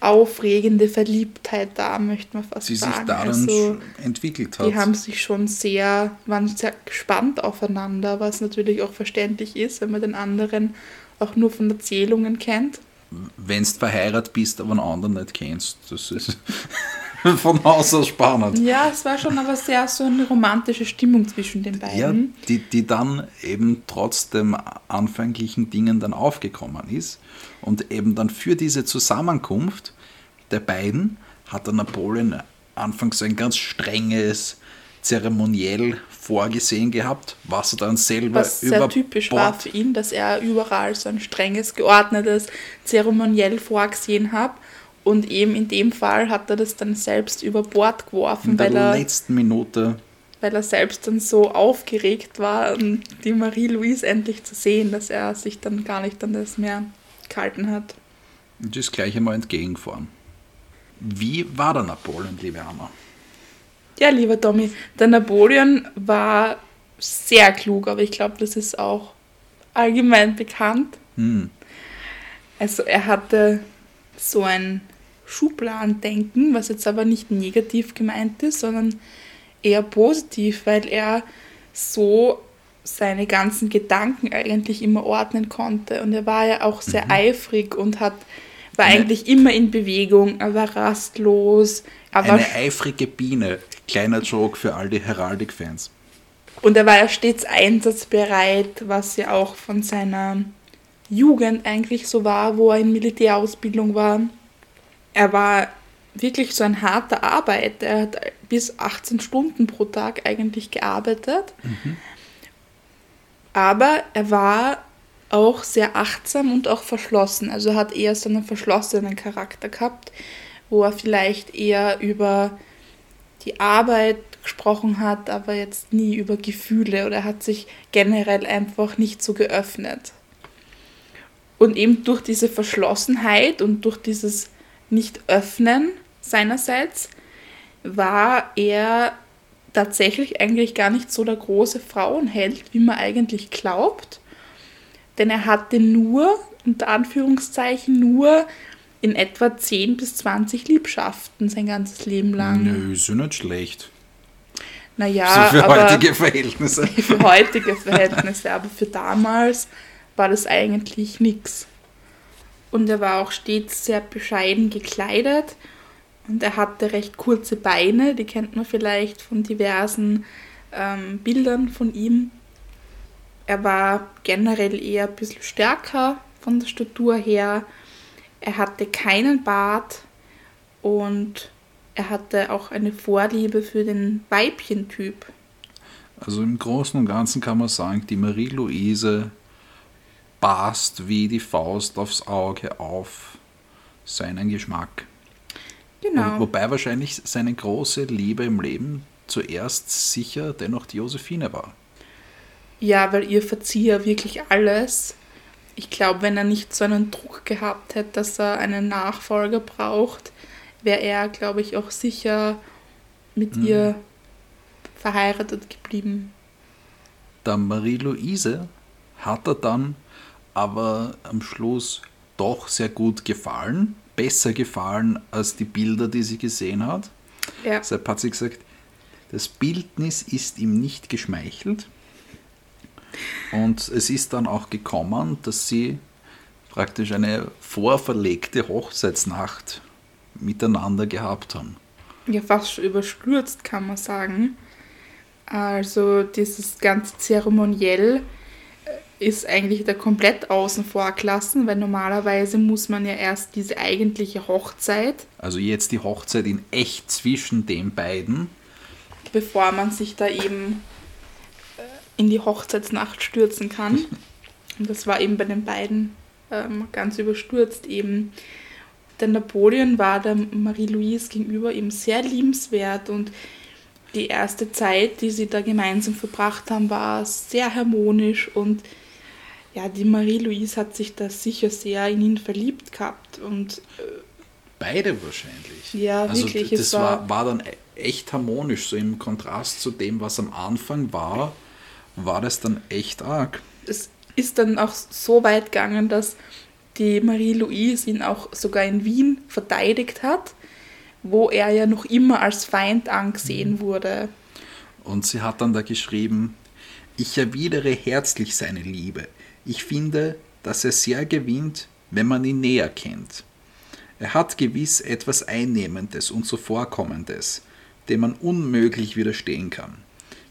aufregende 0.00 0.88
Verliebtheit 0.88 1.70
da, 1.74 1.98
möchte 1.98 2.36
man 2.36 2.44
fast 2.44 2.66
Sie 2.66 2.76
sagen. 2.76 2.94
sich 2.94 3.04
daran 3.04 3.28
also, 3.28 3.76
entwickelt 4.02 4.58
hat. 4.58 4.66
die 4.66 4.74
haben 4.74 4.94
sich 4.94 5.22
schon 5.22 5.46
sehr, 5.46 6.16
waren 6.26 6.48
sehr 6.48 6.74
gespannt 6.84 7.44
aufeinander, 7.44 8.18
was 8.18 8.40
natürlich 8.40 8.82
auch 8.82 8.92
verständlich 8.92 9.56
ist, 9.56 9.80
wenn 9.80 9.90
man 9.90 10.00
den 10.00 10.14
anderen 10.14 10.74
auch 11.18 11.36
nur 11.36 11.50
von 11.50 11.70
Erzählungen 11.70 12.38
kennt. 12.38 12.80
Wenn 13.36 13.64
du 13.64 13.70
verheiratet 13.70 14.32
bist, 14.32 14.60
aber 14.60 14.70
einen 14.70 14.80
anderen 14.80 15.14
nicht 15.14 15.34
kennst. 15.34 15.76
Das 15.90 16.10
ist 16.10 16.38
von 17.36 17.62
Haus 17.64 17.92
aus 17.94 18.08
spannend. 18.08 18.58
Ja, 18.58 18.88
es 18.92 19.04
war 19.04 19.18
schon 19.18 19.38
aber 19.38 19.56
sehr 19.56 19.86
so 19.88 20.04
eine 20.04 20.26
romantische 20.26 20.84
Stimmung 20.84 21.26
zwischen 21.28 21.62
den 21.62 21.74
Ja, 21.80 21.86
beiden. 22.08 22.34
die, 22.48 22.58
die 22.58 22.86
dann 22.86 23.26
eben 23.42 23.82
trotz 23.86 24.30
dem 24.30 24.56
anfänglichen 24.88 25.70
Dingen 25.70 26.00
dann 26.00 26.14
aufgekommen 26.14 26.88
ist. 26.90 27.18
Und 27.62 27.90
eben 27.92 28.14
dann 28.14 28.30
für 28.30 28.56
diese 28.56 28.84
Zusammenkunft 28.84 29.92
der 30.50 30.60
beiden 30.60 31.18
hat 31.48 31.66
der 31.66 31.74
Napoleon 31.74 32.36
anfangs 32.74 33.18
so 33.18 33.24
ein 33.24 33.36
ganz 33.36 33.56
strenges 33.56 34.56
Zeremoniell 35.02 35.98
vorgesehen 36.10 36.90
gehabt, 36.90 37.36
was 37.44 37.72
er 37.72 37.78
dann 37.78 37.96
selber 37.96 38.40
Was 38.40 38.60
sehr 38.60 38.86
typisch 38.88 39.32
war 39.32 39.52
Bord- 39.52 39.62
für 39.62 39.68
ihn, 39.70 39.94
dass 39.94 40.12
er 40.12 40.40
überall 40.40 40.94
so 40.94 41.08
ein 41.08 41.20
strenges, 41.20 41.74
geordnetes 41.74 42.46
Zeremoniell 42.84 43.58
vorgesehen 43.58 44.32
hat. 44.32 44.52
Und 45.02 45.30
eben 45.30 45.56
in 45.56 45.68
dem 45.68 45.92
Fall 45.92 46.28
hat 46.28 46.50
er 46.50 46.56
das 46.56 46.76
dann 46.76 46.94
selbst 46.94 47.42
über 47.42 47.62
Bord 47.62 48.06
geworfen, 48.06 48.52
in 48.52 48.56
der 48.56 48.66
weil 48.66 48.76
er, 48.76 48.98
letzten 48.98 49.34
Minute 49.34 49.96
weil 50.40 50.54
er 50.54 50.62
selbst 50.62 51.06
dann 51.06 51.20
so 51.20 51.50
aufgeregt 51.50 52.38
war, 52.38 52.76
die 52.76 53.32
Marie-Louise 53.32 54.06
endlich 54.06 54.44
zu 54.44 54.54
sehen, 54.54 54.90
dass 54.90 55.10
er 55.10 55.34
sich 55.34 55.60
dann 55.60 55.84
gar 55.84 56.00
nicht 56.00 56.22
an 56.24 56.32
das 56.32 56.58
mehr 56.58 56.84
gehalten 57.28 57.70
hat. 57.70 57.94
das 58.58 58.90
gleiche 58.90 59.20
mal 59.20 59.34
entgegenfahren. 59.34 60.08
Wie 60.98 61.46
war 61.56 61.74
der 61.74 61.82
Napoleon, 61.82 62.38
liebe 62.40 62.60
Anna? 62.60 62.90
Ja, 63.98 64.08
lieber 64.08 64.40
Tommy, 64.40 64.70
der 64.98 65.08
Napoleon 65.08 65.86
war 65.94 66.56
sehr 66.98 67.52
klug, 67.52 67.88
aber 67.88 68.02
ich 68.02 68.10
glaube, 68.10 68.36
das 68.38 68.56
ist 68.56 68.78
auch 68.78 69.12
allgemein 69.74 70.36
bekannt. 70.36 70.98
Hm. 71.16 71.50
Also 72.58 72.82
er 72.82 73.06
hatte 73.06 73.60
so 74.16 74.42
ein 74.42 74.82
Schubladendenken, 75.30 76.54
was 76.54 76.68
jetzt 76.68 76.86
aber 76.86 77.04
nicht 77.04 77.30
negativ 77.30 77.94
gemeint 77.94 78.42
ist, 78.42 78.60
sondern 78.60 78.98
eher 79.62 79.82
positiv, 79.82 80.62
weil 80.64 80.88
er 80.88 81.22
so 81.72 82.40
seine 82.82 83.26
ganzen 83.26 83.68
Gedanken 83.68 84.32
eigentlich 84.32 84.82
immer 84.82 85.04
ordnen 85.04 85.48
konnte. 85.48 86.02
Und 86.02 86.12
er 86.12 86.26
war 86.26 86.46
ja 86.46 86.62
auch 86.62 86.82
sehr 86.82 87.10
eifrig 87.10 87.76
und 87.76 88.00
hat, 88.00 88.14
war 88.76 88.86
Eine- 88.86 89.00
eigentlich 89.02 89.28
immer 89.28 89.52
in 89.52 89.70
Bewegung, 89.70 90.40
er 90.40 90.54
war 90.54 90.74
rastlos, 90.74 91.84
er 92.10 92.26
war 92.26 92.34
Eine 92.34 92.52
eifrige 92.54 93.06
Biene. 93.06 93.58
Kleiner 93.86 94.20
Joke 94.20 94.56
für 94.56 94.74
all 94.74 94.88
die 94.88 95.00
Heraldik-Fans. 95.00 95.90
Und 96.62 96.76
er 96.76 96.86
war 96.86 96.96
ja 96.96 97.08
stets 97.08 97.44
einsatzbereit, 97.44 98.88
was 98.88 99.16
ja 99.16 99.32
auch 99.32 99.54
von 99.54 99.82
seiner 99.82 100.44
Jugend 101.08 101.66
eigentlich 101.66 102.06
so 102.06 102.24
war, 102.24 102.56
wo 102.56 102.70
er 102.70 102.78
in 102.78 102.92
Militärausbildung 102.92 103.94
war. 103.94 104.20
Er 105.20 105.34
war 105.34 105.68
wirklich 106.14 106.54
so 106.54 106.64
ein 106.64 106.80
harter 106.80 107.22
Arbeiter. 107.22 107.86
Er 107.86 108.00
hat 108.00 108.32
bis 108.48 108.78
18 108.78 109.20
Stunden 109.20 109.66
pro 109.66 109.84
Tag 109.84 110.26
eigentlich 110.26 110.70
gearbeitet. 110.70 111.52
Aber 113.52 114.02
er 114.14 114.30
war 114.30 114.82
auch 115.28 115.62
sehr 115.62 115.94
achtsam 115.94 116.50
und 116.50 116.68
auch 116.68 116.82
verschlossen. 116.82 117.50
Also 117.50 117.68
er 117.68 117.74
hat 117.74 117.92
eher 117.92 118.14
so 118.14 118.30
einen 118.30 118.44
verschlossenen 118.44 119.14
Charakter 119.14 119.68
gehabt, 119.68 120.10
wo 120.70 120.84
er 120.84 120.92
vielleicht 120.92 121.54
eher 121.54 122.00
über 122.00 122.58
die 123.44 123.60
Arbeit 123.60 124.16
gesprochen 124.42 125.00
hat, 125.00 125.28
aber 125.28 125.52
jetzt 125.52 125.92
nie 125.92 126.14
über 126.14 126.38
Gefühle 126.38 127.04
oder 127.06 127.16
er 127.16 127.24
hat 127.24 127.42
sich 127.42 127.66
generell 127.92 128.46
einfach 128.46 128.96
nicht 128.96 129.22
so 129.22 129.34
geöffnet. 129.34 130.12
Und 131.58 131.76
eben 131.76 132.04
durch 132.04 132.22
diese 132.22 132.48
Verschlossenheit 132.48 133.60
und 133.60 133.82
durch 133.84 133.98
dieses 133.98 134.48
Nicht-Öffnen 134.90 135.90
seinerseits 136.20 137.08
war 137.82 138.50
er 138.56 139.12
tatsächlich 139.72 140.40
eigentlich 140.40 140.74
gar 140.74 140.90
nicht 140.90 141.12
so 141.12 141.24
der 141.24 141.36
große 141.36 141.80
Frauenheld, 141.80 142.62
wie 142.72 142.80
man 142.80 142.98
eigentlich 142.98 143.50
glaubt. 143.50 144.20
Denn 145.18 145.30
er 145.30 145.46
hatte 145.46 145.80
nur, 145.80 146.38
unter 146.66 146.88
Anführungszeichen, 146.88 147.98
nur 147.98 148.46
in 149.00 149.16
etwa 149.16 149.56
10 149.56 149.96
bis 149.96 150.16
20 150.16 150.68
Liebschaften 150.68 151.48
sein 151.48 151.66
ganzes 151.66 152.06
Leben 152.06 152.34
lang. 152.34 152.64
Nö, 152.64 152.92
ist 152.92 153.08
ja 153.08 153.14
nicht 153.14 153.34
schlecht. 153.34 153.90
Naja, 154.96 155.48
so 155.50 155.56
für 155.56 155.64
aber 155.64 155.90
heutige 155.90 156.14
Verhältnisse. 156.14 156.86
für 156.86 157.18
heutige 157.20 157.74
Verhältnisse, 157.76 158.52
aber 158.52 158.68
für 158.68 158.86
damals 158.86 159.68
war 160.16 160.28
das 160.28 160.46
eigentlich 160.46 161.20
nichts. 161.20 161.66
Und 162.70 162.88
er 162.88 163.00
war 163.00 163.20
auch 163.20 163.32
stets 163.32 163.84
sehr 163.84 164.00
bescheiden 164.00 164.70
gekleidet 164.70 165.56
und 166.28 166.42
er 166.42 166.56
hatte 166.56 166.92
recht 166.92 167.16
kurze 167.16 167.56
Beine, 167.56 168.14
die 168.14 168.24
kennt 168.24 168.54
man 168.54 168.64
vielleicht 168.64 169.20
von 169.20 169.42
diversen 169.42 170.24
ähm, 170.72 171.18
Bildern 171.18 171.68
von 171.68 171.92
ihm. 171.92 172.30
Er 173.46 173.64
war 173.64 174.06
generell 174.22 174.80
eher 174.80 175.08
ein 175.08 175.16
bisschen 175.16 175.42
stärker 175.42 176.18
von 176.40 176.60
der 176.60 176.68
Statur 176.68 177.16
her. 177.16 177.64
Er 178.40 178.56
hatte 178.56 178.86
keinen 178.86 179.42
Bart 179.42 180.02
und 180.82 181.50
er 181.96 182.10
hatte 182.10 182.52
auch 182.52 182.70
eine 182.70 182.92
Vorliebe 182.92 183.62
für 183.62 183.84
den 183.84 184.24
Weibchentyp. 184.30 185.26
Also 186.20 186.42
im 186.42 186.58
Großen 186.58 187.00
und 187.00 187.06
Ganzen 187.06 187.40
kann 187.40 187.58
man 187.58 187.68
sagen, 187.68 188.06
die 188.08 188.16
Marie-Louise 188.16 189.32
passt 190.40 191.06
wie 191.08 191.28
die 191.28 191.40
Faust 191.40 191.98
aufs 191.98 192.26
Auge 192.26 192.78
auf 192.80 193.38
seinen 194.04 194.48
Geschmack. 194.48 195.06
Genau. 196.00 196.36
Wo- 196.36 196.40
Wobei 196.40 196.70
wahrscheinlich 196.70 197.20
seine 197.24 197.52
große 197.52 198.04
Liebe 198.04 198.44
im 198.44 198.60
Leben 198.60 199.04
zuerst 199.26 200.12
sicher 200.12 200.52
dennoch 200.52 200.86
die 200.86 200.96
Josephine 200.96 201.52
war. 201.52 201.74
Ja, 202.80 203.12
weil 203.12 203.30
ihr 203.30 203.42
verzieht 203.42 203.88
er 203.88 204.04
wirklich 204.06 204.40
alles. 204.48 205.14
Ich 205.76 205.90
glaube, 205.90 206.22
wenn 206.22 206.36
er 206.36 206.44
nicht 206.44 206.74
so 206.74 206.84
einen 206.84 207.10
Druck 207.10 207.44
gehabt 207.44 207.94
hätte, 207.94 208.10
dass 208.12 208.38
er 208.38 208.58
einen 208.58 208.88
Nachfolger 208.88 209.60
braucht, 209.60 210.32
wäre 210.82 211.00
er, 211.00 211.28
glaube 211.28 211.60
ich, 211.60 211.76
auch 211.76 211.90
sicher 211.90 212.58
mit 213.34 213.56
Mhm. 213.56 213.66
ihr 213.66 213.94
verheiratet 214.96 215.68
geblieben. 215.70 216.32
Der 217.46 217.56
Marie-Louise 217.56 218.68
hat 219.18 219.46
er 219.46 219.54
dann 219.54 219.94
aber 220.54 221.16
am 221.22 221.42
Schluss 221.42 222.02
doch 222.36 222.68
sehr 222.68 222.88
gut 222.88 223.24
gefallen. 223.24 223.96
Besser 224.16 224.52
gefallen 224.52 225.18
als 225.30 225.56
die 225.56 225.64
Bilder, 225.64 226.08
die 226.08 226.22
sie 226.22 226.38
gesehen 226.38 226.86
hat. 226.86 227.10
Ja, 227.64 227.78
Deshalb 227.78 228.06
hat 228.08 228.20
sie 228.20 228.30
gesagt, 228.30 228.58
das 229.32 229.48
Bildnis 229.48 230.22
ist 230.22 230.58
ihm 230.58 230.80
nicht 230.80 231.08
geschmeichelt. 231.08 231.88
Und 233.52 233.88
es 233.88 234.10
ist 234.10 234.32
dann 234.32 234.46
auch 234.46 234.70
gekommen, 234.70 235.38
dass 235.42 235.68
sie 235.68 235.98
praktisch 236.70 237.12
eine 237.12 237.50
vorverlegte 237.60 238.68
Hochzeitsnacht 238.68 239.80
miteinander 240.34 241.06
gehabt 241.06 241.54
haben. 241.54 241.76
ja 242.26 242.40
fast 242.40 242.78
überstürzt, 242.78 243.64
kann 243.64 243.86
man 243.86 243.96
sagen. 243.96 244.56
Also 245.46 246.22
dieses 246.22 246.78
ganze 246.78 247.18
Zeremoniell 247.18 248.22
ist 249.20 249.46
eigentlich 249.46 249.84
da 249.84 249.92
komplett 249.92 250.50
außen 250.50 250.82
vor 250.84 251.12
gelassen, 251.12 251.66
weil 251.66 251.76
normalerweise 251.76 252.56
muss 252.56 252.88
man 252.88 253.04
ja 253.04 253.12
erst 253.12 253.54
diese 253.54 253.76
eigentliche 253.76 254.48
Hochzeit 254.48 255.26
Also 255.38 255.58
jetzt 255.58 255.92
die 255.92 255.98
Hochzeit 255.98 256.46
in 256.46 256.64
echt 256.70 257.10
zwischen 257.10 257.66
den 257.66 257.94
beiden. 257.94 258.48
bevor 259.32 259.72
man 259.72 259.92
sich 259.92 260.16
da 260.16 260.26
eben 260.26 260.82
äh, 261.76 261.82
in 262.16 262.30
die 262.30 262.40
Hochzeitsnacht 262.40 263.22
stürzen 263.22 263.68
kann. 263.68 263.98
Und 264.78 264.88
das 264.88 265.06
war 265.06 265.20
eben 265.20 265.36
bei 265.36 265.44
den 265.44 265.64
beiden 265.64 266.16
ähm, 266.50 266.88
ganz 266.90 267.18
überstürzt 267.18 267.86
eben. 267.86 268.32
Der 269.20 269.28
Napoleon 269.28 269.98
war 269.98 270.18
der 270.20 270.34
Marie-Louise 270.34 271.28
gegenüber 271.28 271.74
eben 271.74 271.90
sehr 271.90 272.22
liebenswert 272.22 273.10
und 273.10 273.30
die 274.14 274.28
erste 274.28 274.72
Zeit, 274.72 275.20
die 275.20 275.30
sie 275.30 275.46
da 275.46 275.60
gemeinsam 275.60 276.14
verbracht 276.14 276.70
haben, 276.70 276.88
war 276.88 277.26
sehr 277.26 277.74
harmonisch 277.74 278.50
und 278.56 278.82
ja, 279.74 279.88
die 279.88 280.04
Marie-Louise 280.04 280.76
hat 280.76 280.96
sich 280.96 281.14
da 281.14 281.30
sicher 281.30 281.70
sehr 281.70 282.08
in 282.08 282.22
ihn 282.22 282.38
verliebt 282.38 282.92
gehabt 282.92 283.38
und 283.38 283.80
Beide 284.78 285.22
wahrscheinlich. 285.22 285.92
Ja, 285.92 286.22
also 286.22 286.46
wirklich, 286.46 286.70
Das 286.70 286.92
war, 286.94 287.28
war- 287.28 287.44
dann 287.44 287.60
e- 287.60 288.00
echt 288.02 288.32
harmonisch, 288.32 288.88
so 288.88 288.96
im 288.96 289.18
Kontrast 289.18 289.82
zu 289.82 289.90
dem, 289.90 290.20
was 290.20 290.38
am 290.38 290.52
Anfang 290.54 291.12
war, 291.12 291.52
war 292.16 292.40
das 292.40 292.60
dann 292.60 292.80
echt 292.88 293.20
arg. 293.22 293.60
es 293.86 294.08
ist 294.36 294.56
dann 294.58 294.78
auch 294.78 294.92
so 294.92 295.44
weit 295.44 295.66
gegangen, 295.66 296.08
dass 296.08 296.36
die 296.96 297.20
Marie-Louise 297.20 298.08
ihn 298.08 298.22
auch 298.22 298.48
sogar 298.54 298.84
in 298.84 299.04
Wien 299.04 299.42
verteidigt 299.48 300.22
hat, 300.22 300.54
wo 301.22 301.50
er 301.50 301.68
ja 301.70 301.84
noch 301.86 302.06
immer 302.06 302.40
als 302.40 302.64
Feind 302.64 303.10
angesehen 303.10 303.80
wurde. 303.80 304.30
Und 305.04 305.26
sie 305.26 305.42
hat 305.42 305.60
dann 305.60 305.74
da 305.74 305.82
geschrieben, 305.82 306.54
ich 307.18 307.36
erwidere 307.36 307.90
herzlich 307.90 308.56
seine 308.56 308.80
Liebe. 308.80 309.28
Ich 309.64 309.84
finde, 309.84 310.36
dass 310.62 310.84
er 310.84 310.92
sehr 310.92 311.26
gewinnt, 311.26 311.88
wenn 312.10 312.26
man 312.26 312.44
ihn 312.44 312.60
näher 312.60 312.88
kennt. 312.88 313.44
Er 314.18 314.34
hat 314.34 314.58
gewiss 314.58 315.00
etwas 315.00 315.42
Einnehmendes 315.42 316.30
und 316.30 316.44
Zuvorkommendes, 316.44 317.62
dem 318.08 318.20
man 318.20 318.34
unmöglich 318.34 319.16
widerstehen 319.16 319.70
kann. 319.70 319.98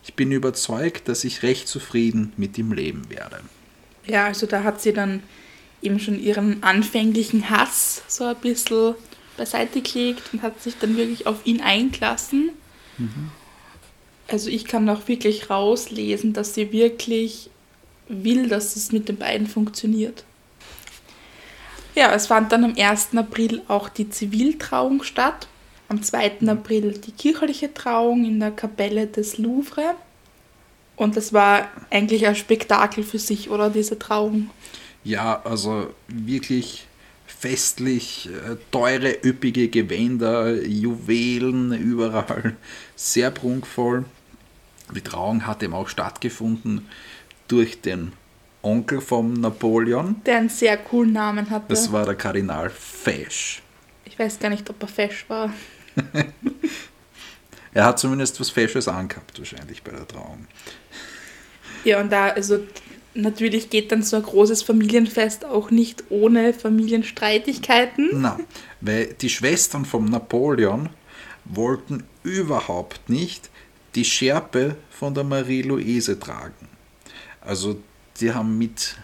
Ich 0.03 0.15
bin 0.15 0.31
überzeugt, 0.31 1.07
dass 1.07 1.23
ich 1.23 1.43
recht 1.43 1.67
zufrieden 1.67 2.33
mit 2.37 2.57
ihm 2.57 2.71
leben 2.71 3.09
werde. 3.09 3.41
Ja, 4.07 4.25
also 4.25 4.47
da 4.47 4.63
hat 4.63 4.81
sie 4.81 4.93
dann 4.93 5.21
eben 5.81 5.99
schon 5.99 6.19
ihren 6.19 6.63
anfänglichen 6.63 7.49
Hass 7.49 8.01
so 8.07 8.23
ein 8.23 8.35
bisschen 8.37 8.95
beiseite 9.37 9.81
gelegt 9.81 10.33
und 10.33 10.41
hat 10.41 10.61
sich 10.61 10.75
dann 10.79 10.97
wirklich 10.97 11.27
auf 11.27 11.45
ihn 11.45 11.61
eingelassen. 11.61 12.49
Mhm. 12.97 13.31
Also 14.27 14.49
ich 14.49 14.65
kann 14.65 14.89
auch 14.89 15.07
wirklich 15.07 15.49
rauslesen, 15.49 16.33
dass 16.33 16.53
sie 16.53 16.71
wirklich 16.71 17.48
will, 18.09 18.49
dass 18.49 18.75
es 18.75 18.91
mit 18.91 19.07
den 19.07 19.17
beiden 19.17 19.47
funktioniert. 19.47 20.25
Ja, 21.95 22.13
es 22.13 22.27
fand 22.27 22.51
dann 22.51 22.63
am 22.63 22.75
1. 22.77 23.09
April 23.15 23.61
auch 23.67 23.89
die 23.89 24.09
Ziviltrauung 24.09 25.03
statt, 25.03 25.47
am 25.87 26.03
2. 26.03 26.47
April 26.47 26.93
die 26.93 27.11
kirchliche 27.11 27.73
Trauung 27.73 28.25
in 28.25 28.39
der 28.39 28.51
Kapelle 28.51 29.07
des 29.07 29.37
Louvre. 29.37 29.95
Und 30.95 31.17
das 31.17 31.33
war 31.33 31.69
eigentlich 31.89 32.27
ein 32.27 32.35
Spektakel 32.35 33.03
für 33.03 33.19
sich, 33.19 33.49
oder 33.49 33.69
diese 33.69 33.97
Trauung? 33.97 34.49
Ja, 35.03 35.41
also 35.43 35.87
wirklich 36.07 36.85
festlich, 37.25 38.27
äh, 38.27 38.57
teure, 38.69 39.15
üppige 39.23 39.69
Gewänder, 39.69 40.61
Juwelen 40.61 41.71
überall, 41.71 42.55
sehr 42.95 43.31
prunkvoll. 43.31 44.03
Die 44.93 45.01
Trauung 45.01 45.45
hat 45.45 45.63
eben 45.63 45.73
auch 45.73 45.87
stattgefunden 45.87 46.87
durch 47.49 47.81
den 47.81 48.13
Onkel 48.61 49.01
vom 49.01 49.33
Napoleon. 49.33 50.21
Der 50.25 50.37
einen 50.37 50.49
sehr 50.49 50.77
coolen 50.77 51.13
Namen 51.13 51.49
hatte. 51.49 51.65
Das 51.69 51.91
war 51.91 52.05
der 52.05 52.15
Kardinal 52.15 52.69
Fesch. 52.69 53.61
Ich 54.05 54.17
weiß 54.17 54.39
gar 54.39 54.49
nicht, 54.49 54.69
ob 54.69 54.81
er 54.81 54.87
Fesch 54.87 55.25
war. 55.29 55.53
er 57.73 57.85
hat 57.85 57.99
zumindest 57.99 58.39
was 58.39 58.49
Fesches 58.49 58.87
angehabt, 58.87 59.37
wahrscheinlich 59.37 59.83
bei 59.83 59.91
der 59.91 60.07
Trauung. 60.07 60.47
Ja, 61.85 62.01
und 62.01 62.11
da, 62.11 62.29
also 62.29 62.59
natürlich 63.13 63.69
geht 63.69 63.91
dann 63.91 64.03
so 64.03 64.17
ein 64.17 64.23
großes 64.23 64.63
Familienfest 64.63 65.45
auch 65.45 65.71
nicht 65.71 66.03
ohne 66.09 66.53
Familienstreitigkeiten. 66.53 68.09
Na, 68.13 68.39
weil 68.81 69.13
die 69.13 69.29
Schwestern 69.29 69.85
vom 69.85 70.05
Napoleon 70.05 70.89
wollten 71.45 72.03
überhaupt 72.23 73.09
nicht 73.09 73.49
die 73.95 74.05
Schärpe 74.05 74.75
von 74.89 75.13
der 75.13 75.23
Marie-Louise 75.23 76.19
tragen. 76.19 76.67
Also 77.41 77.77
die 78.19 78.33
haben 78.33 78.57
mit 78.57 78.95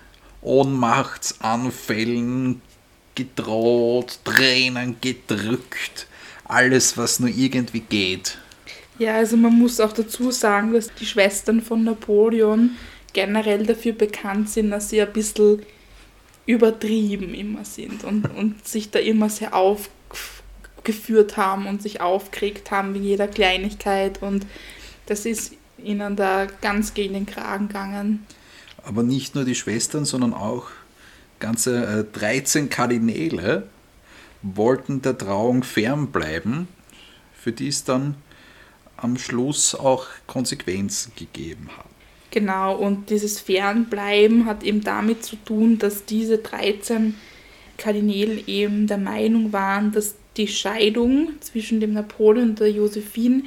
Ohnmachtsanfällen 0.41 2.61
gedroht, 3.15 4.19
Tränen 4.23 4.97
gedrückt, 5.01 6.07
alles, 6.43 6.97
was 6.97 7.19
nur 7.19 7.29
irgendwie 7.29 7.81
geht. 7.81 8.37
Ja, 8.99 9.15
also 9.15 9.35
man 9.37 9.57
muss 9.57 9.79
auch 9.79 9.93
dazu 9.93 10.31
sagen, 10.31 10.73
dass 10.73 10.93
die 10.93 11.05
Schwestern 11.05 11.61
von 11.61 11.83
Napoleon 11.83 12.71
generell 13.13 13.65
dafür 13.65 13.93
bekannt 13.93 14.49
sind, 14.49 14.71
dass 14.71 14.89
sie 14.89 15.01
ein 15.01 15.11
bisschen 15.11 15.61
übertrieben 16.45 17.33
immer 17.33 17.65
sind 17.65 18.03
und, 18.03 18.25
und 18.35 18.67
sich 18.67 18.91
da 18.91 18.99
immer 18.99 19.29
sehr 19.29 19.55
aufgeführt 19.55 21.37
haben 21.37 21.65
und 21.65 21.81
sich 21.81 22.01
aufgeregt 22.01 22.71
haben 22.71 22.93
wegen 22.93 23.05
jeder 23.05 23.27
Kleinigkeit 23.27 24.21
und 24.21 24.45
das 25.07 25.25
ist 25.25 25.53
ihnen 25.77 26.15
da 26.15 26.47
ganz 26.61 26.93
gegen 26.93 27.13
den 27.13 27.25
Kragen 27.25 27.67
gegangen. 27.67 28.25
Aber 28.83 29.03
nicht 29.03 29.35
nur 29.35 29.45
die 29.45 29.55
Schwestern, 29.55 30.05
sondern 30.05 30.33
auch 30.33 30.67
ganze 31.39 32.05
äh, 32.13 32.17
13 32.17 32.69
Kardinäle 32.69 33.67
wollten 34.41 35.01
der 35.01 35.17
Trauung 35.17 35.63
fernbleiben, 35.63 36.67
für 37.33 37.51
die 37.51 37.67
es 37.67 37.83
dann 37.83 38.15
am 38.97 39.17
Schluss 39.17 39.75
auch 39.75 40.05
Konsequenzen 40.27 41.11
gegeben 41.15 41.69
hat. 41.75 41.85
Genau, 42.31 42.75
und 42.75 43.09
dieses 43.09 43.39
Fernbleiben 43.39 44.45
hat 44.45 44.63
eben 44.63 44.81
damit 44.83 45.23
zu 45.23 45.35
tun, 45.37 45.77
dass 45.77 46.05
diese 46.05 46.37
13 46.37 47.15
Kardinäle 47.77 48.41
eben 48.47 48.87
der 48.87 48.97
Meinung 48.97 49.53
waren, 49.53 49.91
dass 49.91 50.15
die 50.37 50.47
Scheidung 50.47 51.29
zwischen 51.39 51.79
dem 51.79 51.93
Napoleon 51.93 52.49
und 52.49 52.59
der 52.59 52.71
Josephine 52.71 53.43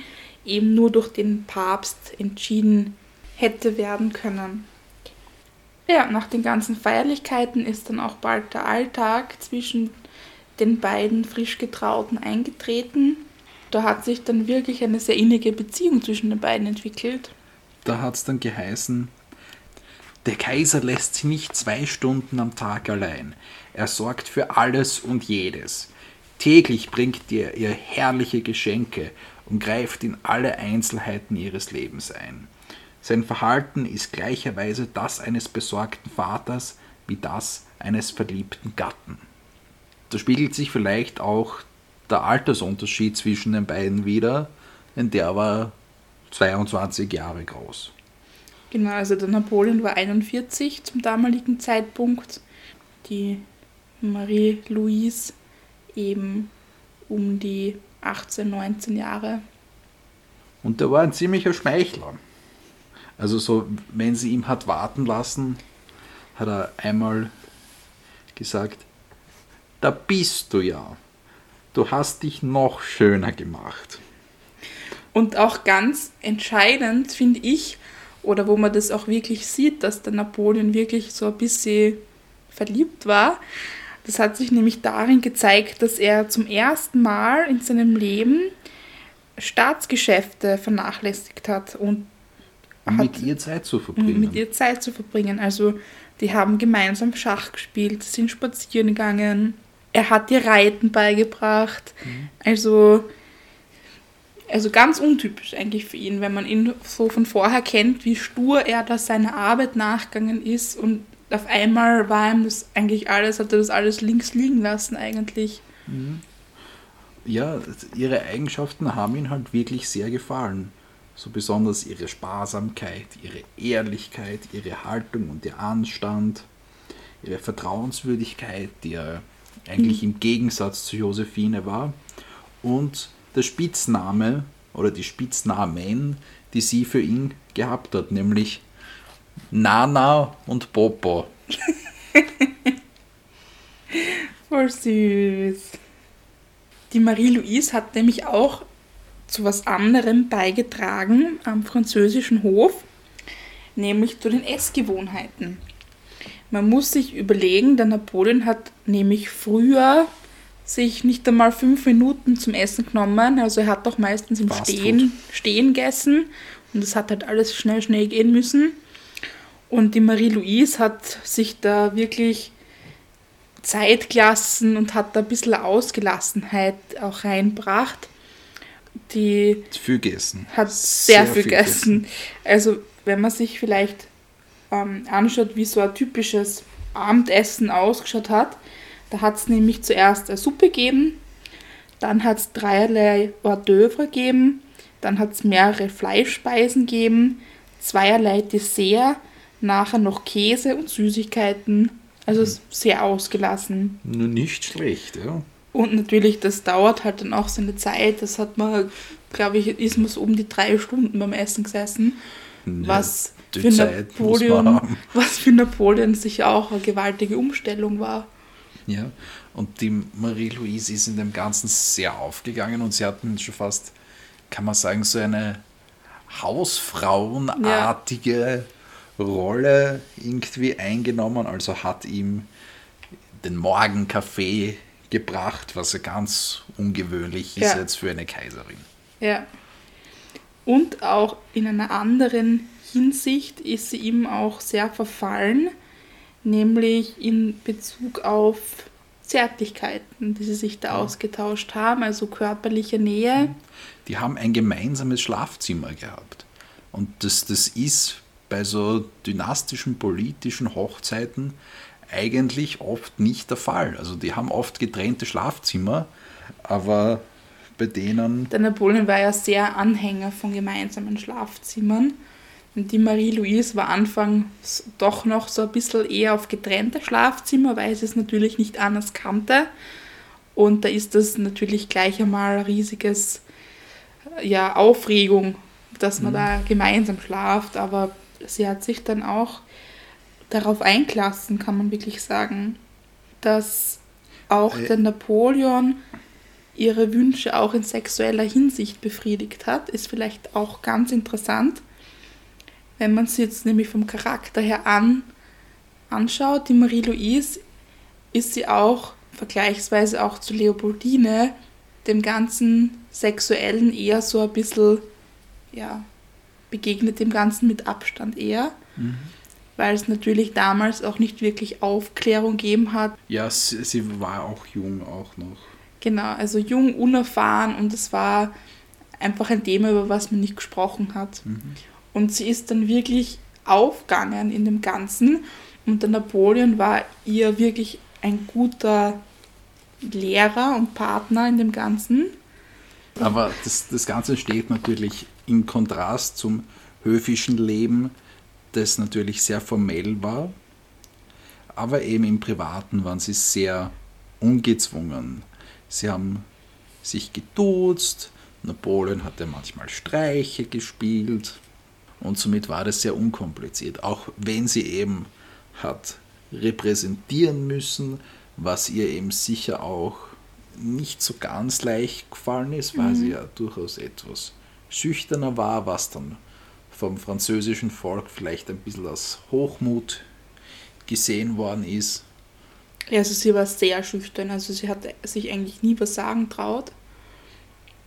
eben 0.49 0.75
nur 0.75 0.91
durch 0.91 1.09
den 1.09 1.45
Papst 1.45 2.15
entschieden 2.19 2.97
hätte 3.37 3.77
werden 3.77 4.13
können. 4.13 4.65
Ja, 5.89 6.11
nach 6.11 6.27
den 6.27 6.43
ganzen 6.43 6.77
Feierlichkeiten 6.77 7.65
ist 7.65 7.89
dann 7.89 8.01
auch 8.01 8.15
bald 8.17 8.53
der 8.53 8.67
Alltag 8.67 9.43
zwischen 9.43 9.91
den 10.61 10.81
beiden 10.81 11.25
frisch 11.25 11.59
Getrauten 11.59 12.19
eingetreten 12.19 13.17
da 13.71 13.83
hat 13.83 14.05
sich 14.05 14.25
dann 14.25 14.49
wirklich 14.49 14.83
eine 14.83 15.01
sehr 15.01 15.17
innige 15.17 15.53
Beziehung 15.53 16.03
zwischen 16.03 16.31
den 16.31 16.41
beiden 16.41 16.67
entwickelt. 16.67 17.31
Da 17.85 18.01
hat 18.01 18.15
es 18.15 18.25
dann 18.25 18.41
geheißen, 18.41 19.09
der 20.27 20.37
Kaiser 20.37 20.81
lässt 20.83 21.15
sie 21.17 21.27
nicht 21.27 21.55
zwei 21.55 21.87
Stunden 21.87 22.41
am 22.41 22.55
Tag 22.55 22.89
allein. 22.91 23.35
Er 23.73 23.87
sorgt 23.87 24.29
für 24.29 24.57
alles 24.57 25.01
und 25.01 25.25
jedes. 25.25 25.89
Täglich 26.39 26.91
bringt 26.91 27.31
er 27.33 27.57
ihr 27.57 27.71
herrliche 27.71 28.43
Geschenke 28.43 29.11
und 29.49 29.61
greift 29.61 30.05
in 30.05 30.17
alle 30.23 30.59
Einzelheiten 30.59 31.37
ihres 31.37 31.71
Lebens 31.71 32.11
ein. 32.13 32.49
Sein 33.01 33.25
Verhalten 33.25 33.87
ist 33.87 34.13
gleicherweise 34.13 34.87
das 34.93 35.21
eines 35.21 35.49
besorgten 35.49 36.11
Vaters 36.11 36.79
wie 37.07 37.17
das 37.17 37.65
eines 37.79 38.11
verliebten 38.11 38.75
Gatten. 38.77 39.19
Da 40.11 40.19
spiegelt 40.19 40.55
sich 40.55 40.71
vielleicht 40.71 41.21
auch 41.21 41.61
der 42.11 42.23
Altersunterschied 42.23 43.17
zwischen 43.17 43.53
den 43.53 43.67
beiden 43.67 44.05
wieder, 44.05 44.49
denn 44.97 45.11
der 45.11 45.35
war 45.37 45.73
22 46.31 47.13
Jahre 47.13 47.45
groß. 47.45 47.93
Genau, 48.71 48.91
also 48.91 49.17
der 49.17 49.29
Napoleon 49.29 49.83
war 49.83 49.97
41 49.97 50.85
zum 50.85 51.01
damaligen 51.01 51.59
Zeitpunkt, 51.61 52.41
die 53.09 53.41
Marie-Louise 54.03 55.33
eben 55.97 56.51
um 57.09 57.39
die 57.39 57.77
18, 58.01 58.49
19 58.51 58.97
Jahre. 58.97 59.41
Und 60.63 60.81
der 60.81 60.91
war 60.91 61.03
ein 61.03 61.13
ziemlicher 61.13 61.53
Schmeichler. 61.53 62.15
Also 63.17 63.39
so, 63.39 63.69
wenn 63.93 64.15
sie 64.15 64.31
ihm 64.31 64.49
hat 64.49 64.67
warten 64.67 65.07
lassen, 65.07 65.57
hat 66.37 66.49
er 66.49 66.73
einmal 66.77 67.31
gesagt, 68.35 68.79
da 69.81 69.91
bist 69.91 70.53
du 70.53 70.61
ja 70.61 70.97
du 71.79 71.93
hast 71.93 72.25
dich 72.25 72.43
noch 72.43 72.83
schöner 72.83 73.31
gemacht. 73.31 74.01
Und 75.13 75.37
auch 75.37 75.63
ganz 75.63 76.11
entscheidend 76.21 77.13
finde 77.13 77.39
ich, 77.41 77.79
oder 78.25 78.49
wo 78.49 78.57
man 78.57 78.73
das 78.73 78.91
auch 78.91 79.07
wirklich 79.07 79.47
sieht, 79.47 79.85
dass 79.85 80.03
der 80.03 80.13
Napoleon 80.13 80.75
wirklich 80.75 81.13
so 81.13 81.27
ein 81.27 81.39
bisschen 81.39 81.97
verliebt 82.51 83.07
war, 83.07 83.39
das 84.09 84.19
hat 84.19 84.39
sich 84.39 84.51
nämlich 84.51 84.81
darin 84.81 85.21
gezeigt, 85.21 85.83
dass 85.83 85.99
er 85.99 86.31
zum 86.31 86.47
ersten 86.47 87.03
Mal 87.03 87.45
in 87.51 87.61
seinem 87.61 87.95
Leben 87.95 88.41
Staatsgeschäfte 89.37 90.57
vernachlässigt 90.57 91.47
hat 91.47 91.77
und 91.77 92.07
mit 92.91 93.21
ihr 93.21 93.37
Zeit 93.37 93.67
zu 93.67 93.79
verbringen. 93.79 94.19
Mit 94.19 94.35
ihr 94.35 94.51
Zeit 94.51 94.83
zu 94.83 94.93
verbringen. 94.93 95.39
Also 95.39 95.79
die 96.23 96.33
haben 96.33 96.57
gemeinsam 96.57 97.15
Schach 97.15 97.53
gespielt, 97.53 98.03
sind 98.03 98.31
spazieren 98.31 98.89
gegangen, 98.89 99.53
er 99.93 100.09
hat 100.09 100.31
dir 100.31 100.47
Reiten 100.47 100.91
beigebracht. 100.91 101.93
Mhm. 102.03 102.29
Also, 102.43 103.05
also 104.51 104.71
ganz 104.71 105.01
untypisch 105.01 105.53
eigentlich 105.53 105.85
für 105.85 105.99
ihn, 105.99 106.23
wenn 106.23 106.33
man 106.33 106.47
ihn 106.47 106.73
so 106.83 107.11
von 107.11 107.27
vorher 107.27 107.61
kennt, 107.61 108.07
wie 108.07 108.17
stur 108.17 108.65
er 108.65 108.85
da 108.85 108.97
seiner 108.97 109.35
Arbeit 109.35 109.77
nachgegangen 109.77 110.43
ist 110.43 110.79
und 110.79 111.05
auf 111.31 111.47
einmal 111.47 112.09
war 112.09 112.33
ihm 112.33 112.45
das 112.45 112.67
eigentlich 112.75 113.11
alles, 113.11 113.39
hat 113.39 113.53
er 113.53 113.59
das 113.59 113.71
alles 113.71 114.01
links 114.01 114.35
liegen 114.35 114.63
lassen 114.63 114.97
eigentlich. 114.97 115.61
Mhm. 115.87 116.21
Ja, 117.25 117.61
ihre 117.95 118.23
Eigenschaften 118.23 118.95
haben 118.95 119.17
ihm 119.17 119.29
halt 119.29 119.53
wirklich 119.53 119.89
sehr 119.89 120.11
gefallen. 120.11 120.73
So 121.15 121.31
besonders 121.31 121.85
ihre 121.85 122.09
Sparsamkeit, 122.09 123.07
ihre 123.23 123.43
Ehrlichkeit, 123.57 124.41
ihre 124.53 124.85
Haltung 124.85 125.29
und 125.29 125.45
ihr 125.45 125.59
Anstand, 125.59 126.45
ihre 127.23 127.39
Vertrauenswürdigkeit, 127.39 128.71
ihr 128.85 129.21
eigentlich 129.69 130.03
im 130.03 130.21
Gegensatz 130.21 130.87
zu 130.87 130.97
Josephine 130.97 131.67
war. 131.67 131.93
Und 132.63 133.11
der 133.35 133.43
Spitzname 133.43 134.45
oder 134.73 134.91
die 134.91 135.05
Spitznamen, 135.05 136.17
die 136.55 136.61
sie 136.61 136.85
für 136.85 137.01
ihn 137.01 137.35
gehabt 137.53 137.95
hat, 137.95 138.11
nämlich 138.11 138.63
Nana 139.51 140.37
und 140.47 140.73
Popo. 140.73 141.27
Voll 144.49 144.71
süß. 144.71 145.71
Die 146.93 147.01
Marie-Louise 147.01 147.73
hat 147.73 147.95
nämlich 147.95 148.27
auch 148.27 148.63
zu 149.27 149.45
was 149.45 149.67
anderem 149.67 150.29
beigetragen 150.29 151.39
am 151.45 151.63
französischen 151.63 152.43
Hof, 152.43 152.83
nämlich 153.77 154.21
zu 154.21 154.31
den 154.31 154.43
Essgewohnheiten. 154.43 155.59
Man 156.51 156.69
muss 156.69 156.93
sich 156.93 157.15
überlegen, 157.15 157.77
der 157.77 157.87
Napoleon 157.87 158.47
hat 158.47 158.73
nämlich 158.87 159.29
früher 159.29 160.07
sich 160.65 161.05
nicht 161.05 161.29
einmal 161.29 161.53
fünf 161.53 161.85
Minuten 161.87 162.37
zum 162.37 162.55
Essen 162.55 162.87
genommen. 162.87 163.39
Also 163.39 163.61
er 163.61 163.67
hat 163.69 163.87
doch 163.87 163.99
meistens 163.99 164.41
im 164.41 164.51
Stehen, 164.53 165.13
Stehen 165.31 165.75
gegessen 165.75 166.27
und 166.73 166.83
das 166.83 166.97
hat 166.97 167.11
halt 167.11 167.25
alles 167.25 167.55
schnell, 167.55 167.83
schnell 167.83 168.07
gehen 168.07 168.33
müssen. 168.33 168.73
Und 169.71 169.95
die 169.95 170.01
Marie-Louise 170.01 170.79
hat 170.79 171.05
sich 171.25 171.61
da 171.61 171.95
wirklich 171.95 172.53
Zeit 173.63 174.09
gelassen 174.09 174.77
und 174.77 174.95
hat 174.95 175.15
da 175.15 175.21
ein 175.21 175.27
bisschen 175.27 175.55
Ausgelassenheit 175.55 176.77
auch 177.01 177.25
reinbracht. 177.25 178.09
Die 179.13 179.63
viel 179.71 179.99
gegessen. 179.99 180.47
Hat 180.57 180.71
sehr, 180.73 181.25
sehr 181.25 181.27
viel, 181.27 181.43
viel 181.43 181.51
gegessen. 181.51 182.03
gegessen. 182.03 182.15
Also 182.45 182.79
wenn 183.05 183.21
man 183.21 183.31
sich 183.31 183.59
vielleicht 183.59 184.07
ähm, 184.71 185.05
anschaut, 185.11 185.55
wie 185.55 185.65
so 185.65 185.81
ein 185.81 185.95
typisches 185.95 186.63
Abendessen 186.95 187.71
ausgeschaut 187.71 188.31
hat, 188.31 188.57
da 189.11 189.21
hat 189.21 189.37
es 189.37 189.49
nämlich 189.49 189.83
zuerst 189.83 190.29
eine 190.29 190.37
Suppe 190.37 190.67
gegeben, 190.67 191.19
dann 192.01 192.25
hat 192.25 192.39
es 192.39 192.53
dreierlei 192.53 193.33
Hors 193.43 193.67
d'oeuvre 193.67 194.05
gegeben, 194.05 194.63
dann 195.01 195.19
hat 195.19 195.33
es 195.33 195.45
mehrere 195.45 195.89
Fleischspeisen 195.89 196.87
gegeben, 196.87 197.41
zweierlei 197.81 198.43
Dessert, 198.43 199.17
nachher 199.61 199.99
noch 199.99 200.25
Käse 200.25 200.77
und 200.77 200.89
Süßigkeiten. 200.89 201.91
Also 202.27 202.43
mhm. 202.43 202.59
sehr 202.71 203.05
ausgelassen. 203.05 204.01
Nur 204.05 204.29
nicht 204.29 204.65
schlecht, 204.65 205.17
ja. 205.17 205.43
Und 205.73 205.95
natürlich, 205.95 206.41
das 206.41 206.63
dauert 206.63 207.05
halt 207.05 207.21
dann 207.21 207.33
auch 207.33 207.49
seine 207.49 207.77
Zeit. 207.77 208.21
Das 208.21 208.39
hat 208.39 208.59
man, 208.59 208.91
glaube 209.33 209.59
ich, 209.59 209.69
ist 209.69 209.97
man 209.97 210.09
so 210.09 210.21
um 210.21 210.37
die 210.37 210.49
drei 210.49 210.79
Stunden 210.79 211.19
beim 211.19 211.33
Essen 211.33 211.65
gesessen. 211.65 212.15
Ja, 212.67 212.73
was, 212.89 213.33
für 213.53 213.71
Napoleon, 213.71 214.99
was 215.15 215.39
für 215.39 215.53
Napoleon 215.53 216.15
sicher 216.15 216.49
auch 216.49 216.71
eine 216.71 216.81
gewaltige 216.81 217.39
Umstellung 217.39 218.01
war. 218.01 218.27
Ja, 218.87 219.11
und 219.55 219.81
die 219.81 219.91
Marie-Louise 219.91 220.93
ist 220.93 221.09
in 221.09 221.17
dem 221.17 221.33
Ganzen 221.33 221.69
sehr 221.69 222.19
aufgegangen 222.19 222.83
und 222.83 222.95
sie 222.95 223.05
hatten 223.05 223.39
schon 223.39 223.55
fast, 223.55 223.93
kann 224.51 224.65
man 224.65 224.75
sagen, 224.75 225.05
so 225.05 225.19
eine 225.19 225.61
Hausfrauenartige 226.43 228.65
ja. 228.67 228.78
Rolle 229.19 230.01
irgendwie 230.17 230.79
eingenommen. 230.79 231.47
Also 231.47 231.83
hat 231.83 232.05
ihm 232.05 232.47
den 233.45 233.57
Morgenkaffee 233.57 234.77
gebracht, 235.11 235.77
was 235.77 235.93
ja 235.93 236.01
ganz 236.01 236.63
ungewöhnlich 236.77 237.57
ist 237.57 237.75
ja. 237.75 237.79
jetzt 237.79 237.97
für 237.97 238.11
eine 238.11 238.27
Kaiserin. 238.27 238.77
Ja. 239.21 239.47
Und 240.65 241.03
auch 241.03 241.37
in 241.55 241.67
einer 241.67 241.91
anderen 241.91 242.69
Hinsicht 242.93 243.61
ist 243.61 243.91
sie 243.91 243.97
ihm 243.97 244.27
auch 244.27 244.61
sehr 244.61 244.91
verfallen 244.91 245.71
nämlich 246.49 247.21
in 247.23 247.61
Bezug 247.63 248.21
auf 248.21 248.59
Zärtlichkeiten, 249.23 250.35
die 250.35 250.45
sie 250.45 250.55
sich 250.55 250.81
da 250.81 250.89
ja. 250.89 250.95
ausgetauscht 250.97 251.75
haben, 251.75 252.03
also 252.03 252.27
körperliche 252.27 252.99
Nähe. 252.99 253.55
Die 254.09 254.19
haben 254.19 254.39
ein 254.39 254.53
gemeinsames 254.53 255.21
Schlafzimmer 255.21 255.93
gehabt. 255.93 256.47
Und 256.93 257.11
das, 257.21 257.45
das 257.45 257.69
ist 257.69 258.23
bei 258.49 258.65
so 258.65 259.05
dynastischen 259.27 259.99
politischen 259.99 260.75
Hochzeiten 260.75 261.55
eigentlich 262.11 262.81
oft 262.81 263.21
nicht 263.21 263.51
der 263.51 263.57
Fall. 263.57 263.97
Also 263.99 264.17
die 264.17 264.35
haben 264.35 264.51
oft 264.51 264.79
getrennte 264.79 265.27
Schlafzimmer, 265.27 266.07
aber 266.63 267.21
bei 267.77 267.87
denen. 267.87 268.49
Der 268.49 268.59
Napoleon 268.59 269.07
war 269.07 269.21
ja 269.21 269.33
sehr 269.33 269.77
Anhänger 269.77 270.33
von 270.33 270.53
gemeinsamen 270.53 271.19
Schlafzimmern. 271.19 272.15
Und 272.75 272.93
die 272.93 272.99
Marie-Louise 272.99 273.75
war 273.77 273.89
anfangs 273.89 274.85
doch 274.99 275.25
noch 275.25 275.49
so 275.49 275.63
ein 275.63 275.73
bisschen 275.73 276.09
eher 276.09 276.35
auf 276.35 276.49
getrennte 276.49 277.01
Schlafzimmer, 277.01 277.77
weil 277.77 277.95
sie 277.97 278.05
es 278.05 278.15
natürlich 278.15 278.59
nicht 278.59 278.79
anders 278.79 279.15
kannte. 279.15 279.67
Und 280.55 280.85
da 280.85 280.89
ist 280.89 281.15
das 281.15 281.39
natürlich 281.39 281.89
gleich 281.89 282.21
einmal 282.21 282.61
riesiges 282.61 283.41
ja, 284.43 284.77
Aufregung, 284.77 285.57
dass 285.99 286.21
man 286.21 286.33
mhm. 286.33 286.37
da 286.37 286.61
gemeinsam 286.69 287.21
schlaft. 287.21 287.77
Aber 287.77 288.11
sie 288.47 288.69
hat 288.69 288.85
sich 288.85 289.05
dann 289.05 289.23
auch 289.23 289.61
darauf 290.51 290.83
eingelassen, 290.83 291.59
kann 291.59 291.77
man 291.77 291.91
wirklich 291.91 292.23
sagen, 292.23 292.79
dass 293.41 293.99
auch 294.49 294.77
äh. 294.79 294.87
der 294.87 294.97
Napoleon 294.97 295.97
ihre 296.75 297.13
Wünsche 297.13 297.57
auch 297.57 297.75
in 297.75 297.83
sexueller 297.83 298.45
Hinsicht 298.45 299.01
befriedigt 299.01 299.67
hat, 299.67 299.89
ist 299.89 300.09
vielleicht 300.09 300.55
auch 300.55 300.81
ganz 300.81 301.13
interessant. 301.13 301.83
Wenn 302.99 303.15
man 303.15 303.27
sie 303.27 303.43
jetzt 303.43 303.67
nämlich 303.67 303.89
vom 303.89 304.07
Charakter 304.07 304.61
her 304.61 304.87
an, 304.87 305.23
anschaut, 306.09 306.69
die 306.69 306.75
Marie-Louise, 306.75 307.61
ist 308.33 308.55
sie 308.55 308.67
auch 308.67 309.13
vergleichsweise 309.33 310.23
auch 310.23 310.39
zu 310.39 310.55
Leopoldine 310.55 311.53
dem 312.07 312.23
ganzen 312.23 313.05
Sexuellen 313.11 313.93
eher 313.93 314.23
so 314.23 314.41
ein 314.41 314.53
bisschen, 314.53 314.99
ja, 315.73 316.05
begegnet 316.71 317.21
dem 317.21 317.31
Ganzen 317.31 317.67
mit 317.67 317.87
Abstand 317.87 318.39
eher. 318.39 318.73
Mhm. 318.97 319.17
Weil 319.77 319.95
es 319.95 320.09
natürlich 320.09 320.55
damals 320.55 321.05
auch 321.05 321.19
nicht 321.19 321.41
wirklich 321.41 321.83
Aufklärung 321.83 322.57
gegeben 322.57 322.93
hat. 322.93 323.17
Ja, 323.29 323.49
sie, 323.49 323.85
sie 323.85 324.21
war 324.21 324.45
auch 324.45 324.67
jung 324.67 325.03
auch 325.03 325.37
noch. 325.37 325.57
Genau, 326.01 326.35
also 326.35 326.59
jung, 326.59 326.95
unerfahren 326.95 327.77
und 327.77 327.93
es 327.93 328.13
war 328.13 328.53
einfach 329.21 329.51
ein 329.51 329.65
Thema, 329.65 329.91
über 329.91 330.09
was 330.09 330.31
man 330.31 330.41
nicht 330.41 330.57
gesprochen 330.57 331.15
hat. 331.15 331.43
Mhm. 331.45 331.61
Und 332.13 332.33
sie 332.33 332.49
ist 332.49 332.71
dann 332.71 332.89
wirklich 332.89 333.39
aufgegangen 333.65 334.51
in 334.51 334.65
dem 334.65 334.81
Ganzen. 334.81 335.45
Und 335.87 336.03
der 336.03 336.11
Napoleon 336.11 336.79
war 336.79 337.05
ihr 337.25 337.59
wirklich 337.59 337.99
ein 338.23 338.47
guter 338.47 339.21
Lehrer 340.01 340.77
und 340.77 340.95
Partner 340.95 341.49
in 341.49 341.59
dem 341.59 341.73
Ganzen. 341.73 342.27
Aber 343.21 343.51
das, 343.65 343.89
das 343.89 344.07
Ganze 344.07 344.37
steht 344.37 344.71
natürlich 344.71 345.27
im 345.49 345.67
Kontrast 345.67 346.39
zum 346.39 346.65
höfischen 347.03 347.59
Leben, 347.59 348.11
das 348.73 348.99
natürlich 348.99 349.43
sehr 349.43 349.61
formell 349.61 350.23
war. 350.23 350.53
Aber 351.75 352.03
eben 352.03 352.25
im 352.25 352.41
Privaten 352.41 353.05
waren 353.05 353.21
sie 353.21 353.33
sehr 353.33 353.91
ungezwungen. 354.41 355.43
Sie 355.89 356.11
haben 356.11 356.45
sich 357.03 357.33
geduzt, 357.33 358.31
Napoleon 358.63 359.25
hatte 359.25 359.47
manchmal 359.47 359.89
Streiche 359.89 360.65
gespielt, 360.65 361.55
und 362.21 362.39
somit 362.39 362.69
war 362.69 362.85
das 362.85 363.03
sehr 363.03 363.17
unkompliziert. 363.17 364.03
Auch 364.03 364.29
wenn 364.37 364.67
sie 364.69 364.83
eben 364.83 365.27
hat 365.83 366.17
repräsentieren 366.53 367.67
müssen, 367.67 368.21
was 368.57 368.91
ihr 368.91 369.09
eben 369.09 369.31
sicher 369.31 369.83
auch 369.83 370.19
nicht 370.77 371.23
so 371.23 371.35
ganz 371.39 371.83
leicht 371.83 372.31
gefallen 372.31 372.73
ist, 372.73 372.97
weil 372.97 373.11
mhm. 373.11 373.15
sie 373.15 373.29
ja 373.31 373.45
durchaus 373.55 373.99
etwas 373.99 374.53
schüchterner 374.89 375.57
war, 375.57 375.87
was 375.87 376.11
dann 376.11 376.37
vom 376.91 377.17
französischen 377.17 377.91
Volk 377.91 378.29
vielleicht 378.31 378.71
ein 378.71 378.79
bisschen 378.79 379.07
als 379.07 379.39
Hochmut 379.51 380.23
gesehen 381.07 381.57
worden 381.57 381.85
ist. 381.85 382.25
Ja, 383.09 383.19
also 383.19 383.33
sie 383.33 383.55
war 383.55 383.67
sehr 383.67 384.03
schüchtern, 384.03 384.51
also 384.51 384.73
sie 384.73 384.89
hat 384.89 385.07
sich 385.23 385.51
eigentlich 385.51 385.83
nie 385.83 385.99
was 385.99 386.15
sagen 386.15 386.49
traut 386.49 386.93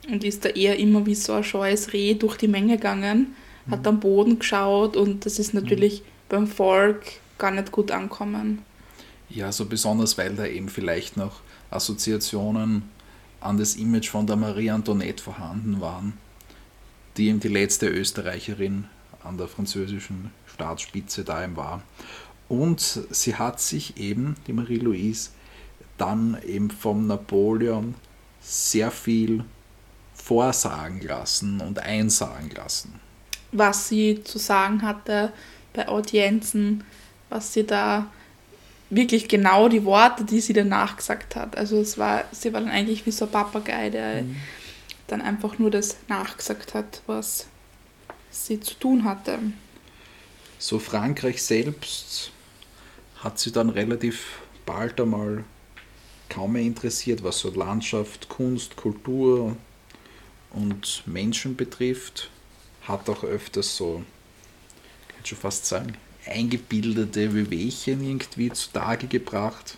und 0.07 0.23
ist 0.23 0.45
da 0.45 0.49
eher 0.49 0.77
immer 0.77 1.05
wie 1.05 1.15
so 1.15 1.34
ein 1.34 1.43
scheues 1.43 1.93
Reh 1.93 2.13
durch 2.13 2.38
die 2.38 2.47
Menge 2.47 2.75
gegangen 2.75 3.36
hat 3.69 3.86
am 3.86 3.99
Boden 3.99 4.39
geschaut 4.39 4.95
und 4.95 5.25
das 5.25 5.39
ist 5.39 5.53
natürlich 5.53 6.01
mhm. 6.01 6.05
beim 6.29 6.47
Volk 6.47 7.03
gar 7.38 7.51
nicht 7.51 7.71
gut 7.71 7.91
ankommen. 7.91 8.59
Ja, 9.29 9.51
so 9.51 9.65
besonders, 9.65 10.17
weil 10.17 10.36
da 10.36 10.45
eben 10.45 10.69
vielleicht 10.69 11.17
noch 11.17 11.41
Assoziationen 11.69 12.84
an 13.39 13.57
das 13.57 13.75
Image 13.75 14.09
von 14.09 14.27
der 14.27 14.36
Marie 14.36 14.71
Antoinette 14.71 15.23
vorhanden 15.23 15.79
waren, 15.79 16.13
die 17.18 17.30
eben 17.30 17.39
die 17.39 17.47
letzte 17.47 17.88
Österreicherin 17.88 18.86
an 19.24 19.38
der 19.38 19.47
französischen 19.47 20.32
Staatsspitze 20.53 21.24
da 21.24 21.43
eben 21.43 21.55
war. 21.55 21.84
Und 22.47 22.82
sie 23.09 23.36
hat 23.36 23.62
sich 23.62 23.97
eben, 23.97 24.36
die 24.47 24.53
Marie-Louise, 24.53 25.30
dann 25.97 26.38
eben 26.45 26.72
vom 26.72 27.07
Napoleon 27.07 27.95
sehr 28.41 28.91
viel 28.91 29.43
vorsagen 30.16 31.01
lassen 31.01 31.62
und 31.62 31.80
einsagen 31.80 32.49
lassen 32.51 32.99
was 33.51 33.89
sie 33.89 34.24
zu 34.24 34.38
sagen 34.38 34.82
hatte 34.82 35.32
bei 35.74 35.88
Audienzen, 35.88 36.84
was 37.30 37.53
sie 37.53 37.66
da 37.66 38.07
wirklich 38.89 39.28
genau 39.28 39.70
die 39.70 39.86
Worte, 39.86 40.26
die 40.26 40.41
sie 40.41 40.53
danach 40.53 40.97
gesagt 40.97 41.36
hat. 41.36 41.57
Also 41.57 41.80
es 41.80 41.97
war, 41.97 42.26
sie 42.32 42.51
war 42.53 42.62
dann 42.62 42.70
eigentlich 42.70 43.05
wie 43.05 43.12
so 43.12 43.26
ein 43.26 43.32
Papagei, 43.32 43.89
der 43.89 44.24
mhm. 44.24 44.36
Dann 45.12 45.22
einfach 45.22 45.59
nur 45.59 45.72
das 45.72 45.97
nachgesagt 46.07 46.74
hat, 46.74 47.01
was 47.05 47.47
sie 48.30 48.59
zu 48.59 48.76
tun 48.76 49.03
hatte. 49.03 49.39
So 50.57 50.80
Frankreich 50.80 51.41
selbst 51.43 52.32
hat 53.18 53.39
sie 53.39 53.51
dann 53.51 53.70
relativ 53.70 54.39
bald 54.66 54.99
einmal 55.01 55.43
kaum 56.30 56.53
mehr 56.53 56.62
interessiert, 56.62 57.24
was 57.24 57.39
so 57.39 57.49
Landschaft, 57.49 58.30
Kunst, 58.30 58.76
Kultur 58.76 59.57
und 60.51 61.03
Menschen 61.05 61.55
betrifft. 61.55 62.30
Hat 62.84 63.09
auch 63.09 63.24
öfters 63.24 63.76
so, 63.76 64.03
ich 65.07 65.16
kann 65.16 65.26
schon 65.26 65.38
fast 65.38 65.66
sagen, 65.66 65.97
eingebildete 66.26 67.34
Wehwehchen 67.34 68.03
irgendwie 68.03 68.51
zutage 68.51 69.07
gebracht. 69.07 69.78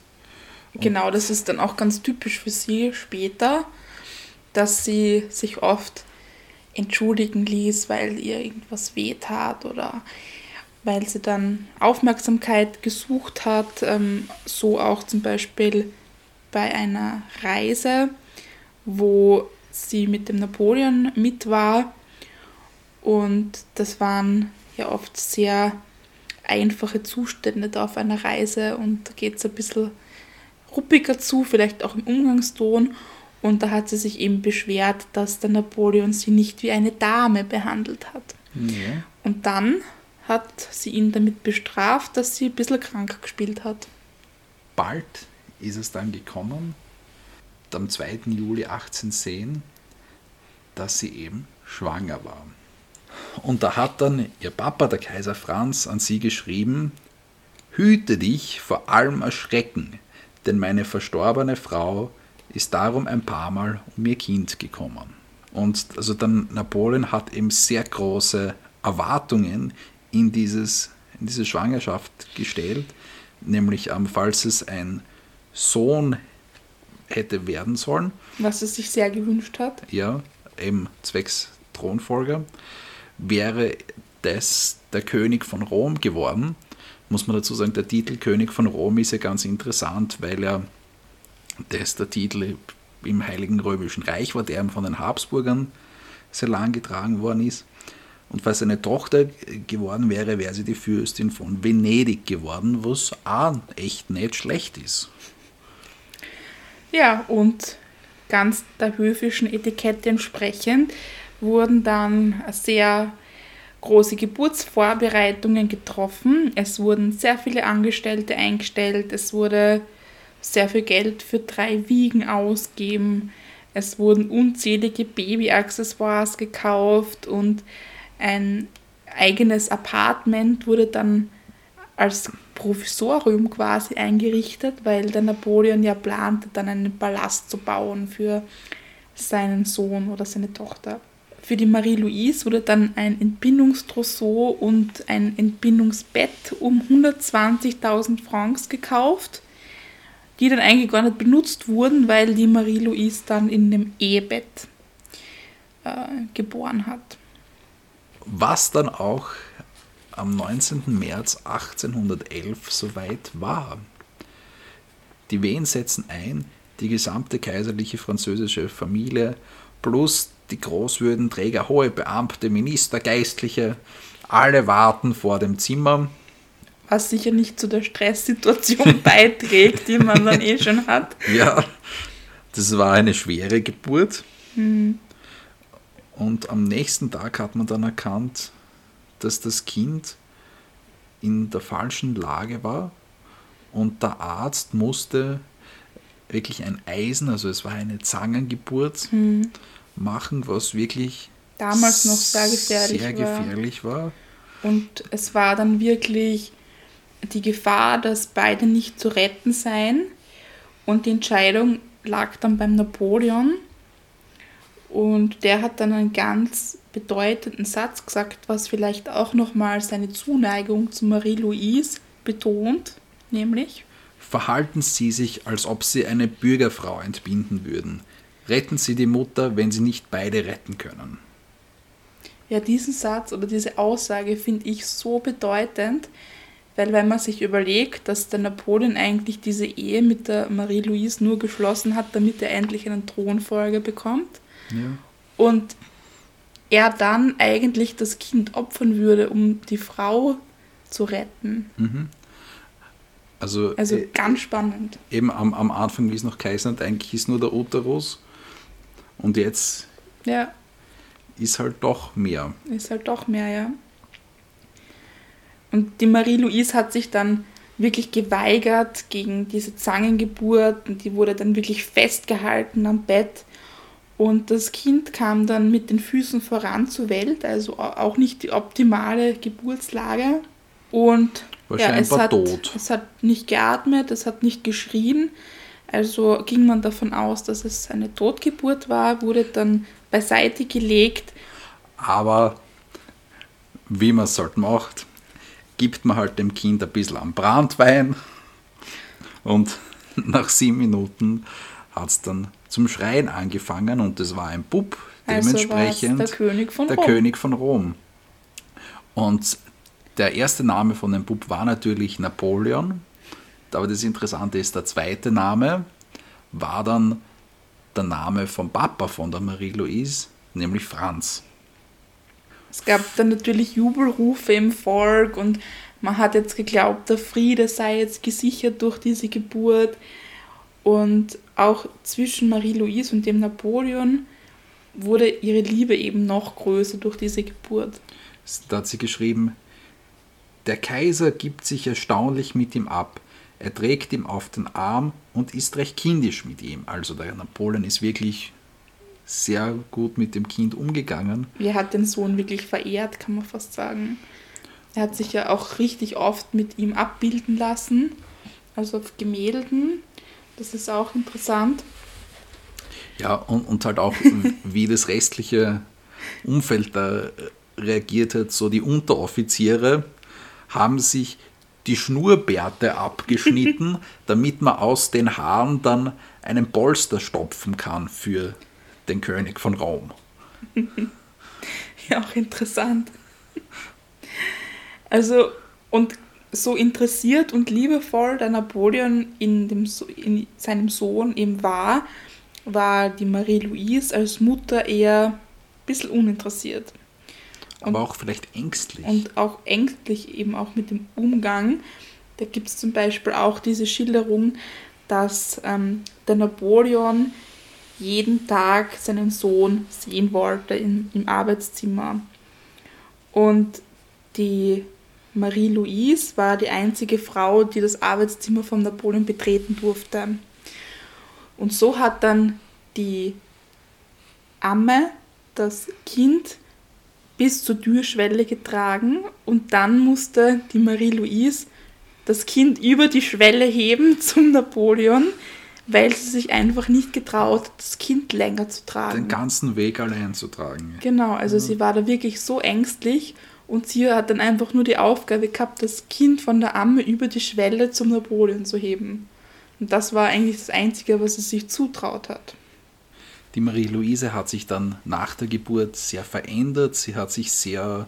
Genau, 0.75 1.11
das 1.11 1.29
ist 1.29 1.49
dann 1.49 1.59
auch 1.59 1.77
ganz 1.77 2.01
typisch 2.01 2.39
für 2.39 2.49
sie 2.49 2.93
später, 2.93 3.65
dass 4.53 4.85
sie 4.85 5.23
sich 5.29 5.61
oft 5.61 6.03
entschuldigen 6.73 7.45
ließ, 7.45 7.89
weil 7.89 8.19
ihr 8.19 8.39
irgendwas 8.39 8.95
wehtat 8.95 9.65
oder 9.65 10.01
weil 10.83 11.07
sie 11.07 11.19
dann 11.19 11.67
Aufmerksamkeit 11.79 12.83
gesucht 12.83 13.45
hat. 13.45 13.83
Ähm, 13.83 14.29
so 14.45 14.79
auch 14.79 15.03
zum 15.03 15.21
Beispiel 15.21 15.91
bei 16.51 16.73
einer 16.73 17.21
Reise, 17.41 18.09
wo 18.85 19.49
sie 19.71 20.07
mit 20.07 20.29
dem 20.29 20.37
Napoleon 20.37 21.11
mit 21.15 21.49
war. 21.49 21.93
Und 23.01 23.51
das 23.75 23.99
waren 23.99 24.51
ja 24.77 24.89
oft 24.89 25.17
sehr 25.17 25.73
einfache 26.45 27.03
Zustände 27.03 27.69
da 27.69 27.85
auf 27.85 27.97
einer 27.97 28.23
Reise 28.23 28.77
und 28.77 29.09
da 29.09 29.13
geht 29.15 29.37
es 29.37 29.45
ein 29.45 29.51
bisschen 29.51 29.91
ruppiger 30.75 31.17
zu, 31.17 31.43
vielleicht 31.43 31.83
auch 31.83 31.95
im 31.95 32.03
Umgangston. 32.03 32.95
Und 33.43 33.61
da 33.61 33.69
hat 33.69 33.89
sie 33.89 33.97
sich 33.97 34.19
eben 34.19 34.41
beschwert, 34.41 35.05
dass 35.11 35.39
der 35.39 35.49
Napoleon 35.49 36.13
sie 36.13 36.31
nicht 36.31 36.63
wie 36.63 36.71
eine 36.71 36.93
Dame 36.93 37.43
behandelt 37.43 38.13
hat. 38.13 38.23
Ja. 38.55 39.03
Und 39.23 39.45
dann 39.45 39.81
hat 40.27 40.69
sie 40.71 40.91
ihn 40.91 41.11
damit 41.11 41.43
bestraft, 41.43 42.15
dass 42.15 42.37
sie 42.37 42.45
ein 42.45 42.53
bisschen 42.53 42.79
krank 42.79 43.21
gespielt 43.21 43.65
hat. 43.65 43.87
Bald 44.77 45.27
ist 45.59 45.75
es 45.75 45.91
dann 45.91 46.13
gekommen, 46.13 46.73
am 47.73 47.89
2. 47.89 48.21
Juli 48.27 48.63
1810, 48.65 49.61
dass 50.75 50.99
sie 50.99 51.09
eben 51.09 51.47
schwanger 51.65 52.23
war. 52.23 52.45
Und 53.41 53.61
da 53.61 53.75
hat 53.75 53.99
dann 53.99 54.31
ihr 54.39 54.51
Papa, 54.51 54.87
der 54.87 54.99
Kaiser 54.99 55.35
Franz, 55.35 55.85
an 55.85 55.99
sie 55.99 56.19
geschrieben, 56.19 56.93
Hüte 57.71 58.17
dich 58.17 58.61
vor 58.61 58.87
allem 58.87 59.21
Erschrecken, 59.21 59.99
denn 60.45 60.59
meine 60.59 60.85
verstorbene 60.85 61.55
Frau 61.55 62.11
ist 62.53 62.73
darum 62.73 63.07
ein 63.07 63.21
paar 63.21 63.51
Mal 63.51 63.81
um 63.97 64.05
ihr 64.05 64.15
Kind 64.15 64.59
gekommen. 64.59 65.13
Und 65.51 65.85
also 65.97 66.13
dann 66.13 66.47
Napoleon 66.51 67.11
hat 67.11 67.33
eben 67.33 67.49
sehr 67.49 67.83
große 67.83 68.55
Erwartungen 68.83 69.73
in, 70.11 70.31
dieses, 70.31 70.89
in 71.19 71.27
diese 71.27 71.45
Schwangerschaft 71.45 72.35
gestellt, 72.35 72.85
nämlich 73.41 73.89
falls 74.11 74.45
es 74.45 74.67
ein 74.67 75.01
Sohn 75.53 76.17
hätte 77.07 77.45
werden 77.47 77.75
sollen. 77.75 78.11
Was 78.39 78.61
er 78.61 78.67
sich 78.67 78.89
sehr 78.89 79.09
gewünscht 79.09 79.59
hat. 79.59 79.83
Ja, 79.91 80.21
eben 80.57 80.87
zwecks 81.03 81.49
Thronfolger, 81.73 82.43
wäre 83.17 83.77
das 84.23 84.77
der 84.91 85.01
König 85.01 85.45
von 85.45 85.61
Rom 85.61 85.99
geworden. 85.99 86.55
Muss 87.09 87.27
man 87.27 87.35
dazu 87.35 87.53
sagen, 87.53 87.73
der 87.73 87.87
Titel 87.87 88.17
König 88.17 88.51
von 88.51 88.65
Rom 88.65 88.97
ist 88.97 89.11
ja 89.11 89.17
ganz 89.17 89.45
interessant, 89.45 90.17
weil 90.21 90.43
er 90.43 90.63
das 91.69 91.95
der 91.95 92.09
Titel 92.09 92.57
im 93.03 93.27
Heiligen 93.27 93.59
Römischen 93.59 94.03
Reich 94.03 94.35
war, 94.35 94.43
der 94.43 94.63
von 94.69 94.83
den 94.83 94.99
Habsburgern 94.99 95.71
sehr 96.31 96.49
lang 96.49 96.71
getragen 96.71 97.21
worden 97.21 97.45
ist. 97.45 97.65
Und 98.29 98.41
falls 98.41 98.59
seine 98.59 98.81
Tochter 98.81 99.25
geworden 99.67 100.09
wäre, 100.09 100.39
wäre 100.39 100.53
sie 100.53 100.63
die 100.63 100.73
Fürstin 100.73 101.29
von 101.29 101.63
Venedig 101.63 102.25
geworden, 102.25 102.83
was 102.83 103.11
auch 103.23 103.59
echt 103.75 104.09
nicht 104.09 104.35
schlecht 104.35 104.77
ist. 104.77 105.09
Ja, 106.91 107.25
und 107.27 107.77
ganz 108.29 108.63
der 108.79 108.97
höfischen 108.97 109.51
Etikette 109.51 110.09
entsprechend 110.09 110.93
wurden 111.41 111.83
dann 111.83 112.43
sehr 112.51 113.11
große 113.81 114.15
Geburtsvorbereitungen 114.15 115.67
getroffen. 115.67 116.51
Es 116.55 116.79
wurden 116.79 117.11
sehr 117.11 117.37
viele 117.37 117.65
Angestellte 117.65 118.35
eingestellt. 118.35 119.11
Es 119.11 119.33
wurde 119.33 119.81
sehr 120.43 120.69
viel 120.69 120.81
Geld 120.81 121.23
für 121.23 121.39
drei 121.39 121.87
Wiegen 121.89 122.27
ausgeben. 122.27 123.31
Es 123.73 123.97
wurden 123.97 124.29
unzählige 124.29 125.05
Babyaccessoires 125.05 126.37
gekauft 126.37 127.27
und 127.27 127.63
ein 128.19 128.67
eigenes 129.15 129.69
Apartment 129.69 130.67
wurde 130.67 130.87
dann 130.87 131.29
als 131.95 132.31
Provisorium 132.55 133.49
quasi 133.49 133.95
eingerichtet, 133.95 134.75
weil 134.83 135.05
der 135.09 135.21
Napoleon 135.21 135.83
ja 135.83 135.93
plante, 135.93 136.49
dann 136.53 136.67
einen 136.69 136.97
Palast 136.97 137.49
zu 137.49 137.57
bauen 137.57 138.07
für 138.07 138.43
seinen 139.15 139.65
Sohn 139.65 140.09
oder 140.09 140.25
seine 140.25 140.51
Tochter. 140.53 140.99
Für 141.41 141.57
die 141.57 141.65
Marie-Louise 141.65 142.45
wurde 142.45 142.61
dann 142.61 142.93
ein 142.95 143.19
Entbindungstrousseau 143.19 144.49
und 144.59 145.07
ein 145.09 145.33
Entbindungsbett 145.37 146.55
um 146.59 146.81
120.000 146.89 148.23
Francs 148.23 148.69
gekauft, 148.69 149.42
die 150.39 150.49
dann 150.49 150.59
eigentlich 150.59 150.91
gar 150.91 151.01
nicht 151.01 151.17
benutzt 151.17 151.67
wurden, 151.67 152.07
weil 152.07 152.34
die 152.34 152.47
Marie-Louise 152.47 153.23
dann 153.25 153.49
in 153.49 153.71
dem 153.71 153.93
Ehebett 153.99 154.67
äh, 155.84 156.07
geboren 156.34 156.86
hat. 156.88 157.17
Was 158.25 158.71
dann 158.71 158.89
auch 158.89 159.29
am 160.11 160.36
19. 160.36 160.84
März 160.88 161.38
1811 161.43 162.71
soweit 162.71 163.31
war. 163.34 163.77
Die 165.31 165.41
Wehen 165.41 165.65
setzen 165.65 166.05
ein, 166.07 166.45
die 166.79 166.89
gesamte 166.89 167.39
kaiserliche 167.39 167.97
französische 167.97 168.69
Familie 168.69 169.36
plus 169.81 170.29
die 170.51 170.59
Großwürdenträger, 170.59 171.69
hohe 171.69 171.89
Beamte, 171.89 172.49
Minister, 172.49 172.99
Geistliche, 172.99 173.77
alle 174.27 174.67
warten 174.67 175.15
vor 175.15 175.39
dem 175.39 175.57
Zimmer. 175.57 176.09
Was 176.89 177.09
sicher 177.09 177.31
nicht 177.31 177.59
zu 177.59 177.67
der 177.67 177.81
Stresssituation 177.81 179.01
beiträgt, 179.03 179.88
die 179.88 179.97
man 179.97 180.25
dann 180.25 180.41
eh 180.41 180.57
schon 180.57 180.86
hat. 180.88 181.15
Ja, 181.34 181.63
das 182.53 182.77
war 182.77 182.93
eine 182.93 183.13
schwere 183.13 183.61
Geburt. 183.61 184.23
Mhm. 184.55 184.99
Und 186.15 186.49
am 186.49 186.63
nächsten 186.65 187.09
Tag 187.09 187.39
hat 187.39 187.55
man 187.55 187.65
dann 187.65 187.84
erkannt, 187.84 188.51
dass 189.19 189.39
das 189.39 189.65
Kind 189.65 190.15
in 191.21 191.49
der 191.49 191.61
falschen 191.61 192.15
Lage 192.15 192.63
war 192.63 192.91
und 193.71 194.03
der 194.03 194.19
Arzt 194.19 194.73
musste 194.73 195.39
wirklich 196.29 196.63
ein 196.63 196.81
Eisen, 196.86 197.29
also 197.29 197.49
es 197.49 197.63
war 197.63 197.71
eine 197.71 197.99
Zangengeburt, 197.99 199.11
mhm. 199.11 199.51
machen, 199.95 200.47
was 200.47 200.73
wirklich 200.73 201.29
damals 201.57 202.05
noch 202.05 202.15
sehr 202.15 202.49
gefährlich, 202.49 203.01
sehr 203.01 203.13
gefährlich 203.13 203.84
war. 203.84 204.05
war. 204.05 204.11
Und 204.63 205.03
es 205.11 205.34
war 205.34 205.55
dann 205.55 205.79
wirklich 205.79 206.51
die 207.32 207.41
Gefahr, 207.41 207.99
dass 207.99 208.28
beide 208.28 208.65
nicht 208.65 208.99
zu 208.99 209.09
retten 209.09 209.53
seien. 209.53 210.05
Und 210.86 211.05
die 211.05 211.11
Entscheidung 211.11 211.80
lag 212.03 212.36
dann 212.38 212.57
beim 212.57 212.76
Napoleon. 212.76 213.53
Und 214.89 215.43
der 215.43 215.61
hat 215.61 215.80
dann 215.80 215.93
einen 215.93 216.13
ganz 216.13 216.78
bedeutenden 216.91 217.65
Satz 217.65 218.05
gesagt, 218.05 218.39
was 218.47 218.67
vielleicht 218.67 219.09
auch 219.09 219.34
nochmal 219.34 219.82
seine 219.82 220.09
Zuneigung 220.09 220.91
zu 220.91 221.05
Marie-Louise 221.05 221.99
betont, 222.24 222.93
nämlich 223.32 223.86
Verhalten 224.34 224.82
Sie 224.82 225.11
sich, 225.11 225.45
als 225.45 225.67
ob 225.67 225.84
Sie 225.84 226.07
eine 226.07 226.28
Bürgerfrau 226.28 226.99
entbinden 226.99 227.65
würden. 227.65 228.01
Retten 228.49 228.80
Sie 228.80 228.95
die 228.95 229.05
Mutter, 229.05 229.55
wenn 229.55 229.69
Sie 229.69 229.82
nicht 229.82 230.09
beide 230.09 230.45
retten 230.45 230.80
können. 230.80 231.19
Ja, 232.49 232.59
diesen 232.59 232.93
Satz 232.93 233.32
oder 233.32 233.45
diese 233.45 233.78
Aussage 233.78 234.36
finde 234.36 234.67
ich 234.67 234.88
so 234.88 235.19
bedeutend, 235.19 236.09
weil 236.76 236.91
wenn 236.91 237.07
man 237.07 237.19
sich 237.19 237.41
überlegt, 237.41 238.07
dass 238.07 238.30
der 238.30 238.39
Napoleon 238.39 238.97
eigentlich 238.97 239.39
diese 239.39 239.65
Ehe 239.65 240.01
mit 240.01 240.28
der 240.28 240.49
Marie-Louise 240.49 241.24
nur 241.24 241.38
geschlossen 241.38 241.95
hat, 241.95 242.07
damit 242.13 242.41
er 242.41 242.51
endlich 242.51 242.89
einen 242.89 243.05
Thronfolger 243.05 243.80
bekommt. 243.80 244.41
Ja. 244.71 244.97
Und 245.38 245.76
er 246.69 246.89
dann 246.89 247.36
eigentlich 247.38 247.95
das 247.95 248.17
Kind 248.17 248.55
opfern 248.55 248.97
würde, 248.97 249.30
um 249.30 249.61
die 249.69 249.78
Frau 249.78 250.38
zu 250.89 251.03
retten. 251.03 251.69
Mhm. 251.78 252.09
Also, 253.39 253.76
also 253.76 253.97
äh, 253.97 254.07
ganz 254.13 254.39
spannend. 254.39 254.97
Eben 255.11 255.30
am, 255.30 255.53
am 255.53 255.69
Anfang, 255.69 256.09
wie 256.09 256.15
es 256.15 256.24
noch 256.24 256.38
geheißen 256.38 256.71
hat, 256.71 256.82
eigentlich 256.82 257.13
ist 257.13 257.28
nur 257.28 257.39
der 257.39 257.53
Uterus 257.53 258.19
und 259.17 259.38
jetzt 259.38 259.88
ja. 260.26 260.51
ist 261.38 261.59
halt 261.59 261.76
doch 261.82 262.15
mehr. 262.15 262.53
Ist 262.65 262.89
halt 262.89 263.07
doch 263.07 263.28
mehr, 263.28 263.49
ja. 263.49 263.71
Und 265.74 265.99
die 265.99 266.05
Marie-Louise 266.05 266.74
hat 266.74 266.93
sich 266.93 267.09
dann 267.09 267.43
wirklich 267.78 268.11
geweigert 268.11 269.09
gegen 269.09 269.49
diese 269.49 269.76
Zangengeburt 269.76 270.88
und 270.88 271.03
die 271.03 271.13
wurde 271.15 271.36
dann 271.36 271.57
wirklich 271.57 271.84
festgehalten 271.84 272.86
am 272.86 273.01
Bett 273.01 273.43
und 274.17 274.51
das 274.51 274.71
Kind 274.71 275.11
kam 275.11 275.47
dann 275.47 275.71
mit 275.71 275.89
den 275.89 275.99
Füßen 275.99 276.41
voran 276.41 276.88
zur 276.88 277.09
Welt, 277.09 277.43
also 277.43 277.78
auch 277.78 278.17
nicht 278.17 278.43
die 278.43 278.51
optimale 278.51 279.34
Geburtslage. 279.34 280.41
Und 280.91 281.43
ja, 281.69 281.95
es, 281.97 282.11
hat, 282.11 282.32
tot. 282.32 282.71
es 282.76 282.89
hat 282.89 283.24
nicht 283.24 283.47
geatmet, 283.47 284.11
es 284.11 284.26
hat 284.26 284.43
nicht 284.43 284.63
geschrien. 284.63 285.32
Also 285.91 286.43
ging 286.45 286.65
man 286.65 286.82
davon 286.82 287.13
aus, 287.13 287.43
dass 287.43 287.65
es 287.65 287.89
eine 287.89 288.13
Totgeburt 288.13 288.89
war, 288.89 289.21
wurde 289.21 289.43
dann 289.43 289.86
beiseite 290.11 290.65
gelegt. 290.65 291.34
Aber 291.97 292.55
wie 293.89 294.13
man 294.13 294.26
es 294.26 294.38
halt 294.38 294.57
macht, 294.57 295.05
gibt 295.84 296.05
man 296.05 296.15
halt 296.15 296.39
dem 296.39 296.53
Kind 296.53 296.81
ein 296.81 296.89
bisschen 296.89 297.17
am 297.17 297.34
Brandwein 297.34 298.15
und 299.43 299.77
nach 300.15 300.47
sieben 300.47 300.77
Minuten 300.77 301.43
hat 301.93 302.07
es 302.07 302.21
dann 302.21 302.47
zum 302.69 302.88
Schreien 302.88 303.27
angefangen 303.27 303.99
und 303.99 304.17
es 304.21 304.34
war 304.38 304.47
ein 304.47 304.63
Bub, 304.63 304.97
dementsprechend 305.27 306.21
also 306.21 306.36
der 306.38 306.47
König 306.47 306.71
von 306.71 306.88
der 306.88 306.95
Rom. 306.95 307.05
König 307.05 307.38
von 307.38 307.51
Rom. 307.51 307.95
Und 309.13 309.57
der 310.17 310.34
erste 310.36 310.63
Name 310.63 310.95
von 310.95 311.11
dem 311.11 311.25
Bub 311.25 311.49
war 311.49 311.65
natürlich 311.65 312.17
Napoleon, 312.17 313.01
aber 313.73 313.88
das 313.88 314.03
Interessante 314.03 314.59
ist, 314.59 314.75
der 314.75 314.86
zweite 314.86 315.31
Name 315.31 315.84
war 316.53 316.86
dann 316.86 317.21
der 317.93 318.03
Name 318.03 318.47
vom 318.47 318.69
Papa 318.69 319.09
von 319.09 319.31
der 319.31 319.41
Marie-Louise, 319.41 320.27
nämlich 320.53 320.86
Franz. 320.86 321.43
Es 322.74 322.84
gab 322.84 323.01
dann 323.17 323.30
natürlich 323.30 323.76
Jubelrufe 323.76 324.51
im 324.53 324.71
Volk 324.71 325.38
und 325.38 325.59
man 326.01 326.17
hat 326.17 326.34
jetzt 326.34 326.55
geglaubt, 326.55 327.07
der 327.07 327.19
Friede 327.19 327.67
sei 327.67 327.99
jetzt 327.99 328.24
gesichert 328.24 328.82
durch 328.82 328.97
diese 328.97 329.28
Geburt. 329.28 329.95
Und 330.82 331.38
auch 331.55 331.86
zwischen 332.01 332.49
Marie-Louise 332.49 333.15
und 333.15 333.28
dem 333.28 333.39
Napoleon 333.39 334.26
wurde 334.95 335.30
ihre 335.30 335.61
Liebe 335.61 335.95
eben 335.95 336.26
noch 336.26 336.55
größer 336.55 336.97
durch 336.97 337.15
diese 337.15 337.43
Geburt. 337.43 338.01
Da 338.69 338.78
hat 338.78 338.88
sie 338.88 338.97
geschrieben, 338.97 339.55
der 340.65 340.78
Kaiser 340.78 341.30
gibt 341.30 341.65
sich 341.65 341.86
erstaunlich 341.86 342.55
mit 342.55 342.74
ihm 342.74 342.88
ab. 342.88 343.21
Er 343.59 343.71
trägt 343.71 344.13
ihm 344.13 344.26
auf 344.26 344.49
den 344.49 344.65
Arm 344.65 345.13
und 345.36 345.53
ist 345.53 345.78
recht 345.78 345.95
kindisch 345.95 346.43
mit 346.43 346.63
ihm. 346.63 346.84
Also 346.88 347.13
der 347.13 347.36
Napoleon 347.36 347.84
ist 347.84 348.01
wirklich 348.01 348.51
sehr 349.26 349.76
gut 349.91 350.17
mit 350.17 350.36
dem 350.36 350.47
Kind 350.47 350.76
umgegangen. 350.76 351.47
Er 351.59 351.74
hat 351.74 351.93
den 351.93 352.05
Sohn 352.05 352.38
wirklich 352.38 352.65
verehrt, 352.65 353.19
kann 353.19 353.36
man 353.36 353.45
fast 353.45 353.74
sagen. 353.74 354.17
Er 354.95 355.03
hat 355.03 355.15
sich 355.15 355.34
ja 355.34 355.49
auch 355.49 355.80
richtig 355.80 356.17
oft 356.17 356.53
mit 356.53 356.78
ihm 356.78 356.93
abbilden 356.93 357.57
lassen, 357.57 358.11
also 358.76 358.97
auf 358.97 359.17
Gemälden. 359.17 360.03
Das 360.57 360.74
ist 360.74 360.89
auch 360.89 361.15
interessant. 361.15 361.84
Ja, 363.17 363.36
und, 363.36 363.67
und 363.67 363.86
halt 363.86 363.99
auch, 363.99 364.13
wie 364.63 364.88
das 364.88 365.07
restliche 365.07 365.82
Umfeld 366.43 366.95
da 366.95 367.30
reagiert 367.78 368.36
hat. 368.36 368.51
So 368.51 368.69
die 368.69 368.82
Unteroffiziere 368.82 370.03
haben 370.69 370.99
sich 370.99 371.38
die 371.88 371.95
Schnurrbärte 371.95 372.97
abgeschnitten, 372.97 373.97
damit 374.26 374.61
man 374.61 374.78
aus 374.78 375.11
den 375.11 375.38
Haaren 375.38 375.82
dann 375.82 376.13
einen 376.41 376.71
Polster 376.71 377.19
stopfen 377.19 377.78
kann 377.78 378.07
für 378.09 378.53
den 379.07 379.21
König 379.21 379.59
von 379.59 379.73
Rom. 379.73 380.11
ja, 382.09 382.21
auch 382.21 382.35
interessant. 382.35 383.11
Also, 385.09 385.51
und 385.89 386.17
so 386.51 386.75
interessiert 386.75 387.51
und 387.51 387.69
liebevoll 387.69 388.37
der 388.37 388.49
Napoleon 388.49 389.33
in, 389.39 389.67
dem, 389.67 389.89
in 390.15 390.47
seinem 390.57 390.89
Sohn 390.89 391.35
eben 391.35 391.63
war, 391.63 392.05
war 392.65 393.09
die 393.09 393.25
Marie-Louise 393.25 394.15
als 394.15 394.39
Mutter 394.39 394.85
eher 394.85 395.25
ein 395.25 395.39
bisschen 395.85 396.11
uninteressiert. 396.11 396.93
Und, 397.81 397.89
Aber 397.89 398.01
auch 398.01 398.15
vielleicht 398.15 398.55
ängstlich. 398.55 399.05
Und 399.05 399.35
auch 399.35 399.59
ängstlich 399.65 400.35
eben 400.35 400.55
auch 400.55 400.75
mit 400.75 400.91
dem 400.91 401.07
Umgang. 401.15 401.81
Da 402.37 402.45
gibt 402.45 402.67
es 402.67 402.77
zum 402.77 402.91
Beispiel 402.91 403.33
auch 403.33 403.59
diese 403.59 403.85
Schilderung, 403.85 404.53
dass 405.07 405.59
ähm, 405.63 406.03
der 406.27 406.35
Napoleon 406.35 407.31
jeden 407.99 408.47
Tag 408.47 408.93
seinen 408.99 409.29
Sohn 409.29 409.85
sehen 409.89 410.33
wollte 410.33 410.75
in, 410.75 411.09
im 411.13 411.27
Arbeitszimmer. 411.27 412.21
Und 413.31 413.81
die 414.35 414.85
Marie-Louise 415.33 416.33
war 416.35 416.57
die 416.57 416.69
einzige 416.69 417.17
Frau, 417.17 417.63
die 417.63 417.81
das 417.81 418.01
Arbeitszimmer 418.01 418.63
von 418.63 418.83
Napoleon 418.83 419.25
betreten 419.25 419.77
durfte. 419.79 420.27
Und 421.57 421.73
so 421.73 421.97
hat 421.97 422.23
dann 422.23 422.59
die 422.97 423.33
Amme 424.59 425.09
das 425.55 425.87
Kind 426.05 426.57
bis 427.37 427.63
zur 427.63 427.81
Türschwelle 427.81 428.45
getragen 428.45 429.19
und 429.45 429.73
dann 429.73 429.99
musste 429.99 430.61
die 430.71 430.79
Marie-Louise 430.79 431.67
das 432.25 432.45
Kind 432.45 432.79
über 432.79 433.07
die 433.07 433.21
Schwelle 433.21 433.65
heben 433.65 434.21
zum 434.21 434.51
Napoleon, 434.51 435.25
weil 435.88 436.13
sie 436.15 436.29
sich 436.29 436.51
einfach 436.51 436.88
nicht 436.88 437.13
getraut, 437.13 437.71
das 437.77 437.97
Kind 437.97 438.34
länger 438.34 438.69
zu 438.69 438.86
tragen. 438.86 439.23
Den 439.23 439.27
ganzen 439.27 439.75
Weg 439.75 439.99
allein 439.99 440.34
zu 440.34 440.47
tragen. 440.47 440.97
Genau, 441.01 441.34
also 441.34 441.57
ja. 441.57 441.61
sie 441.61 441.79
war 441.79 441.93
da 441.93 442.07
wirklich 442.07 442.41
so 442.41 442.59
ängstlich 442.59 443.36
und 443.67 443.88
sie 443.88 444.09
hat 444.09 444.29
dann 444.29 444.39
einfach 444.39 444.73
nur 444.73 444.84
die 444.84 444.97
Aufgabe 444.97 445.47
gehabt, 445.47 445.81
das 445.84 446.07
Kind 446.09 446.41
von 446.41 446.59
der 446.61 446.75
Amme 446.75 447.01
über 447.01 447.27
die 447.27 447.39
Schwelle 447.39 447.91
zum 447.91 448.09
Napoleon 448.09 448.65
zu 448.65 448.77
heben. 448.77 449.27
Und 449.79 449.91
das 449.91 450.13
war 450.13 450.27
eigentlich 450.27 450.57
das 450.57 450.69
Einzige, 450.69 451.19
was 451.19 451.36
sie 451.36 451.41
sich 451.41 451.67
zutraut 451.67 452.29
hat. 452.29 452.55
Die 453.55 453.61
Marie-Louise 453.61 454.34
hat 454.34 454.49
sich 454.49 454.65
dann 454.65 454.95
nach 455.05 455.36
der 455.36 455.47
Geburt 455.47 455.95
sehr 455.95 456.23
verändert. 456.23 456.95
Sie 456.95 457.15
hat 457.15 457.31
sich 457.31 457.51
sehr 457.51 458.07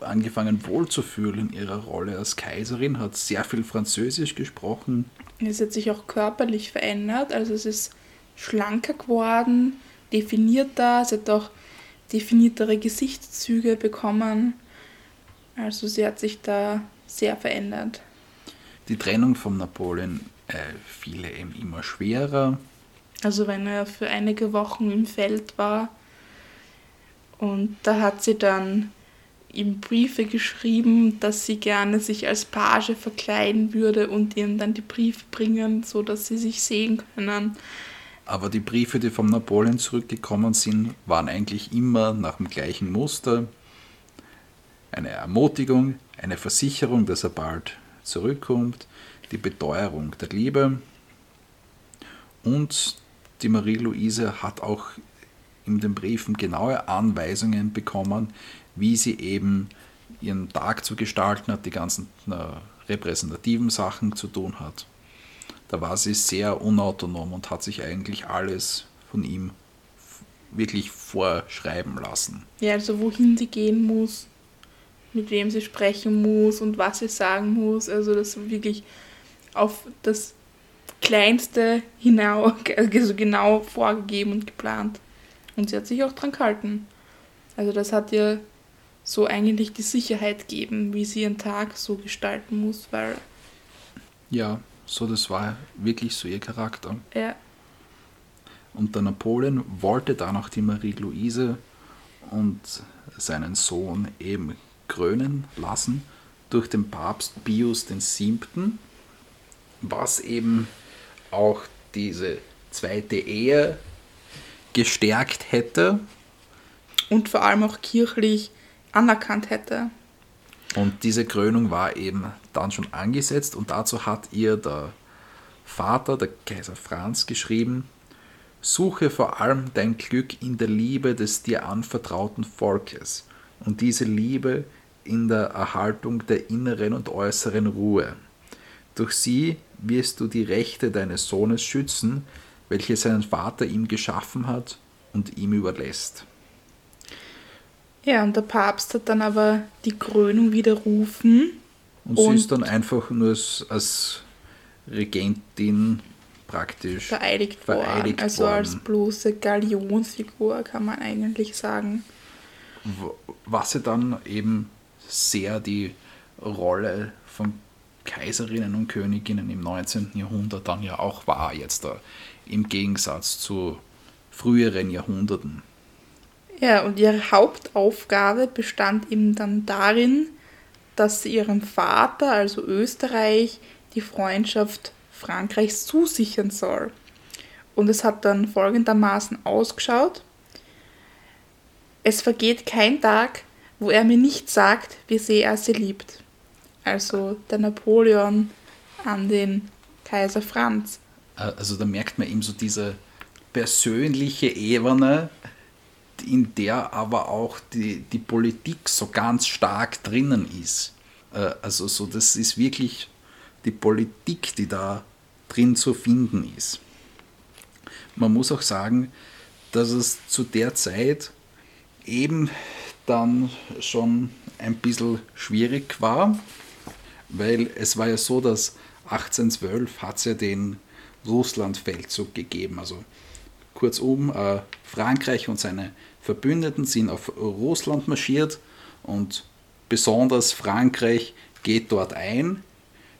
angefangen 0.00 0.66
wohlzufühlen 0.66 1.50
in 1.50 1.52
ihrer 1.52 1.84
Rolle 1.84 2.18
als 2.18 2.36
Kaiserin, 2.36 2.98
hat 2.98 3.16
sehr 3.16 3.44
viel 3.44 3.62
Französisch 3.62 4.34
gesprochen. 4.34 5.04
Es 5.40 5.60
hat 5.60 5.72
sich 5.72 5.90
auch 5.90 6.06
körperlich 6.06 6.72
verändert, 6.72 7.32
also 7.32 7.54
es 7.54 7.64
ist 7.66 7.92
schlanker 8.36 8.94
geworden, 8.94 9.74
definierter, 10.12 11.04
sie 11.04 11.16
hat 11.16 11.30
auch 11.30 11.50
definiertere 12.12 12.76
Gesichtszüge 12.78 13.76
bekommen. 13.76 14.54
Also 15.56 15.86
sie 15.86 16.06
hat 16.06 16.18
sich 16.18 16.40
da 16.40 16.82
sehr 17.06 17.36
verändert. 17.36 18.00
Die 18.88 18.96
Trennung 18.96 19.34
von 19.34 19.56
Napoleon 19.56 20.20
äh, 20.48 20.56
fiel 20.86 21.24
ihm 21.24 21.54
immer 21.60 21.82
schwerer. 21.82 22.58
Also 23.22 23.46
wenn 23.46 23.66
er 23.66 23.86
für 23.86 24.08
einige 24.08 24.52
Wochen 24.52 24.90
im 24.90 25.06
Feld 25.06 25.56
war. 25.58 25.88
Und 27.38 27.76
da 27.82 28.00
hat 28.00 28.22
sie 28.22 28.36
dann 28.38 28.92
ihm 29.52 29.80
Briefe 29.80 30.24
geschrieben, 30.24 31.18
dass 31.20 31.46
sie 31.46 31.56
gerne 31.56 32.00
sich 32.00 32.28
als 32.28 32.44
Page 32.44 32.92
verkleiden 32.98 33.74
würde 33.74 34.08
und 34.08 34.36
ihm 34.36 34.58
dann 34.58 34.74
die 34.74 34.80
Briefe 34.80 35.24
bringen, 35.30 35.82
so 35.82 36.02
dass 36.02 36.26
sie 36.26 36.38
sich 36.38 36.62
sehen 36.62 37.02
können. 37.14 37.56
Aber 38.26 38.48
die 38.48 38.60
Briefe, 38.60 39.00
die 39.00 39.10
vom 39.10 39.26
Napoleon 39.26 39.78
zurückgekommen 39.78 40.54
sind, 40.54 40.94
waren 41.06 41.28
eigentlich 41.28 41.72
immer 41.72 42.12
nach 42.12 42.36
dem 42.36 42.48
gleichen 42.48 42.92
Muster. 42.92 43.48
Eine 44.92 45.08
Ermutigung, 45.08 45.96
eine 46.16 46.36
Versicherung, 46.36 47.06
dass 47.06 47.24
er 47.24 47.30
bald 47.30 47.76
zurückkommt, 48.02 48.86
die 49.32 49.36
Beteuerung 49.36 50.14
der 50.20 50.28
Liebe. 50.28 50.78
Und 52.44 52.96
die 53.42 53.48
Marie-Louise 53.48 54.42
hat 54.42 54.60
auch 54.60 54.86
in 55.66 55.80
den 55.80 55.94
Briefen 55.94 56.36
genaue 56.36 56.88
Anweisungen 56.88 57.72
bekommen, 57.72 58.32
wie 58.80 58.96
sie 58.96 59.18
eben 59.18 59.68
ihren 60.20 60.48
Tag 60.48 60.84
zu 60.84 60.96
gestalten 60.96 61.52
hat, 61.52 61.64
die 61.66 61.70
ganzen 61.70 62.08
repräsentativen 62.88 63.70
Sachen 63.70 64.16
zu 64.16 64.26
tun 64.26 64.58
hat. 64.60 64.86
Da 65.68 65.80
war 65.80 65.96
sie 65.96 66.14
sehr 66.14 66.60
unautonom 66.60 67.32
und 67.32 67.50
hat 67.50 67.62
sich 67.62 67.82
eigentlich 67.82 68.26
alles 68.26 68.86
von 69.10 69.22
ihm 69.22 69.52
wirklich 70.50 70.90
vorschreiben 70.90 71.96
lassen. 71.96 72.44
Ja, 72.58 72.72
also 72.72 72.98
wohin 72.98 73.36
sie 73.36 73.46
gehen 73.46 73.84
muss, 73.84 74.26
mit 75.12 75.30
wem 75.30 75.50
sie 75.50 75.60
sprechen 75.60 76.22
muss 76.22 76.60
und 76.60 76.76
was 76.76 76.98
sie 76.98 77.08
sagen 77.08 77.52
muss. 77.52 77.88
Also 77.88 78.14
das 78.14 78.36
wirklich 78.50 78.82
auf 79.54 79.86
das 80.02 80.34
Kleinste 81.00 81.82
hinaus, 81.98 82.54
also 82.76 83.14
genau 83.14 83.60
vorgegeben 83.60 84.32
und 84.32 84.46
geplant. 84.46 84.98
Und 85.56 85.70
sie 85.70 85.76
hat 85.76 85.86
sich 85.86 86.02
auch 86.02 86.12
dran 86.12 86.32
gehalten. 86.32 86.86
Also 87.56 87.72
das 87.72 87.92
hat 87.92 88.12
ihr 88.12 88.40
so 89.10 89.26
eigentlich 89.26 89.72
die 89.72 89.82
Sicherheit 89.82 90.46
geben, 90.46 90.94
wie 90.94 91.04
sie 91.04 91.22
ihren 91.22 91.36
Tag 91.36 91.76
so 91.76 91.96
gestalten 91.96 92.60
muss, 92.60 92.86
weil. 92.92 93.18
Ja, 94.30 94.60
so 94.86 95.04
das 95.04 95.28
war 95.28 95.56
wirklich 95.74 96.14
so 96.14 96.28
ihr 96.28 96.38
Charakter. 96.38 96.94
Ja. 97.12 97.34
Und 98.72 98.94
der 98.94 99.02
Napoleon 99.02 99.64
wollte 99.80 100.14
dann 100.14 100.36
auch 100.36 100.48
die 100.48 100.62
Marie-Louise 100.62 101.58
und 102.30 102.60
seinen 103.16 103.56
Sohn 103.56 104.06
eben 104.20 104.56
krönen 104.86 105.44
lassen 105.56 106.02
durch 106.48 106.68
den 106.68 106.88
Papst 106.88 107.42
Pius 107.42 107.86
VII., 107.90 108.38
was 109.82 110.20
eben 110.20 110.68
auch 111.32 111.62
diese 111.96 112.38
zweite 112.70 113.16
Ehe 113.16 113.76
gestärkt 114.72 115.50
hätte. 115.50 115.98
Und 117.08 117.28
vor 117.28 117.42
allem 117.42 117.64
auch 117.64 117.80
kirchlich 117.80 118.52
anerkannt 118.92 119.50
hätte. 119.50 119.90
Und 120.76 121.02
diese 121.02 121.24
Krönung 121.24 121.70
war 121.70 121.96
eben 121.96 122.26
dann 122.52 122.70
schon 122.70 122.86
angesetzt 122.92 123.56
und 123.56 123.70
dazu 123.70 124.06
hat 124.06 124.28
ihr 124.32 124.56
der 124.56 124.92
Vater, 125.64 126.16
der 126.16 126.28
Kaiser 126.46 126.76
Franz, 126.76 127.26
geschrieben, 127.26 127.88
Suche 128.62 129.08
vor 129.08 129.40
allem 129.40 129.72
dein 129.72 129.96
Glück 129.96 130.42
in 130.42 130.58
der 130.58 130.68
Liebe 130.68 131.14
des 131.14 131.42
dir 131.42 131.66
anvertrauten 131.66 132.44
Volkes 132.44 133.26
und 133.64 133.80
diese 133.80 134.04
Liebe 134.04 134.64
in 135.02 135.28
der 135.28 135.46
Erhaltung 135.46 136.26
der 136.26 136.50
inneren 136.50 136.92
und 136.92 137.08
äußeren 137.08 137.66
Ruhe. 137.66 138.16
Durch 138.94 139.14
sie 139.14 139.56
wirst 139.78 140.20
du 140.20 140.26
die 140.26 140.42
Rechte 140.42 140.90
deines 140.90 141.26
Sohnes 141.26 141.62
schützen, 141.62 142.24
welche 142.68 142.96
sein 142.96 143.22
Vater 143.22 143.64
ihm 143.64 143.88
geschaffen 143.88 144.46
hat 144.46 144.78
und 145.14 145.38
ihm 145.38 145.54
überlässt. 145.54 146.26
Ja, 148.04 148.22
und 148.22 148.34
der 148.36 148.42
Papst 148.42 148.94
hat 148.94 149.08
dann 149.08 149.22
aber 149.22 149.62
die 149.84 149.98
Krönung 149.98 150.52
widerrufen. 150.52 151.52
Und, 152.04 152.18
und 152.18 152.32
sie 152.32 152.34
ist 152.36 152.52
dann 152.52 152.64
einfach 152.64 153.10
nur 153.10 153.28
als, 153.28 153.66
als 153.68 154.22
Regentin 154.90 156.00
praktisch 156.46 157.06
vereidigt, 157.06 157.62
vereidigt 157.62 158.18
worden. 158.18 158.20
Also 158.20 158.42
worden. 158.44 158.54
als 158.54 158.76
bloße 158.76 159.34
Galionsfigur 159.34 160.62
kann 160.62 160.84
man 160.84 160.98
eigentlich 160.98 161.56
sagen. 161.56 162.04
Was 163.44 163.72
sie 163.72 163.80
dann 163.80 164.18
eben 164.24 164.70
sehr 165.06 165.60
die 165.60 165.94
Rolle 166.42 167.12
von 167.26 167.52
Kaiserinnen 168.04 168.74
und 168.74 168.88
Königinnen 168.88 169.50
im 169.50 169.60
19. 169.60 170.12
Jahrhundert 170.14 170.66
dann 170.66 170.82
ja 170.82 170.98
auch 170.98 171.26
war, 171.26 171.54
jetzt 171.54 171.84
da 171.84 172.00
im 172.46 172.68
Gegensatz 172.68 173.38
zu 173.38 173.78
früheren 174.30 174.90
Jahrhunderten. 174.90 175.62
Ja, 176.60 176.82
und 176.82 176.98
ihre 176.98 177.30
Hauptaufgabe 177.30 178.46
bestand 178.46 179.10
eben 179.10 179.34
dann 179.34 179.64
darin, 179.64 180.26
dass 180.94 181.22
sie 181.22 181.34
ihrem 181.34 181.62
Vater, 181.62 182.30
also 182.30 182.62
Österreich, 182.62 183.58
die 183.94 184.02
Freundschaft 184.02 184.92
Frankreichs 185.10 185.86
zusichern 185.86 186.50
soll. 186.50 186.92
Und 187.74 187.88
es 187.88 188.04
hat 188.04 188.24
dann 188.26 188.46
folgendermaßen 188.46 189.38
ausgeschaut. 189.44 190.22
Es 192.02 192.20
vergeht 192.20 192.66
kein 192.66 193.00
Tag, 193.00 193.42
wo 193.78 193.90
er 193.90 194.04
mir 194.04 194.18
nicht 194.18 194.50
sagt, 194.50 194.98
wie 195.08 195.18
sehr 195.18 195.46
er 195.46 195.56
sie 195.56 195.72
liebt. 195.72 196.22
Also 196.84 197.36
der 197.50 197.58
Napoleon 197.58 198.50
an 199.04 199.28
den 199.28 199.68
Kaiser 200.04 200.42
Franz. 200.42 200.98
Äh, 201.36 201.52
also 201.56 201.76
da 201.76 201.86
merkt 201.86 202.18
man 202.18 202.28
eben 202.28 202.42
so 202.42 202.52
diese 202.52 202.94
persönliche 203.52 204.48
Ebene, 204.48 205.30
in 206.22 206.54
der 206.54 206.92
aber 206.92 207.28
auch 207.28 207.60
die, 207.72 208.00
die 208.12 208.18
Politik 208.18 208.88
so 208.88 209.06
ganz 209.06 209.46
stark 209.46 210.02
drinnen 210.02 210.48
ist. 210.60 210.94
Äh, 211.32 211.52
also 211.62 211.88
so, 211.88 212.06
das 212.06 212.36
ist 212.36 212.58
wirklich 212.58 213.08
die 213.64 213.70
Politik, 213.70 214.54
die 214.56 214.66
da 214.66 215.04
drin 215.48 215.76
zu 215.76 215.94
finden 215.94 216.52
ist. 216.56 216.80
Man 218.16 218.32
muss 218.32 218.52
auch 218.52 218.62
sagen, 218.62 219.12
dass 219.72 219.90
es 219.90 220.18
zu 220.28 220.44
der 220.44 220.74
Zeit 220.74 221.30
eben 222.04 222.50
dann 223.06 223.50
schon 223.80 224.30
ein 224.58 224.76
bisschen 224.76 225.20
schwierig 225.34 226.00
war, 226.00 226.38
weil 227.28 227.70
es 227.76 227.96
war 227.96 228.08
ja 228.08 228.16
so, 228.16 228.40
dass 228.40 228.76
1812 229.04 230.02
hat 230.02 230.16
es 230.18 230.24
ja 230.24 230.34
den 230.34 230.76
Russlandfeldzug 231.26 232.34
gegeben. 232.34 232.78
Also 232.78 233.04
kurzum, 233.74 234.30
äh, 234.30 234.60
Frankreich 234.84 235.48
und 235.48 235.58
seine 235.58 235.92
Verbündeten 236.20 236.84
sind 236.84 237.10
auf 237.10 237.32
Russland 237.36 238.08
marschiert 238.08 238.58
und 239.02 239.44
besonders 239.88 240.52
Frankreich 240.52 241.34
geht 241.62 241.90
dort 241.92 242.12
ein. 242.14 242.62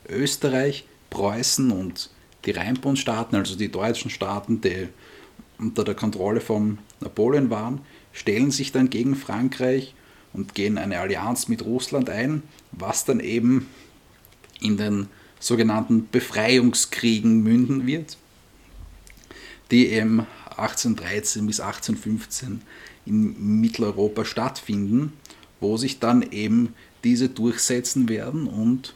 Österreich, 0.08 0.84
Preußen 1.10 1.70
und 1.70 2.10
die 2.44 2.52
Rheinbundstaaten, 2.52 3.36
also 3.38 3.56
die 3.56 3.70
deutschen 3.70 4.10
Staaten, 4.10 4.60
die 4.60 4.88
unter 5.58 5.84
der 5.84 5.94
Kontrolle 5.94 6.40
von 6.40 6.78
Napoleon 7.00 7.50
waren, 7.50 7.80
stellen 8.12 8.50
sich 8.50 8.72
dann 8.72 8.90
gegen 8.90 9.14
Frankreich 9.14 9.94
und 10.32 10.54
gehen 10.54 10.78
eine 10.78 11.00
Allianz 11.00 11.48
mit 11.48 11.64
Russland 11.64 12.08
ein, 12.08 12.42
was 12.72 13.04
dann 13.04 13.20
eben 13.20 13.68
in 14.60 14.76
den 14.76 15.08
sogenannten 15.38 16.08
Befreiungskriegen 16.10 17.42
münden 17.42 17.86
wird, 17.86 18.16
die 19.70 19.88
eben 19.88 20.26
1813 20.56 21.46
bis 21.46 21.60
1815 21.60 22.62
in 23.06 23.60
Mitteleuropa 23.60 24.24
stattfinden, 24.24 25.12
wo 25.60 25.76
sich 25.76 25.98
dann 25.98 26.22
eben 26.22 26.74
diese 27.04 27.28
durchsetzen 27.28 28.08
werden 28.08 28.46
und 28.46 28.94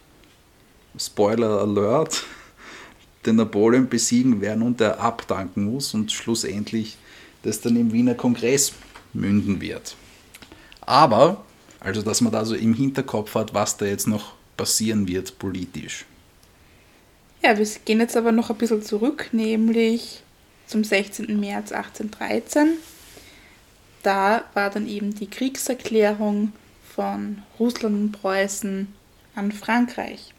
Spoiler 0.99 1.61
Alert, 1.61 2.25
den 3.27 3.37
Napoleon 3.37 3.89
besiegen 3.89 4.41
werden 4.41 4.63
und 4.63 4.81
er 4.81 5.01
abdanken 5.01 5.65
muss 5.65 5.95
und 5.95 6.13
schlussendlich 6.13 6.97
das 7.43 7.61
dann 7.61 7.77
im 7.77 7.93
Wiener 7.93 8.15
Kongress 8.15 8.73
münden 9.13 9.61
wird. 9.61 9.97
Aber, 10.81 11.45
also 11.81 12.03
dass 12.03 12.21
man 12.21 12.33
da 12.33 12.45
so 12.45 12.55
im 12.55 12.75
Hinterkopf 12.75 13.35
hat, 13.35 13.55
was 13.55 13.77
da 13.77 13.87
jetzt 13.87 14.07
noch 14.07 14.35
passieren 14.57 15.09
wird 15.09 15.39
politisch. 15.39 16.05
Ja, 17.43 17.59
wir 17.59 17.67
gehen 17.85 18.01
jetzt 18.01 18.17
aber 18.17 18.33
noch 18.33 18.51
ein 18.51 18.57
bisschen 18.57 18.83
zurück, 18.83 19.29
nämlich 19.33 20.23
zum 20.67 20.83
16. 20.83 21.39
März 21.39 21.73
1813. 21.73 22.79
Da 24.05 24.45
war 24.53 24.71
dann 24.71 24.87
eben 24.87 25.13
die 25.15 25.29
Kriegserklärung 25.29 26.53
von 26.95 27.43
Russland 27.59 27.97
und 27.97 28.13
Preußen 28.13 28.87
an 29.35 29.51
Frankreich. 29.51 30.33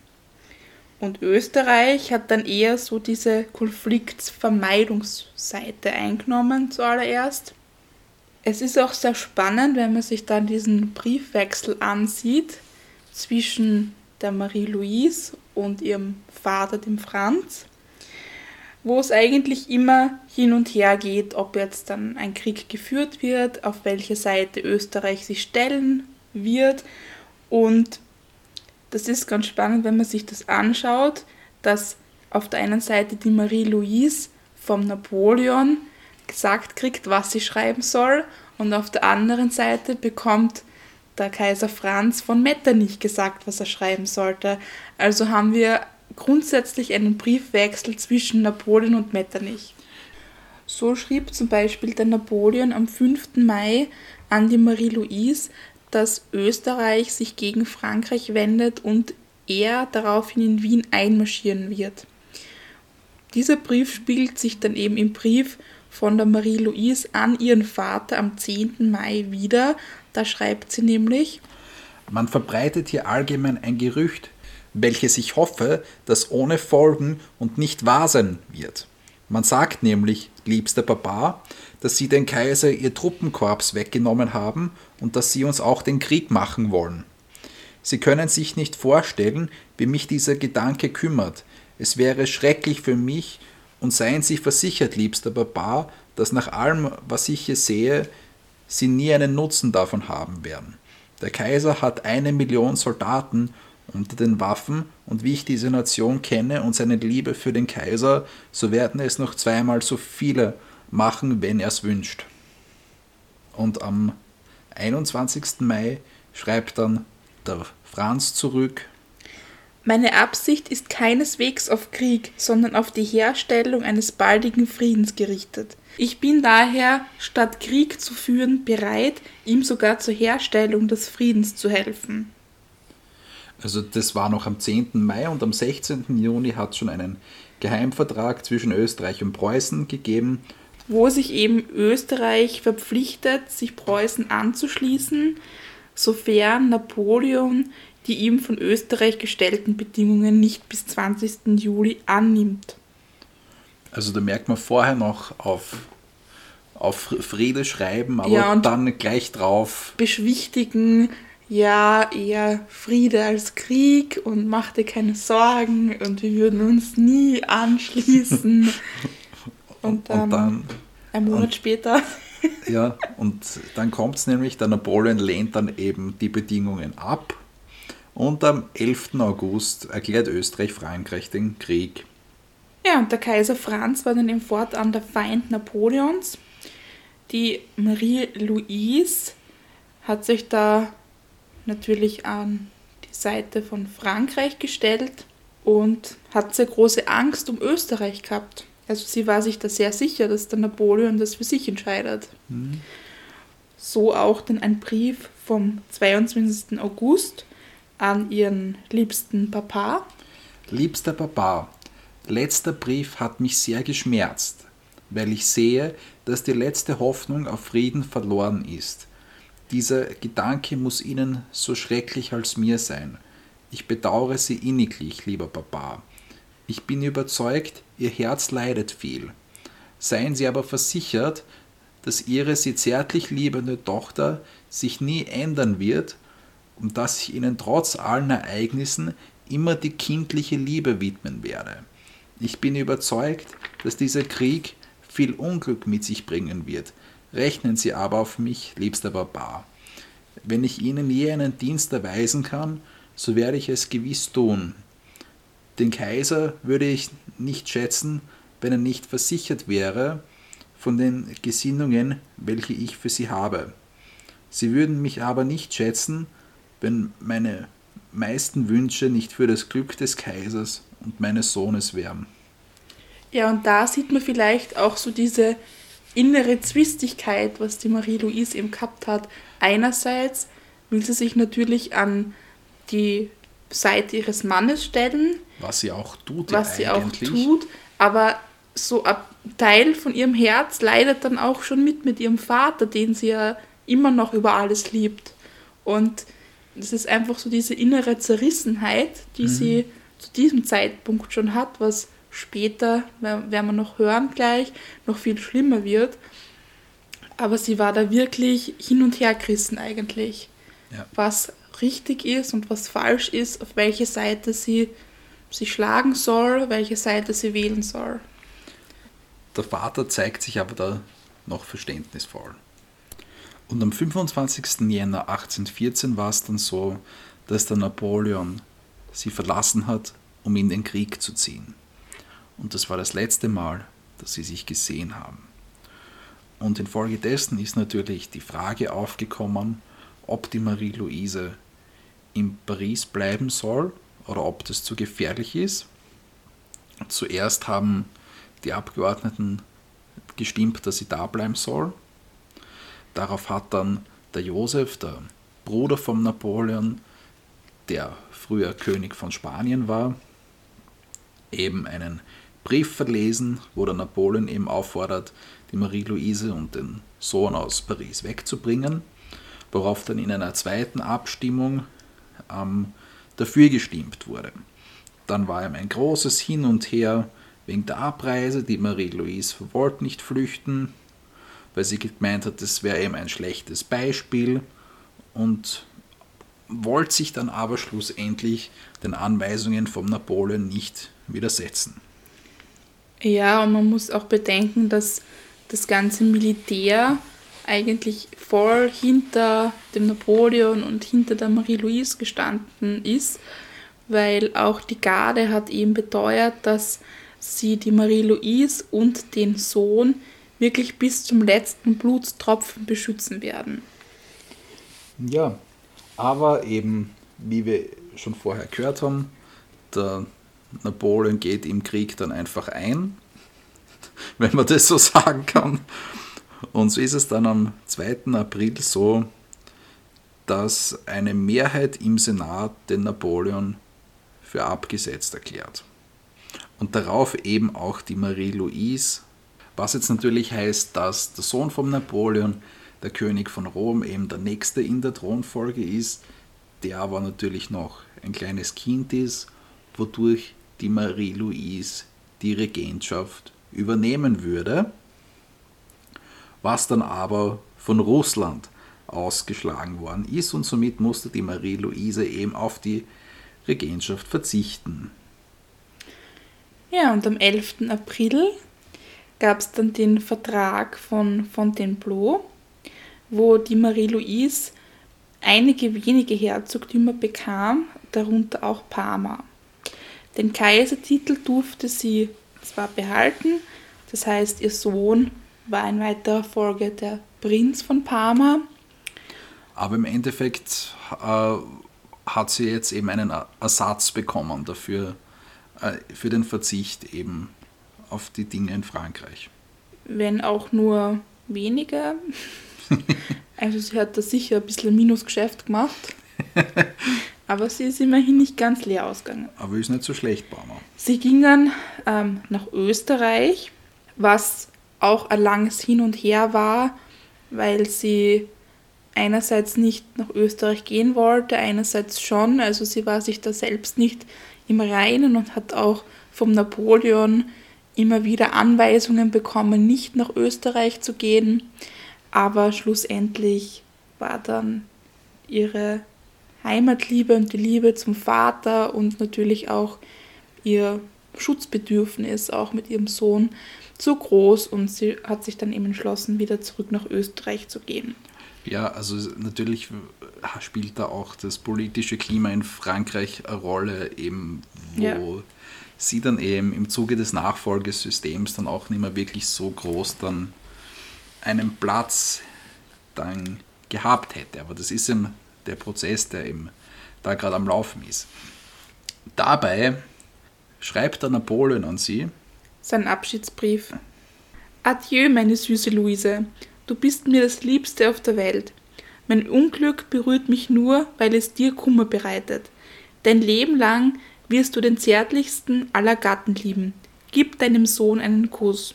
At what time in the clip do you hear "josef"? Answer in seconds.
354.41-354.97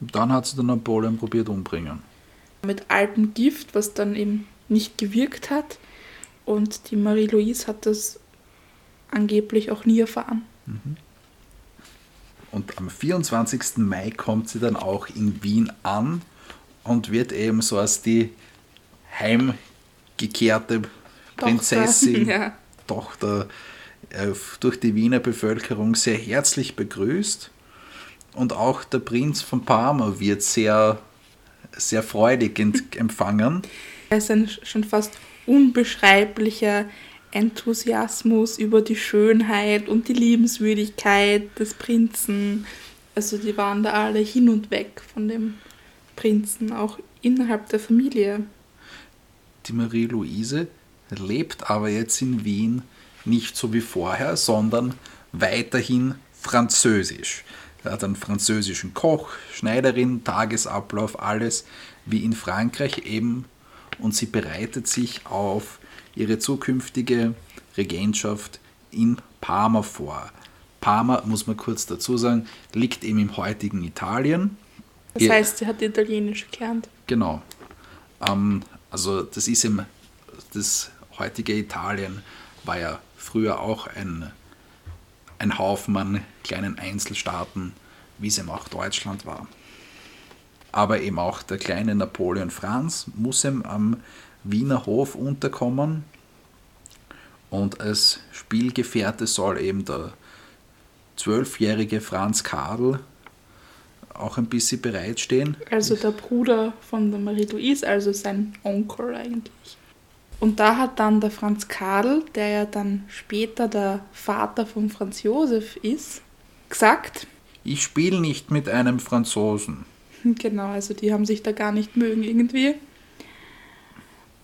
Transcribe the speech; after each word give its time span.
Dann 0.00 0.32
hat 0.32 0.46
sie 0.46 0.56
den 0.56 0.66
Napoleon 0.66 1.16
probiert 1.16 1.48
umbringen. 1.48 2.02
Mit 2.66 2.84
altem 2.88 3.32
Gift, 3.32 3.74
was 3.74 3.94
dann 3.94 4.14
eben 4.14 4.46
nicht 4.72 4.98
gewirkt 4.98 5.50
hat. 5.50 5.78
Und 6.44 6.90
die 6.90 6.96
Marie-Louise 6.96 7.66
hat 7.66 7.86
das 7.86 8.18
angeblich 9.10 9.70
auch 9.70 9.84
nie 9.84 10.00
erfahren. 10.00 10.42
Mhm. 10.66 10.96
Und 12.50 12.76
am 12.78 12.90
24. 12.90 13.78
Mai 13.78 14.10
kommt 14.10 14.48
sie 14.48 14.58
dann 14.58 14.76
auch 14.76 15.08
in 15.08 15.42
Wien 15.42 15.72
an 15.82 16.22
und 16.84 17.10
wird 17.10 17.32
eben 17.32 17.62
so 17.62 17.78
als 17.78 18.02
die 18.02 18.30
heimgekehrte 19.18 20.82
Prinzessin, 21.36 22.26
Tochter, 22.26 22.30
ja. 22.30 22.56
Tochter 22.86 23.48
äh, 24.10 24.32
durch 24.60 24.78
die 24.80 24.94
Wiener 24.94 25.20
Bevölkerung 25.20 25.94
sehr 25.94 26.16
herzlich 26.16 26.76
begrüßt. 26.76 27.50
Und 28.34 28.52
auch 28.52 28.84
der 28.84 28.98
Prinz 28.98 29.42
von 29.42 29.64
Parma 29.64 30.18
wird 30.18 30.42
sehr, 30.42 31.00
sehr 31.72 32.02
freudig 32.02 32.58
empfangen. 32.96 33.62
Es 34.14 34.24
ist 34.24 34.30
ein 34.30 34.48
schon 34.62 34.84
fast 34.84 35.12
unbeschreiblicher 35.46 36.84
Enthusiasmus 37.30 38.58
über 38.58 38.82
die 38.82 38.96
Schönheit 38.96 39.88
und 39.88 40.06
die 40.06 40.12
Liebenswürdigkeit 40.12 41.58
des 41.58 41.72
Prinzen. 41.72 42.66
Also 43.14 43.38
die 43.38 43.56
waren 43.56 43.82
da 43.82 43.92
alle 43.92 44.18
hin 44.18 44.50
und 44.50 44.70
weg 44.70 45.00
von 45.14 45.28
dem 45.28 45.54
Prinzen, 46.14 46.74
auch 46.74 46.98
innerhalb 47.22 47.70
der 47.70 47.80
Familie. 47.80 48.44
Die 49.66 49.72
Marie-Louise 49.72 50.66
lebt 51.08 51.70
aber 51.70 51.88
jetzt 51.88 52.20
in 52.20 52.44
Wien 52.44 52.82
nicht 53.24 53.56
so 53.56 53.72
wie 53.72 53.80
vorher, 53.80 54.36
sondern 54.36 54.92
weiterhin 55.32 56.16
französisch. 56.34 57.44
Er 57.82 57.92
hat 57.92 58.04
einen 58.04 58.16
französischen 58.16 58.92
Koch, 58.92 59.30
Schneiderin, 59.54 60.22
Tagesablauf, 60.22 61.18
alles 61.18 61.64
wie 62.04 62.24
in 62.24 62.34
Frankreich 62.34 63.06
eben 63.06 63.46
und 64.02 64.14
sie 64.14 64.26
bereitet 64.26 64.88
sich 64.88 65.26
auf 65.26 65.78
ihre 66.14 66.38
zukünftige 66.38 67.34
Regentschaft 67.76 68.60
in 68.90 69.16
Parma 69.40 69.82
vor. 69.82 70.30
Parma, 70.80 71.22
muss 71.24 71.46
man 71.46 71.56
kurz 71.56 71.86
dazu 71.86 72.16
sagen, 72.18 72.46
liegt 72.74 73.04
eben 73.04 73.20
im 73.20 73.36
heutigen 73.36 73.82
Italien. 73.84 74.56
Das 75.14 75.28
heißt, 75.28 75.58
sie 75.58 75.66
hat 75.66 75.80
Italienisch 75.80 76.46
gelernt. 76.50 76.88
Genau. 77.06 77.42
Ähm, 78.28 78.62
also 78.90 79.22
das 79.22 79.46
ist 79.46 79.64
im, 79.64 79.84
das 80.52 80.90
heutige 81.18 81.54
Italien 81.54 82.22
war 82.64 82.78
ja 82.78 82.98
früher 83.16 83.60
auch 83.60 83.86
ein, 83.86 84.32
ein 85.38 85.58
Haufen 85.58 85.96
an 85.96 86.24
kleinen 86.42 86.78
Einzelstaaten, 86.78 87.72
wie 88.18 88.28
es 88.28 88.38
eben 88.38 88.50
auch 88.50 88.68
Deutschland 88.68 89.24
war 89.24 89.46
aber 90.72 91.00
eben 91.00 91.18
auch 91.18 91.42
der 91.42 91.58
kleine 91.58 91.94
Napoleon 91.94 92.50
Franz 92.50 93.06
muss 93.14 93.44
ihm 93.44 93.62
am 93.62 93.98
Wiener 94.44 94.86
Hof 94.86 95.14
unterkommen 95.14 96.04
und 97.50 97.80
als 97.80 98.20
Spielgefährte 98.32 99.26
soll 99.26 99.60
eben 99.60 99.84
der 99.84 100.14
zwölfjährige 101.16 102.00
Franz 102.00 102.42
Kadel 102.42 103.00
auch 104.14 104.38
ein 104.38 104.46
bisschen 104.46 104.80
bereitstehen. 104.80 105.56
Also 105.70 105.94
der 105.96 106.10
Bruder 106.10 106.72
von 106.80 107.10
der 107.10 107.20
Marie-Louise, 107.20 107.86
also 107.86 108.12
sein 108.12 108.54
Onkel 108.62 109.14
eigentlich. 109.14 109.76
Und 110.40 110.58
da 110.58 110.76
hat 110.76 110.98
dann 110.98 111.20
der 111.20 111.30
Franz 111.30 111.68
Kadel, 111.68 112.24
der 112.34 112.48
ja 112.48 112.64
dann 112.64 113.04
später 113.08 113.68
der 113.68 114.00
Vater 114.12 114.66
von 114.66 114.90
Franz 114.90 115.22
Josef 115.22 115.76
ist, 115.76 116.22
gesagt, 116.68 117.26
ich 117.64 117.82
spiele 117.82 118.20
nicht 118.20 118.50
mit 118.50 118.68
einem 118.68 118.98
Franzosen. 118.98 119.84
Genau, 120.38 120.68
also 120.68 120.94
die 120.94 121.12
haben 121.12 121.26
sich 121.26 121.42
da 121.42 121.52
gar 121.52 121.72
nicht 121.72 121.96
mögen 121.96 122.22
irgendwie. 122.22 122.74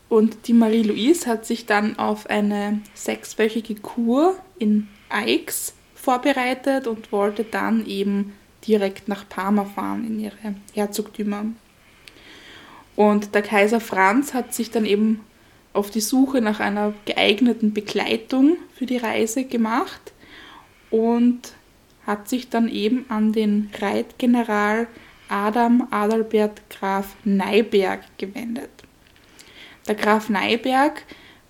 Und 0.09 0.49
die 0.49 0.55
Marie-Louise 0.55 1.27
hat 1.27 1.45
sich 1.45 1.67
dann 1.67 1.99
auf 1.99 2.29
eine 2.31 2.81
sechswöchige 2.95 3.75
Kur 3.77 4.37
in 4.59 4.89
Aix 5.11 5.75
vorbereitet 5.95 6.87
und 6.87 7.13
wollte 7.13 7.45
dann 7.45 7.85
eben 7.87 8.33
direkt 8.67 9.09
nach 9.09 9.29
Parma 9.29 9.65
fahren 9.65 10.07
in 10.07 10.21
ihre 10.21 10.37
Herzogtümer. 10.73 11.45
Und 12.97 13.35
der 13.35 13.43
Kaiser 13.43 13.81
Franz 13.81 14.35
hat 14.35 14.55
sich 14.55 14.71
dann 14.71 14.87
eben 14.87 15.21
auf 15.73 15.91
die 15.91 16.01
Suche 16.01 16.41
nach 16.41 16.61
einer 16.61 16.95
geeigneten 17.05 17.73
Begleitung 17.73 18.57
für 18.75 18.87
die 18.87 18.97
Reise 18.97 19.45
gemacht 19.45 20.13
und 20.91 21.53
hat 22.07 22.29
sich 22.29 22.49
dann 22.49 22.69
eben 22.69 23.05
an 23.11 23.33
den 23.33 23.71
Reitgeneral 23.79 24.89
Adam 25.29 25.87
Adalbert 25.91 26.63
Graf 26.71 27.17
Neiberg 27.25 28.01
gewendet. 28.19 28.71
Der 29.87 29.95
Graf 29.95 30.29
Neiberg 30.29 31.03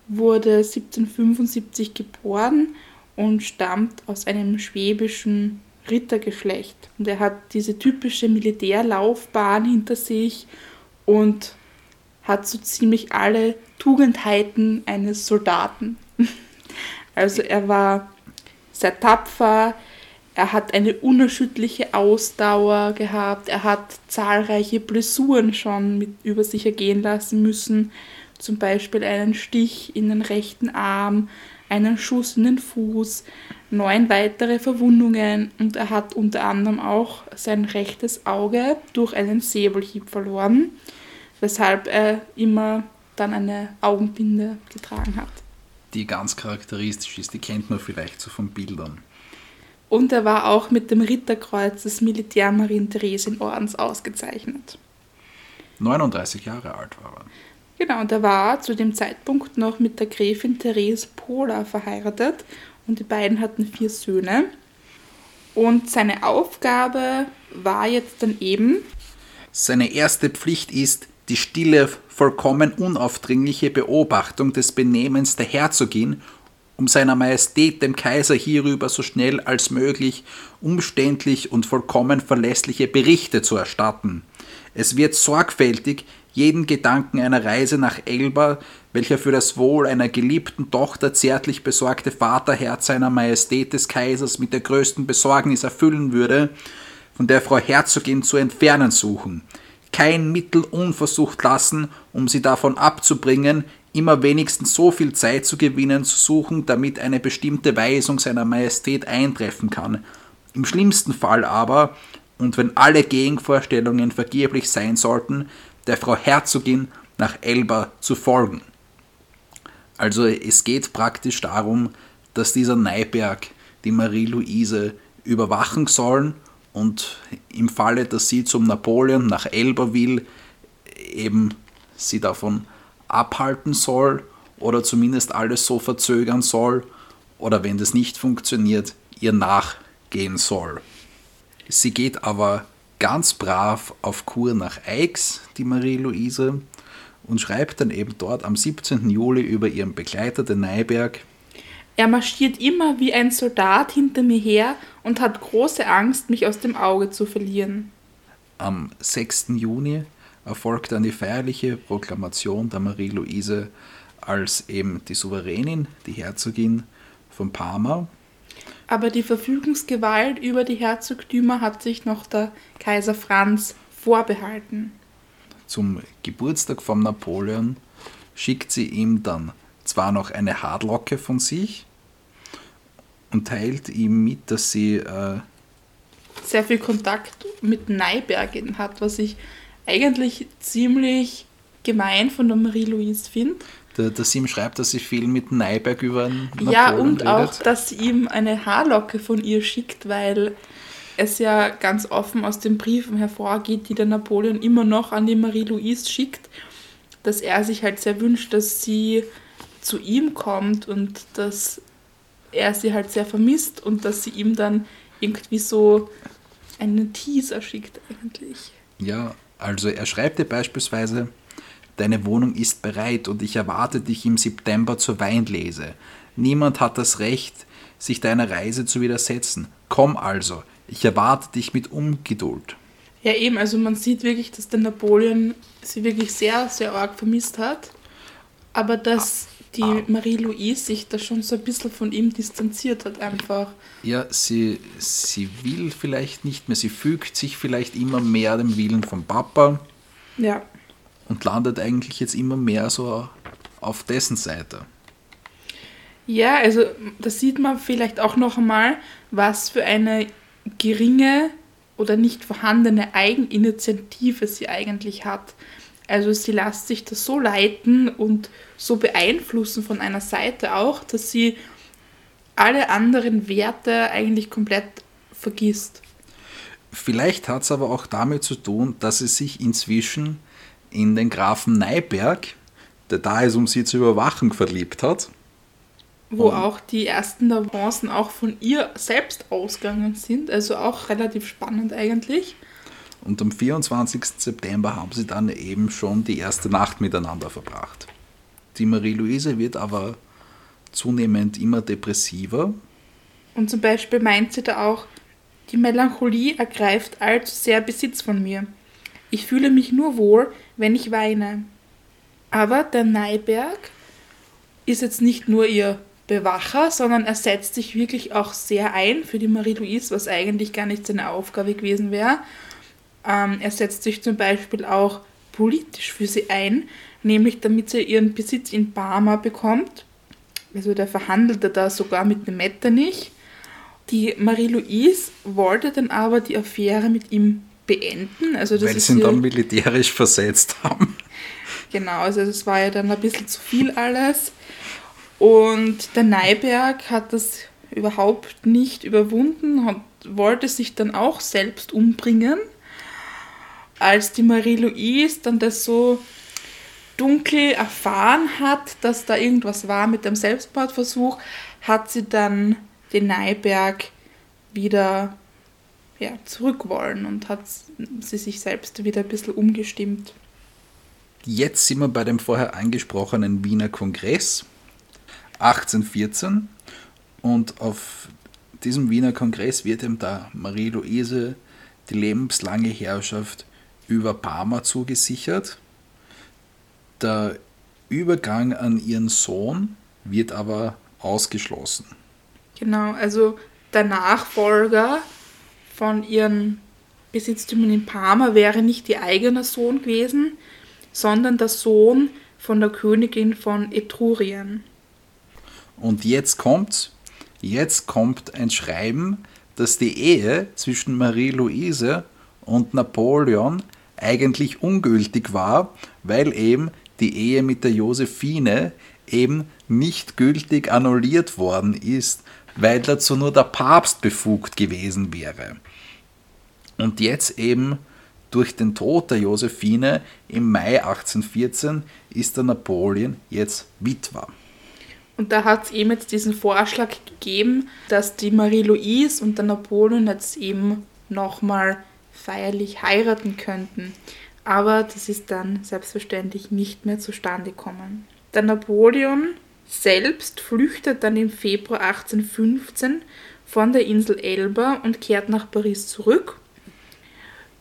wurde 0.09 0.59
1775 0.59 1.95
geboren 1.95 2.74
und 3.16 3.43
stammt 3.43 4.03
aus 4.07 4.26
einem 4.26 4.59
schwäbischen 4.59 5.61
Rittergeschlecht. 5.91 6.76
Und 6.99 7.09
er 7.09 7.18
hat 7.18 7.53
diese 7.53 7.79
typische 7.79 8.29
Militärlaufbahn 8.29 9.64
hinter 9.64 9.97
sich 9.97 10.47
und 11.05 11.55
hat 12.22 12.47
so 12.47 12.59
ziemlich 12.59 13.12
alle 13.12 13.55
Tugendheiten 13.79 14.83
eines 14.87 15.26
Soldaten. 15.26 15.97
Also 17.14 17.43
er 17.43 17.66
war 17.66 18.12
sehr 18.70 19.01
tapfer, 19.01 19.74
er 20.39 20.53
hat 20.53 20.72
eine 20.72 20.95
unerschütterliche 20.95 21.95
Ausdauer 21.95 22.93
gehabt, 22.93 23.49
er 23.49 23.64
hat 23.64 23.99
zahlreiche 24.07 24.78
Blessuren 24.78 25.53
schon 25.53 25.99
mit 25.99 26.11
über 26.22 26.45
sich 26.45 26.64
ergehen 26.64 27.03
lassen 27.03 27.43
müssen, 27.43 27.91
zum 28.39 28.57
Beispiel 28.57 29.03
einen 29.03 29.34
Stich 29.34 29.97
in 29.97 30.11
den 30.11 30.22
rechten 30.22 30.68
Arm, 30.68 31.28
einen 31.68 31.99
Schuss 31.99 32.36
in 32.36 32.45
den 32.45 32.59
Fuß, 32.59 33.24
neun 33.72 34.09
weitere 34.09 34.61
Verwundungen 34.61 35.51
und 35.59 35.74
er 35.74 35.91
hat 35.91 36.14
unter 36.14 36.45
anderem 36.45 36.78
auch 36.78 37.24
sein 37.34 37.64
rechtes 37.64 38.24
Auge 38.24 38.76
durch 38.93 39.14
einen 39.14 39.41
Säbelhieb 39.41 40.09
verloren, 40.09 40.70
weshalb 41.41 41.89
er 41.89 42.20
immer 42.36 42.84
dann 43.16 43.34
eine 43.34 43.70
Augenbinde 43.80 44.59
getragen 44.72 45.16
hat. 45.16 45.26
Die 45.95 46.07
ganz 46.07 46.36
charakteristisch 46.36 47.18
ist, 47.18 47.34
die 47.34 47.41
kennt 47.41 47.70
man 47.70 47.80
vielleicht 47.80 48.20
so 48.20 48.30
von 48.30 48.51
Bildern. 48.51 49.03
Und 49.89 50.12
er 50.12 50.24
war 50.24 50.47
auch 50.47 50.70
mit 50.70 50.91
dem 50.91 51.01
Ritterkreuz 51.01 51.84
des 51.84 52.01
Militärmarien 52.01 52.91
Theresienordens 52.91 53.74
ausgezeichnet. 53.74 54.78
39 55.78 56.45
Jahre 56.45 56.74
alt 56.74 56.97
war 57.03 57.12
er. 57.16 57.24
Genau, 57.78 58.01
und 58.01 58.11
er 58.11 58.22
war 58.22 58.61
zu 58.61 58.74
dem 58.74 58.93
Zeitpunkt 58.93 59.57
noch 59.57 59.78
mit 59.78 60.01
der 60.01 60.09
Gräfin 60.09 60.59
Therese 60.59 61.07
Pola 61.14 61.64
verheiratet 61.64 62.45
und 62.86 62.99
die 62.99 63.05
beiden 63.05 63.41
hatten 63.41 63.64
vier 63.66 63.89
Söhne. 63.89 64.47
Und 65.55 65.89
seine 65.89 66.24
Aufgabe 66.24 67.26
war 67.55 67.86
jetzt 67.86 68.22
dann 68.22 68.36
eben. 68.41 68.78
Seine 69.53 69.93
erste 69.93 70.28
Pflicht 70.28 70.72
ist, 70.72 71.07
die 71.28 71.36
stille, 71.36 71.89
vollkommen 72.09 72.72
unaufdringliche 72.72 73.70
Beobachtung 73.70 74.53
des 74.53 74.72
Benehmens 74.72 75.36
der 75.36 75.47
Herzogin, 75.47 76.22
um 76.79 76.87
seiner 76.87 77.16
Majestät 77.16 77.83
dem 77.83 77.97
Kaiser 77.97 78.37
hierüber 78.37 78.89
so 78.89 79.03
schnell 79.03 79.41
als 79.41 79.70
möglich 79.70 80.24
umständlich 80.61 81.51
und 81.51 81.66
vollkommen 81.66 82.20
verlässliche 82.20 82.87
Berichte 82.87 83.43
zu 83.43 83.57
erstatten. 83.57 84.22
Es 84.74 84.97
wird 84.97 85.14
sorgfältig 85.14 86.05
jeden 86.33 86.66
Gedanken 86.66 87.20
einer 87.20 87.45
Reise 87.45 87.79
nach 87.79 87.99
Elba, 88.05 88.59
welcher 88.93 89.18
für 89.18 89.33
das 89.33 89.57
Wohl 89.57 89.89
einer 89.89 90.09
geliebten 90.09 90.70
Tochter 90.70 91.12
zärtlich 91.12 91.64
besorgte 91.64 92.12
Vaterherz 92.12 92.87
seiner 92.87 93.11
Majestät 93.11 93.72
des 93.72 93.89
Kaisers 93.89 94.39
mit 94.39 94.53
der 94.53 94.61
größten 94.61 95.05
Besorgnis 95.05 95.64
erfüllen 95.64 96.12
würde, 96.12 96.51
von 97.12 97.26
der 97.26 97.41
Frau 97.41 97.59
Herzogin 97.59 98.22
zu 98.22 98.37
entfernen 98.37 98.93
suchen, 98.93 99.43
kein 99.93 100.31
Mittel 100.31 100.62
unversucht 100.62 101.43
lassen, 101.43 101.89
um 102.12 102.29
sie 102.29 102.41
davon 102.41 102.79
abzubringen, 102.79 103.64
immer 103.93 104.22
wenigstens 104.22 104.74
so 104.74 104.91
viel 104.91 105.12
Zeit 105.12 105.47
zu 105.47 105.57
gewinnen 105.57 106.05
zu 106.05 106.18
suchen, 106.18 106.66
damit 106.66 106.99
eine 106.99 107.20
bestimmte 107.20 107.76
Weisung 107.76 108.18
seiner 108.18 108.45
Majestät 108.45 109.07
eintreffen 109.07 109.70
kann. 109.70 110.05
Im 110.55 110.64
schlimmsten 110.64 111.12
Fall 111.12 111.45
aber, 111.45 111.97
und 112.39 112.57
wenn 112.57 112.76
alle 112.76 113.03
Gegenvorstellungen 113.03 114.11
vergeblich 114.11 114.70
sein 114.70 114.97
sollten, 114.97 115.49
der 115.86 115.97
Frau 115.97 116.16
Herzogin 116.16 116.89
nach 117.16 117.36
Elba 117.41 117.91
zu 118.01 118.14
folgen. 118.14 118.61
Also 119.97 120.26
es 120.26 120.62
geht 120.62 120.93
praktisch 120.93 121.41
darum, 121.41 121.91
dass 122.34 122.53
dieser 122.53 122.76
Neiberg 122.76 123.49
die 123.84 123.91
Marie-Louise 123.91 124.95
überwachen 125.24 125.86
soll 125.86 126.34
und 126.72 127.18
im 127.53 127.68
Falle, 127.68 128.05
dass 128.05 128.28
sie 128.28 128.45
zum 128.45 128.64
Napoleon 128.64 129.26
nach 129.26 129.47
Elba 129.47 129.93
will, 129.93 130.24
eben 131.12 131.55
sie 131.97 132.20
davon 132.20 132.66
abhalten 133.09 133.75
soll 133.75 134.23
oder 134.59 134.83
zumindest 134.83 135.35
alles 135.35 135.67
so 135.67 135.79
verzögern 135.79 136.43
soll 136.43 136.87
oder 137.39 137.65
wenn 137.65 137.79
das 137.79 137.95
nicht 137.95 138.19
funktioniert, 138.19 138.95
ihr 139.21 139.33
nachgehen 139.33 140.37
soll. 140.37 140.81
Sie 141.69 141.93
geht 141.93 142.25
aber 142.25 142.65
ganz 142.99 143.35
brav 143.35 143.95
auf 144.03 144.27
Kur 144.27 144.55
nach 144.55 144.79
Aix, 144.87 145.41
die 145.57 145.65
Marie-Louise, 145.65 146.61
und 147.25 147.41
schreibt 147.41 147.81
dann 147.81 147.91
eben 147.91 148.15
dort 148.19 148.45
am 148.45 148.57
17. 148.57 149.11
Juli 149.11 149.43
über 149.43 149.69
ihren 149.69 149.95
Begleiter, 149.95 150.43
den 150.43 150.61
Neiberg. 150.61 151.21
Er 151.97 152.09
marschiert 152.09 152.61
immer 152.61 152.99
wie 153.01 153.13
ein 153.13 153.31
Soldat 153.31 153.93
hinter 153.93 154.23
mir 154.23 154.39
her 154.39 154.77
und 155.03 155.21
hat 155.21 155.41
große 155.41 155.87
Angst, 155.87 156.31
mich 156.31 156.47
aus 156.47 156.61
dem 156.61 156.77
Auge 156.77 157.11
zu 157.11 157.27
verlieren. 157.27 157.91
Am 158.57 158.91
6. 159.01 159.47
Juni 159.57 160.05
erfolgt 160.49 160.93
dann 160.93 161.03
die 161.03 161.13
feierliche 161.13 161.77
Proklamation 161.77 162.69
der 162.69 162.81
Marie-Louise 162.81 163.69
als 164.21 164.69
eben 164.69 165.03
die 165.07 165.15
Souveränin, 165.15 165.87
die 166.07 166.13
Herzogin 166.13 166.83
von 167.31 167.53
Parma 167.53 168.09
aber 168.89 169.11
die 169.11 169.23
Verfügungsgewalt 169.23 170.39
über 170.39 170.65
die 170.65 170.75
Herzogtümer 170.75 171.61
hat 171.61 171.83
sich 171.83 172.07
noch 172.07 172.27
der 172.27 172.51
Kaiser 172.81 173.15
Franz 173.15 173.75
vorbehalten. 173.95 174.93
Zum 175.67 176.01
Geburtstag 176.23 176.81
von 176.81 177.03
Napoleon 177.03 177.77
schickt 178.35 178.73
sie 178.73 178.89
ihm 178.89 179.23
dann 179.23 179.53
zwar 179.85 180.11
noch 180.11 180.31
eine 180.31 180.63
Haarlocke 180.63 181.19
von 181.19 181.39
sich 181.39 181.87
und 183.31 183.47
teilt 183.47 183.91
ihm 183.91 184.25
mit, 184.25 184.51
dass 184.51 184.73
sie 184.73 184.97
äh, 184.97 185.41
sehr 186.43 186.65
viel 186.65 186.79
Kontakt 186.79 187.45
mit 187.61 187.91
Neibergen 187.91 188.79
hat, 188.79 189.03
was 189.03 189.19
ich 189.19 189.37
eigentlich 189.89 190.47
ziemlich 190.60 191.47
gemein 191.82 192.31
von 192.31 192.48
der 192.48 192.56
Marie-Louise 192.56 193.28
finde 193.31 193.56
der, 193.98 194.10
der 194.10 194.24
Sim 194.24 194.47
schreibt, 194.47 194.78
dass 194.78 194.93
sie 194.93 195.01
viel 195.01 195.27
mit 195.27 195.52
Neiberg 195.52 196.02
über 196.02 196.28
Napoleon 196.28 196.73
Ja, 196.73 196.90
und 196.93 197.20
redet. 197.20 197.27
auch, 197.27 197.55
dass 197.56 197.89
sie 197.89 197.97
ihm 197.97 198.28
eine 198.28 198.65
Haarlocke 198.65 199.19
von 199.19 199.43
ihr 199.43 199.60
schickt, 199.60 200.09
weil 200.09 200.56
es 201.16 201.39
ja 201.40 201.69
ganz 201.69 202.10
offen 202.10 202.44
aus 202.44 202.60
den 202.60 202.78
Briefen 202.78 203.16
hervorgeht, 203.16 203.89
die 203.89 203.94
der 203.94 204.06
Napoleon 204.06 204.62
immer 204.62 204.85
noch 204.85 205.10
an 205.12 205.27
die 205.27 205.35
Marie-Louise 205.35 206.09
schickt, 206.09 206.48
dass 207.24 207.40
er 207.40 207.65
sich 207.65 207.82
halt 207.82 207.98
sehr 207.98 208.20
wünscht, 208.20 208.52
dass 208.55 208.82
sie 208.82 209.24
zu 209.81 209.98
ihm 209.98 210.32
kommt 210.32 210.86
und 210.86 211.24
dass 211.35 211.82
er 212.52 212.73
sie 212.74 212.93
halt 212.93 213.10
sehr 213.10 213.27
vermisst 213.27 213.85
und 213.85 214.05
dass 214.05 214.23
sie 214.23 214.31
ihm 214.31 214.55
dann 214.55 214.86
irgendwie 215.20 215.59
so 215.59 216.09
einen 216.78 217.12
Teaser 217.12 217.60
schickt 217.60 218.01
eigentlich. 218.09 218.70
Ja, 219.01 219.35
also 219.59 219.89
er 219.89 220.06
schreibt 220.06 220.39
dir 220.39 220.44
beispielsweise, 220.44 221.28
Deine 221.98 222.24
Wohnung 222.24 222.55
ist 222.55 222.80
bereit 222.80 223.26
und 223.26 223.43
ich 223.43 223.56
erwarte 223.56 224.01
dich 224.01 224.24
im 224.24 224.39
September 224.39 224.98
zur 224.98 225.18
Weinlese. 225.18 225.94
Niemand 226.36 226.78
hat 226.78 226.97
das 226.97 227.18
Recht, 227.18 227.66
sich 227.98 228.20
deiner 228.20 228.51
Reise 228.51 228.85
zu 228.85 229.01
widersetzen. 229.01 229.66
Komm 229.89 230.16
also, 230.16 230.62
ich 230.86 231.05
erwarte 231.05 231.48
dich 231.52 231.74
mit 231.74 231.90
Ungeduld. 231.90 232.76
Ja, 233.24 233.35
eben, 233.35 233.59
also 233.59 233.78
man 233.78 233.97
sieht 233.97 234.22
wirklich, 234.22 234.52
dass 234.52 234.68
der 234.68 234.78
Napoleon 234.78 235.56
sie 235.82 236.05
wirklich 236.05 236.32
sehr, 236.32 236.68
sehr 236.68 236.93
arg 236.93 237.18
vermisst 237.18 237.59
hat. 237.59 237.90
Aber 238.72 238.97
dass 238.97 239.48
die 239.79 239.83
ah. 239.83 240.03
Marie-Louise 240.07 240.85
sich 240.85 241.09
da 241.09 241.19
schon 241.19 241.43
so 241.43 241.55
ein 241.55 241.63
bisschen 241.63 241.91
von 241.91 242.13
ihm 242.13 242.33
distanziert 242.33 243.07
hat, 243.07 243.21
einfach. 243.21 243.69
Ja, 244.03 244.27
sie, 244.29 244.79
sie 244.99 245.49
will 245.63 245.91
vielleicht 245.91 246.45
nicht 246.45 246.69
mehr, 246.69 246.77
sie 246.77 246.91
fügt 246.91 247.37
sich 247.37 247.57
vielleicht 247.57 247.97
immer 247.97 248.21
mehr 248.21 248.59
dem 248.59 248.77
Willen 248.77 249.03
vom 249.03 249.25
Papa. 249.25 249.81
Ja 250.37 250.63
und 251.29 251.45
landet 251.45 251.79
eigentlich 251.79 252.21
jetzt 252.21 252.35
immer 252.35 252.57
mehr 252.57 252.91
so 252.91 253.29
auf 253.81 254.03
dessen 254.03 254.37
Seite. 254.37 254.81
Ja, 256.27 256.57
also 256.57 256.85
da 257.19 257.31
sieht 257.31 257.59
man 257.59 257.79
vielleicht 257.79 258.21
auch 258.21 258.37
noch 258.37 258.59
einmal, 258.59 258.97
was 259.31 259.71
für 259.71 259.85
eine 259.85 260.27
geringe 260.79 261.51
oder 261.97 262.17
nicht 262.17 262.45
vorhandene 262.45 263.15
Eigeninitiative 263.15 264.47
sie 264.47 264.69
eigentlich 264.69 265.25
hat. 265.25 265.55
Also 266.09 266.32
sie 266.32 266.52
lässt 266.52 266.89
sich 266.89 267.05
das 267.05 267.24
so 267.24 267.39
leiten 267.39 268.09
und 268.09 268.48
so 268.78 268.97
beeinflussen 268.97 269.85
von 269.85 270.01
einer 270.01 270.22
Seite 270.22 270.74
auch, 270.74 271.05
dass 271.05 271.30
sie 271.30 271.56
alle 272.56 272.89
anderen 272.89 273.47
Werte 273.47 274.10
eigentlich 274.10 274.51
komplett 274.51 274.85
vergisst. 275.32 276.02
Vielleicht 276.90 277.48
hat 277.48 277.62
es 277.62 277.70
aber 277.70 277.90
auch 277.90 278.06
damit 278.06 278.43
zu 278.43 278.55
tun, 278.55 278.97
dass 278.98 279.18
sie 279.18 279.28
sich 279.28 279.60
inzwischen 279.60 280.39
in 280.90 281.14
den 281.14 281.28
Grafen 281.28 281.78
Neiberg, 281.78 282.48
der 283.10 283.18
da 283.18 283.43
ist, 283.43 283.55
um 283.55 283.66
sie 283.66 283.85
zu 283.85 283.98
überwachen, 283.98 284.52
verliebt 284.52 285.02
hat. 285.02 285.28
Wo 286.30 286.51
auch 286.51 286.80
die 286.80 287.06
ersten 287.06 287.52
Avancen 287.52 288.10
auch 288.10 288.30
von 288.30 288.56
ihr 288.60 288.90
selbst 288.97 289.47
ausgegangen 289.51 290.14
sind. 290.14 290.51
Also 290.51 290.76
auch 290.76 291.09
relativ 291.09 291.47
spannend 291.47 291.93
eigentlich. 291.93 292.56
Und 293.29 293.43
am 293.43 293.53
24. 293.53 294.25
September 294.39 294.97
haben 294.97 295.13
sie 295.13 295.27
dann 295.27 295.51
eben 295.51 295.91
schon 295.91 296.25
die 296.25 296.39
erste 296.39 296.71
Nacht 296.71 297.03
miteinander 297.03 297.51
verbracht. 297.51 298.07
Die 298.79 298.87
Marie-Louise 298.87 299.59
wird 299.59 299.77
aber 299.77 300.17
zunehmend 300.93 301.61
immer 301.61 301.83
depressiver. 301.83 302.73
Und 303.55 303.69
zum 303.69 303.83
Beispiel 303.83 304.21
meint 304.21 304.55
sie 304.55 304.63
da 304.63 304.87
auch, 304.87 305.05
die 305.73 305.77
Melancholie 305.77 306.57
ergreift 306.57 307.21
allzu 307.21 307.55
sehr 307.55 307.83
Besitz 307.83 308.23
von 308.23 308.43
mir. 308.43 308.67
Ich 309.31 309.45
fühle 309.45 309.69
mich 309.69 309.93
nur 309.93 310.17
wohl, 310.17 310.51
wenn 310.79 310.95
ich 310.95 311.11
weine. 311.11 311.65
Aber 312.51 312.83
der 312.83 313.05
Neiberg 313.05 313.91
ist 314.87 315.03
jetzt 315.03 315.21
nicht 315.21 315.51
nur 315.51 315.67
ihr 315.67 315.99
Bewacher, 316.29 316.91
sondern 316.91 317.27
er 317.27 317.35
setzt 317.35 317.75
sich 317.75 317.95
wirklich 317.95 318.33
auch 318.33 318.55
sehr 318.55 318.95
ein 318.95 319.25
für 319.25 319.39
die 319.39 319.49
Marie-Louise, 319.49 320.15
was 320.15 320.29
eigentlich 320.29 320.73
gar 320.73 320.87
nicht 320.87 321.07
seine 321.07 321.29
Aufgabe 321.29 321.75
gewesen 321.75 322.11
wäre. 322.11 322.39
Ähm, 323.27 323.59
er 323.61 323.70
setzt 323.70 324.03
sich 324.03 324.23
zum 324.23 324.36
Beispiel 324.36 324.85
auch 324.85 325.20
politisch 325.53 326.12
für 326.12 326.27
sie 326.27 326.51
ein, 326.51 326.89
nämlich 327.23 327.61
damit 327.61 327.90
sie 327.90 328.03
ihren 328.03 328.35
Besitz 328.35 328.73
in 328.73 328.93
Parma 328.93 329.36
bekommt. 329.36 330.05
Also 330.74 330.95
der 330.95 331.09
verhandelte 331.09 331.70
da 331.70 331.90
sogar 331.90 332.24
mit 332.24 332.47
dem 332.47 332.57
Metternich. 332.57 333.32
Die 334.11 334.35
Marie-Louise 334.39 335.32
wollte 335.45 335.90
dann 335.90 336.11
aber 336.11 336.40
die 336.40 336.57
Affäre 336.57 337.09
mit 337.09 337.32
ihm 337.32 337.62
beenden. 337.86 338.57
Also 338.57 338.77
das 338.77 338.85
Weil 338.85 339.01
sie 339.01 339.12
ihn 339.15 339.20
dann 339.20 339.40
militärisch 339.40 340.12
versetzt 340.12 340.77
haben. 340.82 341.16
Genau, 341.90 342.20
also 342.20 342.43
es 342.43 342.66
war 342.66 342.81
ja 342.81 342.90
dann 342.90 343.11
ein 343.11 343.19
bisschen 343.19 343.49
zu 343.49 343.59
viel 343.59 343.93
alles. 343.93 344.53
Und 345.39 346.15
der 346.16 346.23
Neiberg 346.23 347.11
hat 347.11 347.32
das 347.32 347.61
überhaupt 347.90 348.66
nicht 348.66 349.05
überwunden 349.05 349.89
und 349.89 350.03
wollte 350.28 350.69
sich 350.69 350.95
dann 350.95 351.15
auch 351.15 351.40
selbst 351.40 351.93
umbringen. 351.93 352.59
Als 353.99 354.33
die 354.33 354.43
Marie-Louise 354.43 355.41
dann 355.43 355.59
das 355.59 355.85
so 355.85 356.23
dunkel 357.16 357.73
erfahren 357.73 358.49
hat, 358.61 358.97
dass 359.01 359.27
da 359.27 359.37
irgendwas 359.37 359.89
war 359.89 360.07
mit 360.07 360.25
dem 360.25 360.37
Selbstmordversuch, 360.37 361.39
hat 361.83 362.11
sie 362.11 362.25
dann 362.25 362.77
den 363.12 363.27
Neiberg 363.27 364.11
wieder 364.73 365.37
ja, 366.19 366.31
zurück 366.45 366.89
wollen 366.89 367.27
und 367.27 367.49
hat 367.49 367.61
sie 368.20 368.39
sich 368.39 368.61
selbst 368.61 369.05
wieder 369.05 369.23
ein 369.23 369.29
bisschen 369.29 369.55
umgestimmt. 369.55 370.33
Jetzt 371.45 371.87
sind 371.87 371.99
wir 371.99 372.09
bei 372.09 372.25
dem 372.25 372.39
vorher 372.39 372.75
angesprochenen 372.75 373.65
Wiener 373.65 373.89
Kongress 373.89 374.65
1814 375.59 376.69
und 377.43 377.81
auf 377.81 378.29
diesem 378.85 379.11
Wiener 379.11 379.33
Kongress 379.33 379.85
wird 379.85 380.03
ihm 380.03 380.19
da 380.19 380.51
Marie-Louise 380.53 381.57
die 382.11 382.15
lebenslange 382.15 382.89
Herrschaft 382.89 383.65
über 384.09 384.35
Parma 384.35 384.82
zugesichert. 384.82 385.78
Der 387.22 387.59
Übergang 388.09 388.72
an 388.72 388.98
ihren 388.98 389.28
Sohn 389.28 389.97
wird 390.24 390.51
aber 390.51 390.97
ausgeschlossen. 391.20 392.06
Genau, 392.78 393.12
also 393.12 393.59
der 393.93 394.05
Nachfolger 394.05 395.20
von 395.94 396.22
ihren 396.22 396.80
Besitztümern 397.32 397.90
in 397.90 398.06
Parma 398.06 398.55
wäre 398.55 398.82
nicht 398.82 399.09
ihr 399.09 399.22
eigener 399.22 399.64
Sohn 399.64 400.01
gewesen, 400.01 400.56
sondern 401.12 401.59
der 401.59 401.68
Sohn 401.68 402.30
von 402.59 402.80
der 402.80 402.90
Königin 402.90 403.55
von 403.55 403.93
Etrurien. 403.93 404.85
Und 405.97 406.24
jetzt 406.24 406.56
kommt's, 406.56 407.12
jetzt 407.60 408.06
kommt 408.06 408.55
ein 408.55 408.70
Schreiben, 408.70 409.39
dass 409.76 409.98
die 409.98 410.16
Ehe 410.18 410.68
zwischen 410.74 411.16
Marie-Louise 411.16 412.24
und 412.62 412.94
Napoleon 412.94 413.82
eigentlich 414.23 414.82
ungültig 414.82 415.53
war, 415.53 415.95
weil 416.23 416.55
eben 416.55 416.90
die 417.20 417.36
Ehe 417.36 417.62
mit 417.62 417.85
der 417.85 417.93
Josephine 417.93 418.93
eben 419.27 419.69
nicht 419.89 420.36
gültig 420.36 420.90
annulliert 420.90 421.59
worden 421.59 421.95
ist, 421.95 422.43
weil 422.77 423.01
dazu 423.01 423.36
nur 423.36 423.53
der 423.53 423.65
Papst 423.65 424.20
befugt 424.20 424.77
gewesen 424.77 425.32
wäre. 425.32 425.77
Und 426.97 427.20
jetzt 427.20 427.59
eben 427.59 427.99
durch 428.51 428.74
den 428.74 428.95
Tod 428.95 429.31
der 429.31 429.39
Josephine 429.39 430.23
im 430.49 430.70
Mai 430.70 431.05
1814 431.05 432.03
ist 432.31 432.57
der 432.57 432.65
Napoleon 432.65 433.36
jetzt 433.51 433.86
Witwer. 434.01 434.49
Und 435.36 435.53
da 435.53 435.65
hat 435.65 435.85
es 435.85 435.90
eben 435.93 436.11
jetzt 436.11 436.32
diesen 436.32 436.53
Vorschlag 436.53 437.11
gegeben, 437.27 437.89
dass 438.09 438.36
die 438.36 438.51
Marie-Louise 438.51 439.45
und 439.45 439.57
der 439.57 439.66
Napoleon 439.66 440.27
jetzt 440.27 440.57
eben 440.57 441.07
nochmal 441.28 442.03
feierlich 442.49 443.03
heiraten 443.03 443.59
könnten. 443.59 444.15
Aber 444.65 445.03
das 445.03 445.29
ist 445.29 445.51
dann 445.51 445.81
selbstverständlich 445.85 446.70
nicht 446.70 447.05
mehr 447.05 447.19
zustande 447.19 447.73
gekommen. 447.73 448.27
Der 448.55 448.62
Napoleon 448.62 449.49
selbst 449.87 450.61
flüchtet 450.61 451.23
dann 451.23 451.37
im 451.37 451.51
Februar 451.51 452.01
1815 452.01 453.23
von 453.66 453.93
der 453.93 454.07
Insel 454.07 454.39
Elba 454.39 455.01
und 455.05 455.20
kehrt 455.20 455.51
nach 455.51 455.70
Paris 455.70 456.07
zurück. 456.09 456.59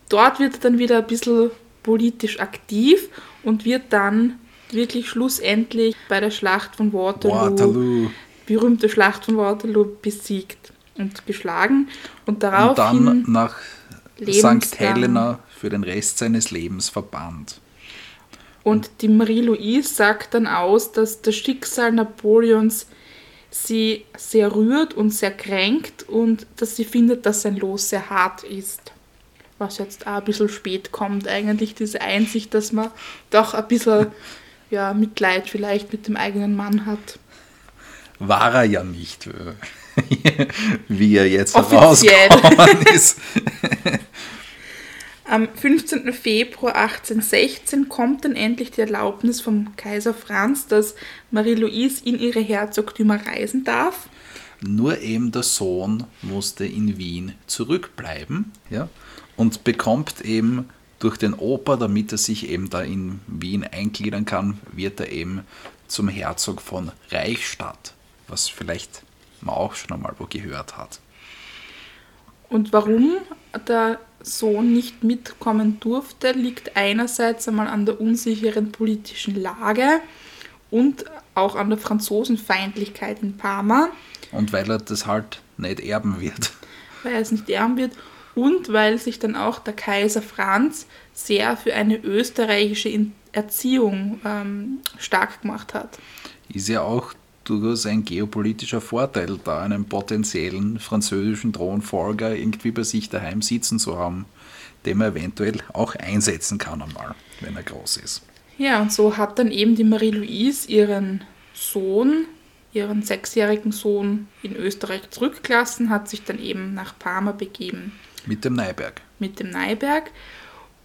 Dort 0.10 0.40
wird 0.40 0.56
er 0.56 0.60
dann 0.60 0.80
wieder 0.80 0.98
ein 0.98 1.08
bisschen 1.08 1.52
politisch 1.82 2.42
aktiv 2.42 3.08
und 3.44 3.64
wird 3.64 3.84
dann 3.92 4.38
wirklich 4.72 5.08
schlussendlich 5.08 5.96
bei 6.10 6.20
der 6.20 6.32
Schlacht 6.32 6.76
von 6.76 6.92
Waterloo, 6.92 7.36
Waterloo. 7.36 8.10
berühmte 8.46 8.90
Schlacht 8.90 9.24
von 9.24 9.38
Waterloo, 9.38 9.96
besiegt 10.02 10.74
und 10.98 11.26
geschlagen. 11.26 11.88
Und 12.26 12.44
daraufhin 12.44 13.00
und 13.00 13.06
dann 13.06 13.32
nach 13.32 13.56
St. 14.26 14.80
Helena 14.80 15.40
für 15.50 15.70
den 15.70 15.84
Rest 15.84 16.18
seines 16.18 16.52
Lebens 16.52 16.90
verbannt. 16.90 17.60
Und 18.64 18.90
die 19.02 19.08
Marie-Louise 19.08 19.94
sagt 19.94 20.34
dann 20.34 20.46
aus, 20.46 20.92
dass 20.92 21.22
das 21.22 21.36
Schicksal 21.36 21.94
Napoleons 21.94 22.88
sie 23.50 24.06
sehr 24.18 24.54
rührt 24.54 24.94
und 24.94 25.12
sehr 25.12 25.32
kränkt 25.32 26.04
und 26.04 26.46
dass 26.58 26.76
sie 26.76 26.84
findet, 26.84 27.26
dass 27.26 27.44
sein 27.44 27.56
Los 27.56 27.90
sehr 27.90 28.10
hart 28.10 28.44
ist. 28.44 28.92
Was 29.58 29.78
jetzt 29.78 30.06
auch 30.06 30.18
ein 30.18 30.26
bisschen 30.26 30.50
spät 30.50 30.92
kommt, 30.92 31.28
eigentlich 31.28 31.76
diese 31.76 32.02
Einsicht, 32.02 32.54
dass 32.54 32.72
man 32.72 32.92
doch 33.30 33.54
ein 33.54 33.68
bisschen 33.68 34.08
ja, 34.70 34.94
Mitleid 34.94 35.50
vielleicht 35.50 35.92
mit 35.92 36.08
dem 36.08 36.18
eigenen 36.18 36.56
Mann 36.56 36.86
hat. 36.86 37.20
War 38.20 38.54
er 38.54 38.64
ja 38.66 38.84
nicht, 38.84 39.30
wie 40.88 41.16
er 41.16 41.28
jetzt 41.28 41.56
herausgekommen 41.56 42.86
ist. 42.94 43.18
Am 45.30 45.50
15. 45.54 46.14
Februar 46.14 46.76
1816 46.76 47.90
kommt 47.90 48.24
dann 48.24 48.38
endlich 48.38 48.72
die 48.72 48.80
Erlaubnis 48.80 49.42
vom 49.42 49.76
Kaiser 49.76 50.14
Franz, 50.14 50.68
dass 50.68 50.96
Marie-Louise 51.32 52.02
in 52.06 52.18
ihre 52.18 52.40
Herzogtümer 52.40 53.28
reisen 53.28 53.66
darf. 53.66 54.08
Nur 54.62 55.02
eben 55.02 55.34
der 55.34 55.44
Sohn 55.44 56.06
musste 56.22 56.66
in 56.66 56.98
Wien 56.98 57.34
zurückbleiben 57.46 58.54
ja, 58.70 58.88
und 59.36 59.66
bekommt 59.66 60.22
eben 60.22 60.70
durch 61.00 61.18
den 61.18 61.34
Opa, 61.34 61.76
damit 61.76 62.14
er 62.14 62.18
sich 62.18 62.50
eben 62.50 62.70
da 62.70 62.82
in 62.82 63.20
Wien 63.28 63.66
eingliedern 63.66 64.24
kann, 64.24 64.60
wird 64.72 65.02
er 65.02 65.12
eben 65.12 65.42
zum 65.90 66.08
Herzog 66.08 66.62
von 66.62 66.94
Reichstadt, 67.12 67.94
was 68.30 68.48
vielleicht 68.48 69.04
man 69.42 69.56
auch 69.56 69.76
schon 69.76 69.92
einmal 69.92 70.16
wo 70.20 70.26
gehört 70.26 70.78
hat. 70.78 71.02
Und 72.50 72.72
warum 72.72 73.18
der 73.68 74.00
Sohn 74.28 74.74
nicht 74.74 75.04
mitkommen 75.04 75.80
durfte, 75.80 76.32
liegt 76.32 76.76
einerseits 76.76 77.48
einmal 77.48 77.68
an 77.68 77.86
der 77.86 78.00
unsicheren 78.00 78.72
politischen 78.72 79.42
Lage 79.42 80.02
und 80.70 81.06
auch 81.34 81.56
an 81.56 81.70
der 81.70 81.78
Franzosenfeindlichkeit 81.78 83.24
in 83.24 83.38
Parma. 83.38 83.90
Und 84.32 84.54
weil 84.54 84.70
er 84.70 84.80
das 84.80 85.06
halt 85.08 85.42
nicht 85.58 85.80
erben 85.80 86.20
wird. 86.20 86.52
Weil 87.04 87.14
er 87.14 87.22
es 87.22 87.32
nicht 87.32 87.50
erben 87.50 87.78
wird 87.78 87.94
und 88.36 88.72
weil 88.72 88.98
sich 89.00 89.20
dann 89.20 89.36
auch 89.36 89.60
der 89.60 89.74
Kaiser 89.74 90.22
Franz 90.22 90.86
sehr 91.14 91.58
für 91.58 91.74
eine 91.74 91.98
österreichische 91.98 93.08
Erziehung 93.32 94.20
ähm, 94.26 94.80
stark 94.98 95.42
gemacht 95.42 95.74
hat. 95.74 95.98
Ist 96.50 96.68
ja 96.68 96.82
auch 96.82 97.14
durchaus 97.50 97.86
ein 97.86 98.04
geopolitischer 98.04 98.82
Vorteil, 98.82 99.40
da 99.44 99.64
einen 99.64 99.86
potenziellen 99.86 100.80
französischen 100.80 101.54
Thronfolger 101.54 102.36
irgendwie 102.36 102.72
bei 102.72 102.84
sich 102.84 103.10
daheim 103.10 103.42
sitzen 103.42 103.80
zu 103.80 103.98
haben, 103.98 104.26
den 104.86 104.98
man 104.98 105.12
eventuell 105.12 105.60
auch 105.74 105.96
einsetzen 105.96 106.58
kann 106.58 106.82
einmal, 106.82 107.16
wenn 107.42 107.56
er 107.56 107.64
groß 107.64 107.98
ist. 107.98 108.22
Ja, 108.58 108.82
und 108.82 108.92
so 108.92 109.18
hat 109.18 109.38
dann 109.40 109.52
eben 109.52 109.76
die 109.76 109.84
Marie-Louise 109.84 110.70
ihren 110.70 111.24
Sohn 111.54 112.26
ihren 112.78 113.02
sechsjährigen 113.02 113.72
Sohn 113.72 114.28
in 114.44 114.56
Österreich 114.56 115.10
zurückgelassen, 115.10 115.90
hat 115.90 116.08
sich 116.08 116.24
dann 116.24 116.40
eben 116.40 116.74
nach 116.74 116.98
Parma 116.98 117.32
begeben. 117.32 117.94
Mit 118.26 118.46
dem 118.46 118.54
Neiberg. 118.54 119.02
Mit 119.20 119.40
dem 119.40 119.50
Neiberg. 119.50 120.12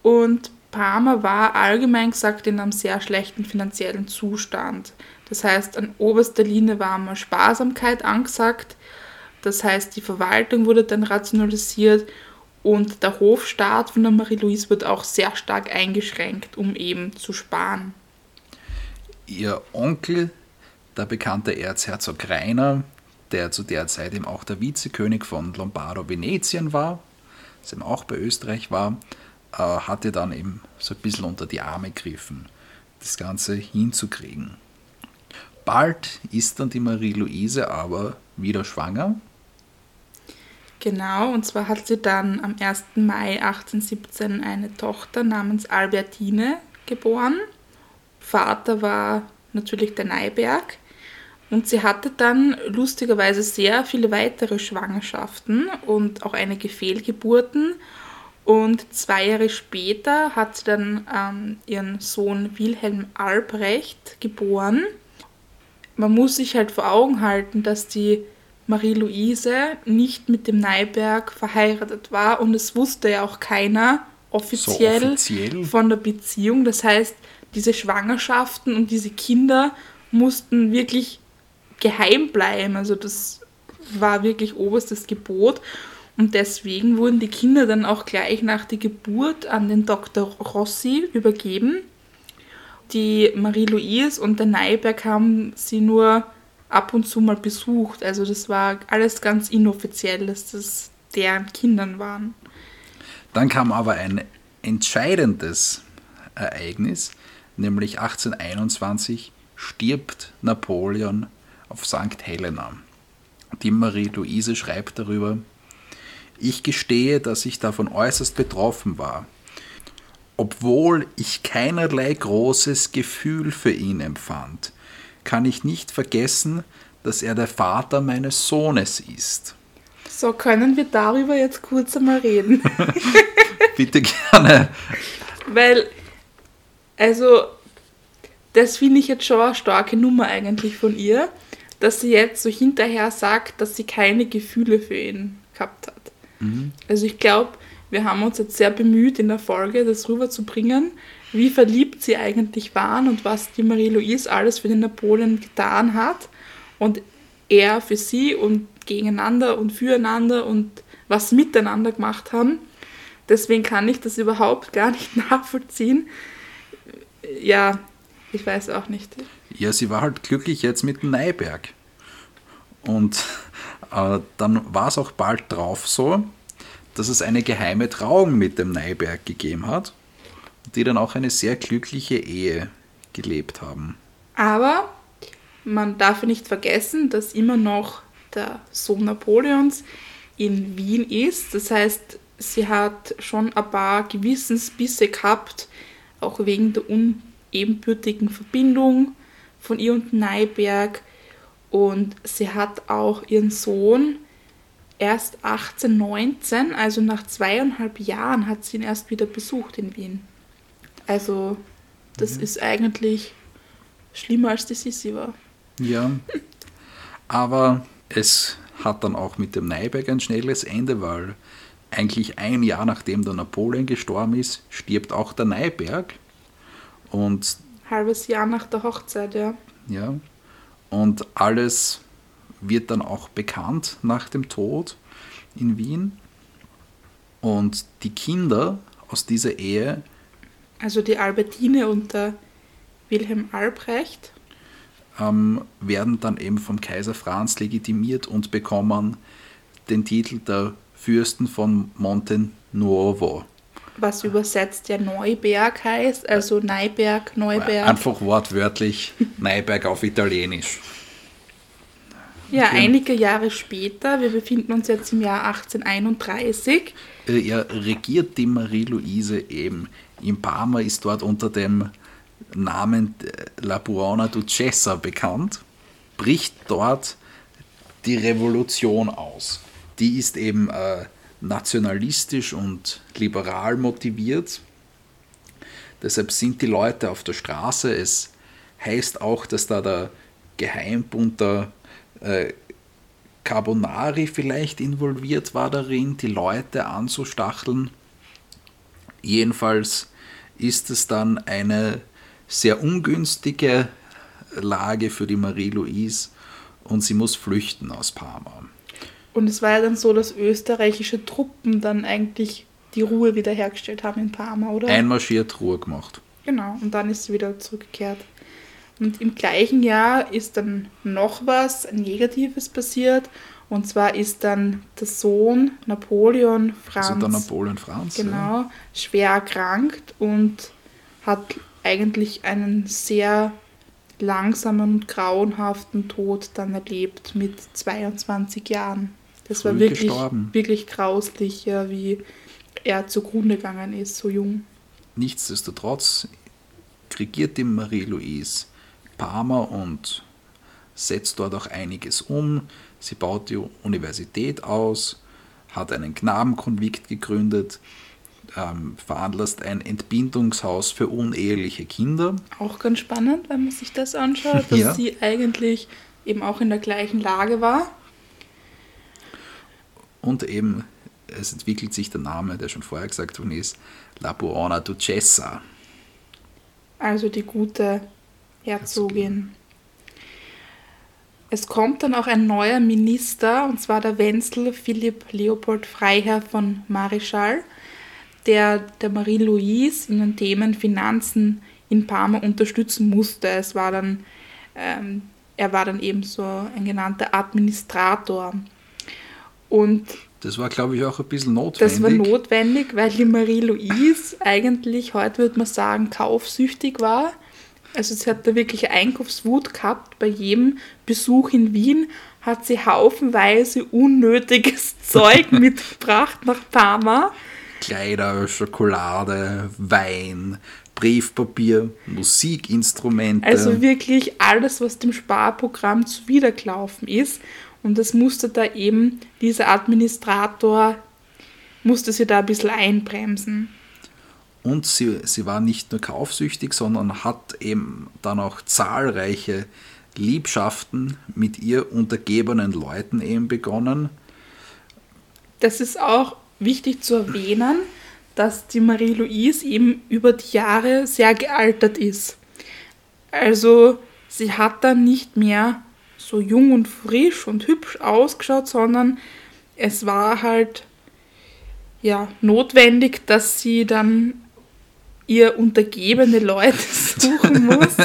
Und 0.01 0.51
Parma 0.71 1.21
war 1.21 1.55
allgemein 1.55 2.11
gesagt 2.11 2.47
in 2.47 2.59
einem 2.59 2.71
sehr 2.71 2.99
schlechten 2.99 3.45
finanziellen 3.45 4.07
Zustand. 4.07 4.93
Das 5.29 5.43
heißt, 5.43 5.77
an 5.77 5.95
oberster 5.97 6.43
Linie 6.43 6.79
war 6.79 6.95
einmal 6.95 7.15
Sparsamkeit 7.15 8.05
angesagt. 8.05 8.75
Das 9.41 9.63
heißt, 9.63 9.95
die 9.95 10.01
Verwaltung 10.01 10.65
wurde 10.65 10.83
dann 10.83 11.03
rationalisiert 11.03 12.07
und 12.63 13.03
der 13.03 13.19
Hofstaat 13.19 13.91
von 13.91 14.03
der 14.03 14.11
Marie-Louise 14.11 14.69
wird 14.69 14.85
auch 14.85 15.03
sehr 15.03 15.35
stark 15.35 15.73
eingeschränkt, 15.75 16.57
um 16.57 16.75
eben 16.75 17.15
zu 17.15 17.33
sparen. 17.33 17.93
Ihr 19.27 19.61
Onkel, 19.73 20.31
der 20.95 21.05
bekannte 21.05 21.57
Erzherzog 21.57 22.29
Rainer, 22.29 22.83
der 23.31 23.51
zu 23.51 23.63
der 23.63 23.87
Zeit 23.87 24.13
eben 24.13 24.25
auch 24.25 24.43
der 24.43 24.61
Vizekönig 24.61 25.25
von 25.25 25.53
Lombardo-Venetien 25.53 26.71
war, 26.71 26.99
das 27.61 27.73
eben 27.73 27.81
auch 27.81 28.05
bei 28.05 28.15
Österreich 28.15 28.71
war, 28.71 28.97
äh, 29.53 29.57
hatte 29.57 30.11
dann 30.11 30.31
eben 30.31 30.61
so 30.79 30.93
ein 30.93 31.01
bisschen 31.01 31.25
unter 31.25 31.45
die 31.45 31.61
Arme 31.61 31.91
gegriffen, 31.91 32.47
das 32.99 33.17
Ganze 33.17 33.55
hinzukriegen. 33.55 34.57
Bald 35.65 36.19
ist 36.31 36.59
dann 36.59 36.69
die 36.69 36.79
Marie-Louise 36.79 37.69
aber 37.69 38.17
wieder 38.37 38.63
schwanger. 38.63 39.15
Genau, 40.79 41.31
und 41.31 41.45
zwar 41.45 41.69
hat 41.69 41.87
sie 41.87 41.97
dann 41.97 42.41
am 42.41 42.55
1. 42.59 42.83
Mai 42.95 43.41
1817 43.41 44.43
eine 44.43 44.75
Tochter 44.75 45.23
namens 45.23 45.65
Albertine 45.65 46.57
geboren. 46.85 47.39
Vater 48.19 48.81
war 48.81 49.23
natürlich 49.53 49.95
der 49.95 50.05
Neiberg. 50.05 50.77
Und 51.49 51.67
sie 51.67 51.83
hatte 51.83 52.09
dann 52.09 52.57
lustigerweise 52.67 53.43
sehr 53.43 53.85
viele 53.85 54.09
weitere 54.11 54.57
Schwangerschaften 54.57 55.69
und 55.85 56.25
auch 56.25 56.33
einige 56.33 56.67
Fehlgeburten. 56.67 57.75
Und 58.43 58.93
zwei 58.93 59.27
Jahre 59.27 59.49
später 59.49 60.35
hat 60.35 60.57
sie 60.57 60.65
dann 60.65 61.07
ähm, 61.13 61.57
ihren 61.65 61.99
Sohn 61.99 62.57
Wilhelm 62.57 63.05
Albrecht 63.13 64.19
geboren. 64.19 64.83
Man 65.95 66.11
muss 66.11 66.37
sich 66.37 66.55
halt 66.55 66.71
vor 66.71 66.91
Augen 66.91 67.21
halten, 67.21 67.63
dass 67.63 67.87
die 67.87 68.23
Marie-Louise 68.67 69.53
nicht 69.85 70.29
mit 70.29 70.47
dem 70.47 70.59
Neiberg 70.59 71.31
verheiratet 71.31 72.11
war 72.11 72.41
und 72.41 72.53
es 72.53 72.75
wusste 72.75 73.09
ja 73.09 73.23
auch 73.23 73.39
keiner 73.39 74.05
offiziell, 74.31 75.01
so 75.01 75.07
offiziell, 75.07 75.63
von 75.65 75.89
der 75.89 75.97
Beziehung. 75.97 76.63
Das 76.63 76.83
heißt, 76.83 77.15
diese 77.53 77.73
Schwangerschaften 77.73 78.75
und 78.75 78.89
diese 78.89 79.09
Kinder 79.09 79.75
mussten 80.11 80.71
wirklich 80.71 81.19
geheim 81.79 82.29
bleiben. 82.29 82.75
Also 82.75 82.95
das 82.95 83.41
war 83.91 84.23
wirklich 84.23 84.55
oberstes 84.55 85.07
Gebot. 85.07 85.61
Und 86.15 86.35
deswegen 86.35 86.97
wurden 86.97 87.19
die 87.19 87.27
Kinder 87.27 87.65
dann 87.65 87.85
auch 87.85 88.05
gleich 88.05 88.43
nach 88.43 88.65
der 88.65 88.77
Geburt 88.77 89.47
an 89.47 89.67
den 89.67 89.85
Dr. 89.85 90.25
Rossi 90.39 91.09
übergeben. 91.13 91.81
Die 92.93 93.31
Marie-Louise 93.35 94.21
und 94.21 94.39
der 94.39 94.45
Neiberg 94.45 95.03
haben 95.03 95.53
sie 95.55 95.81
nur 95.81 96.25
ab 96.69 96.93
und 96.93 97.07
zu 97.07 97.21
mal 97.21 97.35
besucht. 97.35 98.03
Also 98.03 98.25
das 98.25 98.49
war 98.49 98.79
alles 98.87 99.21
ganz 99.21 99.49
inoffiziell, 99.49 100.27
dass 100.27 100.51
das 100.51 100.91
deren 101.15 101.47
Kindern 101.47 101.99
waren. 101.99 102.33
Dann 103.33 103.49
kam 103.49 103.71
aber 103.71 103.93
ein 103.93 104.23
entscheidendes 104.61 105.81
Ereignis, 106.35 107.11
nämlich 107.57 107.99
1821 107.99 109.31
stirbt 109.55 110.33
Napoleon 110.41 111.27
auf 111.69 111.85
St. 111.85 112.21
Helena. 112.21 112.73
Die 113.61 113.71
Marie-Louise 113.71 114.55
schreibt 114.55 114.99
darüber, 114.99 115.37
ich 116.39 116.63
gestehe, 116.63 117.19
dass 117.19 117.45
ich 117.45 117.59
davon 117.59 117.87
äußerst 117.87 118.35
betroffen 118.35 118.97
war, 118.97 119.25
obwohl 120.37 121.07
ich 121.15 121.43
keinerlei 121.43 122.13
großes 122.13 122.91
Gefühl 122.91 123.51
für 123.51 123.71
ihn 123.71 124.01
empfand, 124.01 124.71
kann 125.23 125.45
ich 125.45 125.63
nicht 125.63 125.91
vergessen, 125.91 126.63
dass 127.03 127.21
er 127.21 127.35
der 127.35 127.47
Vater 127.47 128.01
meines 128.01 128.47
Sohnes 128.47 128.99
ist. 128.99 129.55
So, 130.09 130.33
können 130.33 130.77
wir 130.77 130.85
darüber 130.85 131.35
jetzt 131.35 131.61
kurz 131.61 131.95
einmal 131.97 132.19
reden? 132.19 132.61
Bitte 133.77 134.01
gerne. 134.01 134.69
Weil, 135.47 135.87
also, 136.97 137.43
das 138.53 138.77
finde 138.77 138.99
ich 138.99 139.07
jetzt 139.07 139.25
schon 139.25 139.41
eine 139.41 139.55
starke 139.55 139.97
Nummer 139.97 140.27
eigentlich 140.27 140.77
von 140.77 140.97
ihr, 140.97 141.29
dass 141.79 142.01
sie 142.01 142.11
jetzt 142.11 142.43
so 142.43 142.49
hinterher 142.49 143.11
sagt, 143.11 143.59
dass 143.59 143.75
sie 143.75 143.83
keine 143.83 144.25
Gefühle 144.25 144.79
für 144.79 144.95
ihn 144.95 145.39
gehabt 145.53 145.87
hat. 145.87 146.11
Mhm. 146.39 146.71
Also 146.87 147.05
ich 147.05 147.17
glaube, 147.17 147.57
wir 147.93 148.03
haben 148.03 148.23
uns 148.23 148.39
jetzt 148.39 148.57
sehr 148.57 148.71
bemüht 148.71 149.19
in 149.19 149.27
der 149.27 149.37
Folge, 149.37 149.85
das 149.85 150.09
rüberzubringen, 150.09 150.91
wie 151.31 151.49
verliebt 151.49 152.01
sie 152.01 152.17
eigentlich 152.17 152.73
waren 152.73 153.07
und 153.07 153.23
was 153.23 153.51
die 153.51 153.61
Marie-Louise 153.61 154.31
alles 154.31 154.59
für 154.59 154.67
den 154.67 154.79
Napoleon 154.79 155.39
getan 155.39 155.93
hat 155.93 156.27
und 156.79 157.01
er 157.49 157.81
für 157.81 157.95
sie 157.95 158.33
und 158.33 158.67
gegeneinander 158.87 159.59
und 159.59 159.71
füreinander 159.71 160.45
und 160.47 160.71
was 161.07 161.31
miteinander 161.31 161.91
gemacht 161.91 162.33
haben. 162.33 162.59
Deswegen 163.29 163.61
kann 163.61 163.87
ich 163.87 163.99
das 163.99 164.17
überhaupt 164.17 164.73
gar 164.73 164.89
nicht 164.89 165.15
nachvollziehen. 165.29 166.07
Ja, 167.41 167.79
ich 168.31 168.45
weiß 168.45 168.71
auch 168.71 168.89
nicht. 168.89 169.15
Ja, 169.55 169.71
sie 169.71 169.91
war 169.91 170.01
halt 170.01 170.23
glücklich 170.23 170.63
jetzt 170.63 170.83
mit 170.83 171.03
Neiberg. 171.03 171.69
Und 172.85 173.23
äh, 173.91 174.19
dann 174.37 174.73
war 174.73 174.87
es 174.87 174.97
auch 174.97 175.11
bald 175.11 175.43
drauf 175.49 175.87
so, 175.87 176.23
dass 176.95 177.09
es 177.09 177.21
eine 177.21 177.43
geheime 177.43 177.89
Trauung 177.89 178.37
mit 178.37 178.59
dem 178.59 178.71
Neiberg 178.71 179.25
gegeben 179.25 179.67
hat 179.67 179.93
die 180.75 180.83
dann 180.83 180.97
auch 180.97 181.15
eine 181.15 181.29
sehr 181.29 181.55
glückliche 181.55 182.15
Ehe 182.15 182.69
gelebt 183.13 183.61
haben. 183.61 183.95
Aber 184.35 184.89
man 185.63 185.97
darf 185.97 186.23
nicht 186.23 186.47
vergessen, 186.47 187.09
dass 187.09 187.33
immer 187.33 187.57
noch 187.57 188.01
der 188.33 188.59
Sohn 188.71 189.05
Napoleons 189.05 189.83
in 190.37 190.77
Wien 190.77 191.07
ist. 191.09 191.53
Das 191.53 191.69
heißt, 191.69 192.19
sie 192.39 192.67
hat 192.67 193.15
schon 193.19 193.53
ein 193.53 193.71
paar 193.71 194.07
Gewissensbisse 194.07 195.09
gehabt, 195.09 195.67
auch 196.19 196.43
wegen 196.45 196.73
der 196.73 196.83
unebenbürtigen 196.89 198.29
Verbindung 198.29 199.15
von 199.59 199.79
ihr 199.79 199.93
und 199.93 200.11
Neiberg. 200.13 201.01
Und 201.69 202.15
sie 202.23 202.49
hat 202.49 202.89
auch 202.89 203.23
ihren 203.27 203.51
Sohn 203.51 204.17
erst 205.03 205.43
1819, 205.43 206.73
also 206.73 207.01
nach 207.01 207.27
zweieinhalb 207.27 207.99
Jahren, 207.99 208.47
hat 208.47 208.63
sie 208.63 208.77
ihn 208.77 208.83
erst 208.83 209.09
wieder 209.09 209.25
besucht 209.25 209.77
in 209.77 209.95
Wien. 209.97 210.21
Also, 211.07 211.57
das 212.15 212.37
mhm. 212.37 212.43
ist 212.43 212.61
eigentlich 212.61 213.33
schlimmer 214.13 214.49
als 214.51 214.65
die 214.65 214.75
Sissi 214.75 215.13
war. 215.13 215.33
Ja, 215.77 216.09
aber 217.27 217.85
es 218.07 218.57
hat 218.81 219.03
dann 219.03 219.15
auch 219.15 219.37
mit 219.37 219.55
dem 219.55 219.67
Neiberg 219.67 220.07
ein 220.07 220.21
schnelles 220.21 220.63
Ende, 220.63 221.01
weil 221.01 221.35
eigentlich 221.91 222.39
ein 222.39 222.63
Jahr 222.63 222.85
nachdem 222.85 223.25
der 223.25 223.33
Napoleon 223.33 223.85
gestorben 223.85 224.35
ist, 224.35 224.63
stirbt 224.69 225.11
auch 225.11 225.33
der 225.33 225.45
Neiberg. 225.45 226.13
Und 227.11 227.57
halbes 227.89 228.27
Jahr 228.27 228.45
nach 228.45 228.67
der 228.67 228.83
Hochzeit, 228.83 229.35
ja. 229.35 229.53
Ja. 229.87 230.13
Und 230.89 231.27
alles 231.35 231.99
wird 232.69 232.91
dann 232.91 233.01
auch 233.01 233.29
bekannt 233.29 233.97
nach 234.01 234.29
dem 234.29 234.49
Tod 234.49 234.97
in 235.55 235.77
Wien. 235.77 236.13
Und 237.41 237.85
die 238.03 238.09
Kinder 238.09 238.79
aus 239.09 239.25
dieser 239.25 239.59
Ehe 239.59 240.03
also 240.83 241.01
die 241.01 241.17
Albertine 241.17 241.87
und 241.87 242.13
der 242.13 242.33
Wilhelm 243.09 243.47
Albrecht. 243.53 244.33
Ähm, 245.19 245.61
werden 245.79 246.19
dann 246.19 246.37
eben 246.37 246.57
vom 246.57 246.81
Kaiser 246.81 247.13
Franz 247.13 247.59
legitimiert 247.59 248.27
und 248.27 248.51
bekommen 248.51 249.17
den 249.89 250.03
Titel 250.03 250.39
der 250.39 250.73
Fürsten 250.95 251.47
von 251.47 251.91
Monte 251.95 252.49
Nuovo. 252.73 253.45
Was 253.97 254.23
übersetzt 254.23 254.89
ja 254.89 254.97
Neuberg 254.97 255.83
heißt, 255.83 256.27
also 256.27 256.59
Neiberg, 256.59 257.37
Neuberg. 257.37 257.87
Einfach 257.87 258.19
wortwörtlich 258.21 259.13
Neiberg 259.37 259.85
auf 259.85 260.03
Italienisch. 260.03 260.81
Ja, 262.53 262.69
einige 262.69 263.13
Jahre 263.13 263.49
später, 263.49 264.21
wir 264.21 264.29
befinden 264.29 264.73
uns 264.73 264.87
jetzt 264.87 265.11
im 265.11 265.21
Jahr 265.21 265.43
1831. 265.45 266.93
Äh, 267.27 267.39
ja, 267.39 267.61
regiert 267.61 268.37
die 268.37 268.45
Marie-Louise 268.45 269.39
eben 269.49 269.89
in 270.21 270.39
Parma 270.39 270.79
ist 270.79 271.03
dort 271.03 271.23
unter 271.23 271.49
dem 271.49 271.89
Namen 272.53 273.15
La 273.59 273.79
Buona 273.79 274.27
Duchessa 274.27 274.95
bekannt, 274.95 275.61
bricht 276.15 276.53
dort 276.67 277.17
die 278.05 278.17
Revolution 278.17 279.09
aus. 279.09 279.59
Die 279.97 280.19
ist 280.19 280.37
eben 280.37 280.69
äh, 280.69 281.05
nationalistisch 281.41 282.53
und 282.53 283.01
liberal 283.17 283.77
motiviert. 283.77 284.61
Deshalb 286.03 286.31
sind 286.31 286.61
die 286.61 286.67
Leute 286.67 287.09
auf 287.09 287.23
der 287.23 287.33
Straße. 287.33 287.95
Es 287.95 288.31
heißt 288.85 289.21
auch, 289.21 289.47
dass 289.47 289.65
da 289.65 289.81
der 289.81 290.11
Geheimbund 290.57 291.41
der 291.41 291.71
äh, 292.23 292.53
Carbonari 293.43 294.27
vielleicht 294.27 294.79
involviert 294.79 295.53
war 295.53 295.69
darin, 295.69 296.17
die 296.17 296.27
Leute 296.27 296.85
anzustacheln. 296.85 297.89
Jedenfalls 299.21 300.09
ist 300.57 300.89
es 300.89 301.07
dann 301.07 301.37
eine 301.39 302.01
sehr 302.47 302.81
ungünstige 302.81 303.89
Lage 304.55 305.09
für 305.09 305.27
die 305.27 305.35
Marie-Louise 305.35 306.29
und 306.83 307.01
sie 307.01 307.13
muss 307.13 307.35
flüchten 307.35 307.91
aus 307.91 308.11
Parma. 308.11 308.65
Und 309.33 309.49
es 309.49 309.61
war 309.61 309.71
ja 309.71 309.81
dann 309.81 309.95
so, 309.95 310.13
dass 310.13 310.31
österreichische 310.31 311.25
Truppen 311.25 311.81
dann 311.81 312.05
eigentlich 312.05 312.65
die 312.95 313.01
Ruhe 313.01 313.35
wiederhergestellt 313.35 314.03
haben 314.03 314.21
in 314.21 314.31
Parma, 314.31 314.69
oder? 314.69 314.87
Einmarschiert, 314.87 315.59
Ruhe 315.59 315.79
gemacht. 315.79 316.21
Genau, 316.45 316.77
und 316.81 316.93
dann 316.93 317.09
ist 317.09 317.23
sie 317.23 317.33
wieder 317.33 317.57
zurückgekehrt. 317.57 318.19
Und 318.99 319.21
im 319.21 319.35
gleichen 319.35 319.83
Jahr 319.83 320.31
ist 320.33 320.57
dann 320.57 320.87
noch 321.03 321.45
was 321.45 321.91
Negatives 321.91 322.69
passiert. 322.69 323.29
Und 323.69 323.87
zwar 323.87 324.13
ist 324.15 324.43
dann 324.43 324.83
der 324.99 325.07
Sohn 325.07 325.71
Napoleon 325.87 326.73
Franz, 326.85 327.07
Also 327.07 327.19
der 327.19 327.29
Napoleon 327.29 327.77
Franz. 327.77 328.17
ja. 328.17 328.23
genau, 328.23 328.65
schwer 328.93 329.31
erkrankt 329.31 330.13
und 330.19 330.71
hat 331.25 331.55
eigentlich 331.83 332.45
einen 332.45 332.85
sehr 332.85 333.51
langsamen 334.19 334.81
und 334.95 335.07
grauenhaften 335.07 336.07
Tod 336.07 336.51
dann 336.53 336.73
erlebt 336.73 337.35
mit 337.35 337.55
22 337.73 338.69
Jahren. 338.69 339.13
Das 339.47 339.65
war 339.65 339.73
Früh 339.73 339.79
wirklich, 339.79 339.99
gestorben. 340.07 340.49
wirklich 340.53 340.87
grauslich, 340.87 341.65
ja, 341.65 341.89
wie 341.89 342.19
er 342.83 343.07
zugrunde 343.07 343.55
gegangen 343.57 343.93
ist, 343.93 344.17
so 344.17 344.29
jung. 344.29 344.63
Nichtsdestotrotz 345.15 346.27
regiert 347.17 347.57
die 347.57 347.63
Marie-Louise 347.63 348.65
Parma 349.17 349.59
und 349.59 350.23
setzt 350.95 351.39
dort 351.39 351.55
auch 351.55 351.67
einiges 351.67 352.21
um. 352.21 352.67
Sie 352.99 353.15
baut 353.15 353.49
die 353.49 353.57
Universität 353.83 354.63
aus, 354.63 355.21
hat 355.73 355.91
einen 355.91 356.13
Knabenkonvikt 356.13 357.07
gegründet, 357.07 357.79
ähm, 358.55 358.95
veranlasst 359.03 359.63
ein 359.63 359.81
Entbindungshaus 359.81 360.91
für 360.91 361.07
uneheliche 361.07 361.85
Kinder. 361.85 362.35
Auch 362.59 362.79
ganz 362.79 362.99
spannend, 362.99 363.49
wenn 363.49 363.63
man 363.63 363.71
sich 363.71 363.91
das 363.93 364.15
anschaut, 364.15 364.65
dass 364.69 364.79
Ja. 364.79 364.93
sie 364.93 365.17
eigentlich 365.21 365.87
eben 366.25 366.43
auch 366.43 366.61
in 366.61 366.69
der 366.69 366.79
gleichen 366.79 367.19
Lage 367.19 367.59
war. 367.61 367.89
Und 370.21 370.43
eben, 370.43 370.85
es 371.27 371.51
entwickelt 371.51 371.93
sich 371.93 372.09
der 372.09 372.21
Name, 372.21 372.57
der 372.57 372.69
schon 372.69 372.83
vorher 372.83 373.07
gesagt 373.07 373.39
worden 373.39 373.51
ist, 373.51 373.77
La 374.19 374.31
Buona 374.33 374.79
Duchessa. 374.79 375.61
Also 376.99 377.27
die 377.27 377.41
gute 377.43 378.01
Herzogin. 378.63 379.51
Es 381.49 381.67
kommt 381.67 382.01
dann 382.01 382.15
auch 382.15 382.25
ein 382.25 382.47
neuer 382.47 382.79
Minister, 382.79 383.65
und 383.65 383.79
zwar 383.79 384.01
der 384.01 384.17
Wenzel 384.17 384.73
Philipp 384.73 385.25
Leopold 385.31 385.85
Freiherr 385.85 386.41
von 386.41 386.81
Marischal, 386.87 387.63
der 388.47 388.79
der 389.01 389.09
Marie-Louise 389.09 390.11
in 390.11 390.19
den 390.19 390.35
Themen 390.35 390.73
Finanzen 390.73 391.61
in 391.89 392.07
Parma 392.07 392.39
unterstützen 392.39 393.09
musste. 393.09 393.49
Es 393.49 393.75
war 393.75 393.91
dann, 393.91 394.25
ähm, 394.75 395.21
er 395.55 395.71
war 395.71 395.85
dann 395.85 395.99
eben 395.99 396.23
so 396.23 396.43
ein 396.75 396.85
genannter 396.85 397.35
Administrator. 397.35 398.53
Und 399.69 400.07
Das 400.41 400.57
war, 400.57 400.69
glaube 400.69 400.97
ich, 400.97 401.05
auch 401.05 401.19
ein 401.19 401.25
bisschen 401.25 401.53
notwendig. 401.53 401.97
das 401.97 402.01
war 402.01 402.09
notwendig, 402.09 402.95
weil 402.95 403.11
die 403.11 403.25
Marie-Louise 403.25 404.37
eigentlich, 404.39 405.13
heute 405.13 405.43
würde 405.43 405.59
man 405.59 405.67
sagen, 405.67 406.09
kaufsüchtig 406.09 406.99
war. 406.99 407.33
Also 407.95 408.15
sie 408.15 408.29
hat 408.29 408.47
da 408.47 408.55
wirklich 408.55 408.89
Einkaufswut 408.89 409.73
gehabt. 409.73 410.17
Bei 410.19 410.27
jedem 410.27 410.77
Besuch 411.05 411.49
in 411.53 411.73
Wien 411.73 412.07
hat 412.41 412.65
sie 412.65 412.79
haufenweise 412.79 413.85
unnötiges 413.85 414.95
Zeug 415.03 415.51
mitgebracht 415.51 416.45
nach 416.45 416.59
Parma. 416.71 417.31
Kleider, 417.81 418.47
Schokolade, 418.47 419.69
Wein, 419.77 420.57
Briefpapier, 420.95 421.89
Musikinstrumente. 422.05 423.45
Also 423.45 423.81
wirklich 423.81 424.41
alles, 424.41 424.79
was 424.79 424.99
dem 424.99 425.11
Sparprogramm 425.11 426.05
zuwidergelaufen 426.05 427.07
ist. 427.07 427.41
Und 427.81 427.97
das 427.97 428.13
musste 428.13 428.49
da 428.49 428.65
eben 428.73 429.19
dieser 429.41 429.67
Administrator, 429.67 430.95
musste 431.83 432.13
sie 432.13 432.25
da 432.25 432.39
ein 432.39 432.45
bisschen 432.45 432.69
einbremsen. 432.69 433.69
Und 434.63 434.85
sie, 434.85 435.19
sie 435.25 435.45
war 435.45 435.59
nicht 435.59 435.91
nur 435.91 435.99
kaufsüchtig, 435.99 436.73
sondern 436.73 437.23
hat 437.23 437.57
eben 437.59 438.09
dann 438.21 438.39
auch 438.39 438.61
zahlreiche 438.61 439.65
Liebschaften 440.15 441.17
mit 441.35 441.59
ihr 441.59 441.91
untergebenen 441.91 442.71
Leuten 442.71 443.21
eben 443.21 443.47
begonnen. 443.47 444.09
Das 445.59 445.81
ist 445.81 445.99
auch 445.99 446.37
wichtig 446.59 447.03
zu 447.03 447.15
erwähnen, 447.15 447.77
dass 448.35 448.67
die 448.67 448.79
Marie-Louise 448.79 449.65
eben 449.65 450.01
über 450.09 450.33
die 450.33 450.55
Jahre 450.55 451.07
sehr 451.07 451.33
gealtert 451.33 451.97
ist. 451.97 452.37
Also 453.31 453.99
sie 454.29 454.51
hat 454.51 454.83
dann 454.83 455.03
nicht 455.03 455.37
mehr 455.37 455.81
so 456.17 456.39
jung 456.39 456.71
und 456.71 456.87
frisch 456.87 457.47
und 457.47 457.67
hübsch 457.67 457.99
ausgeschaut, 457.99 458.67
sondern 458.67 459.17
es 459.75 460.05
war 460.05 460.41
halt 460.41 460.85
ja 462.01 462.27
notwendig, 462.41 463.25
dass 463.25 463.61
sie 463.61 463.85
dann 463.85 464.42
ihr 465.27 465.57
untergebene 465.57 466.39
Leute 466.39 466.77
suchen 467.17 467.65
muss. 467.65 467.95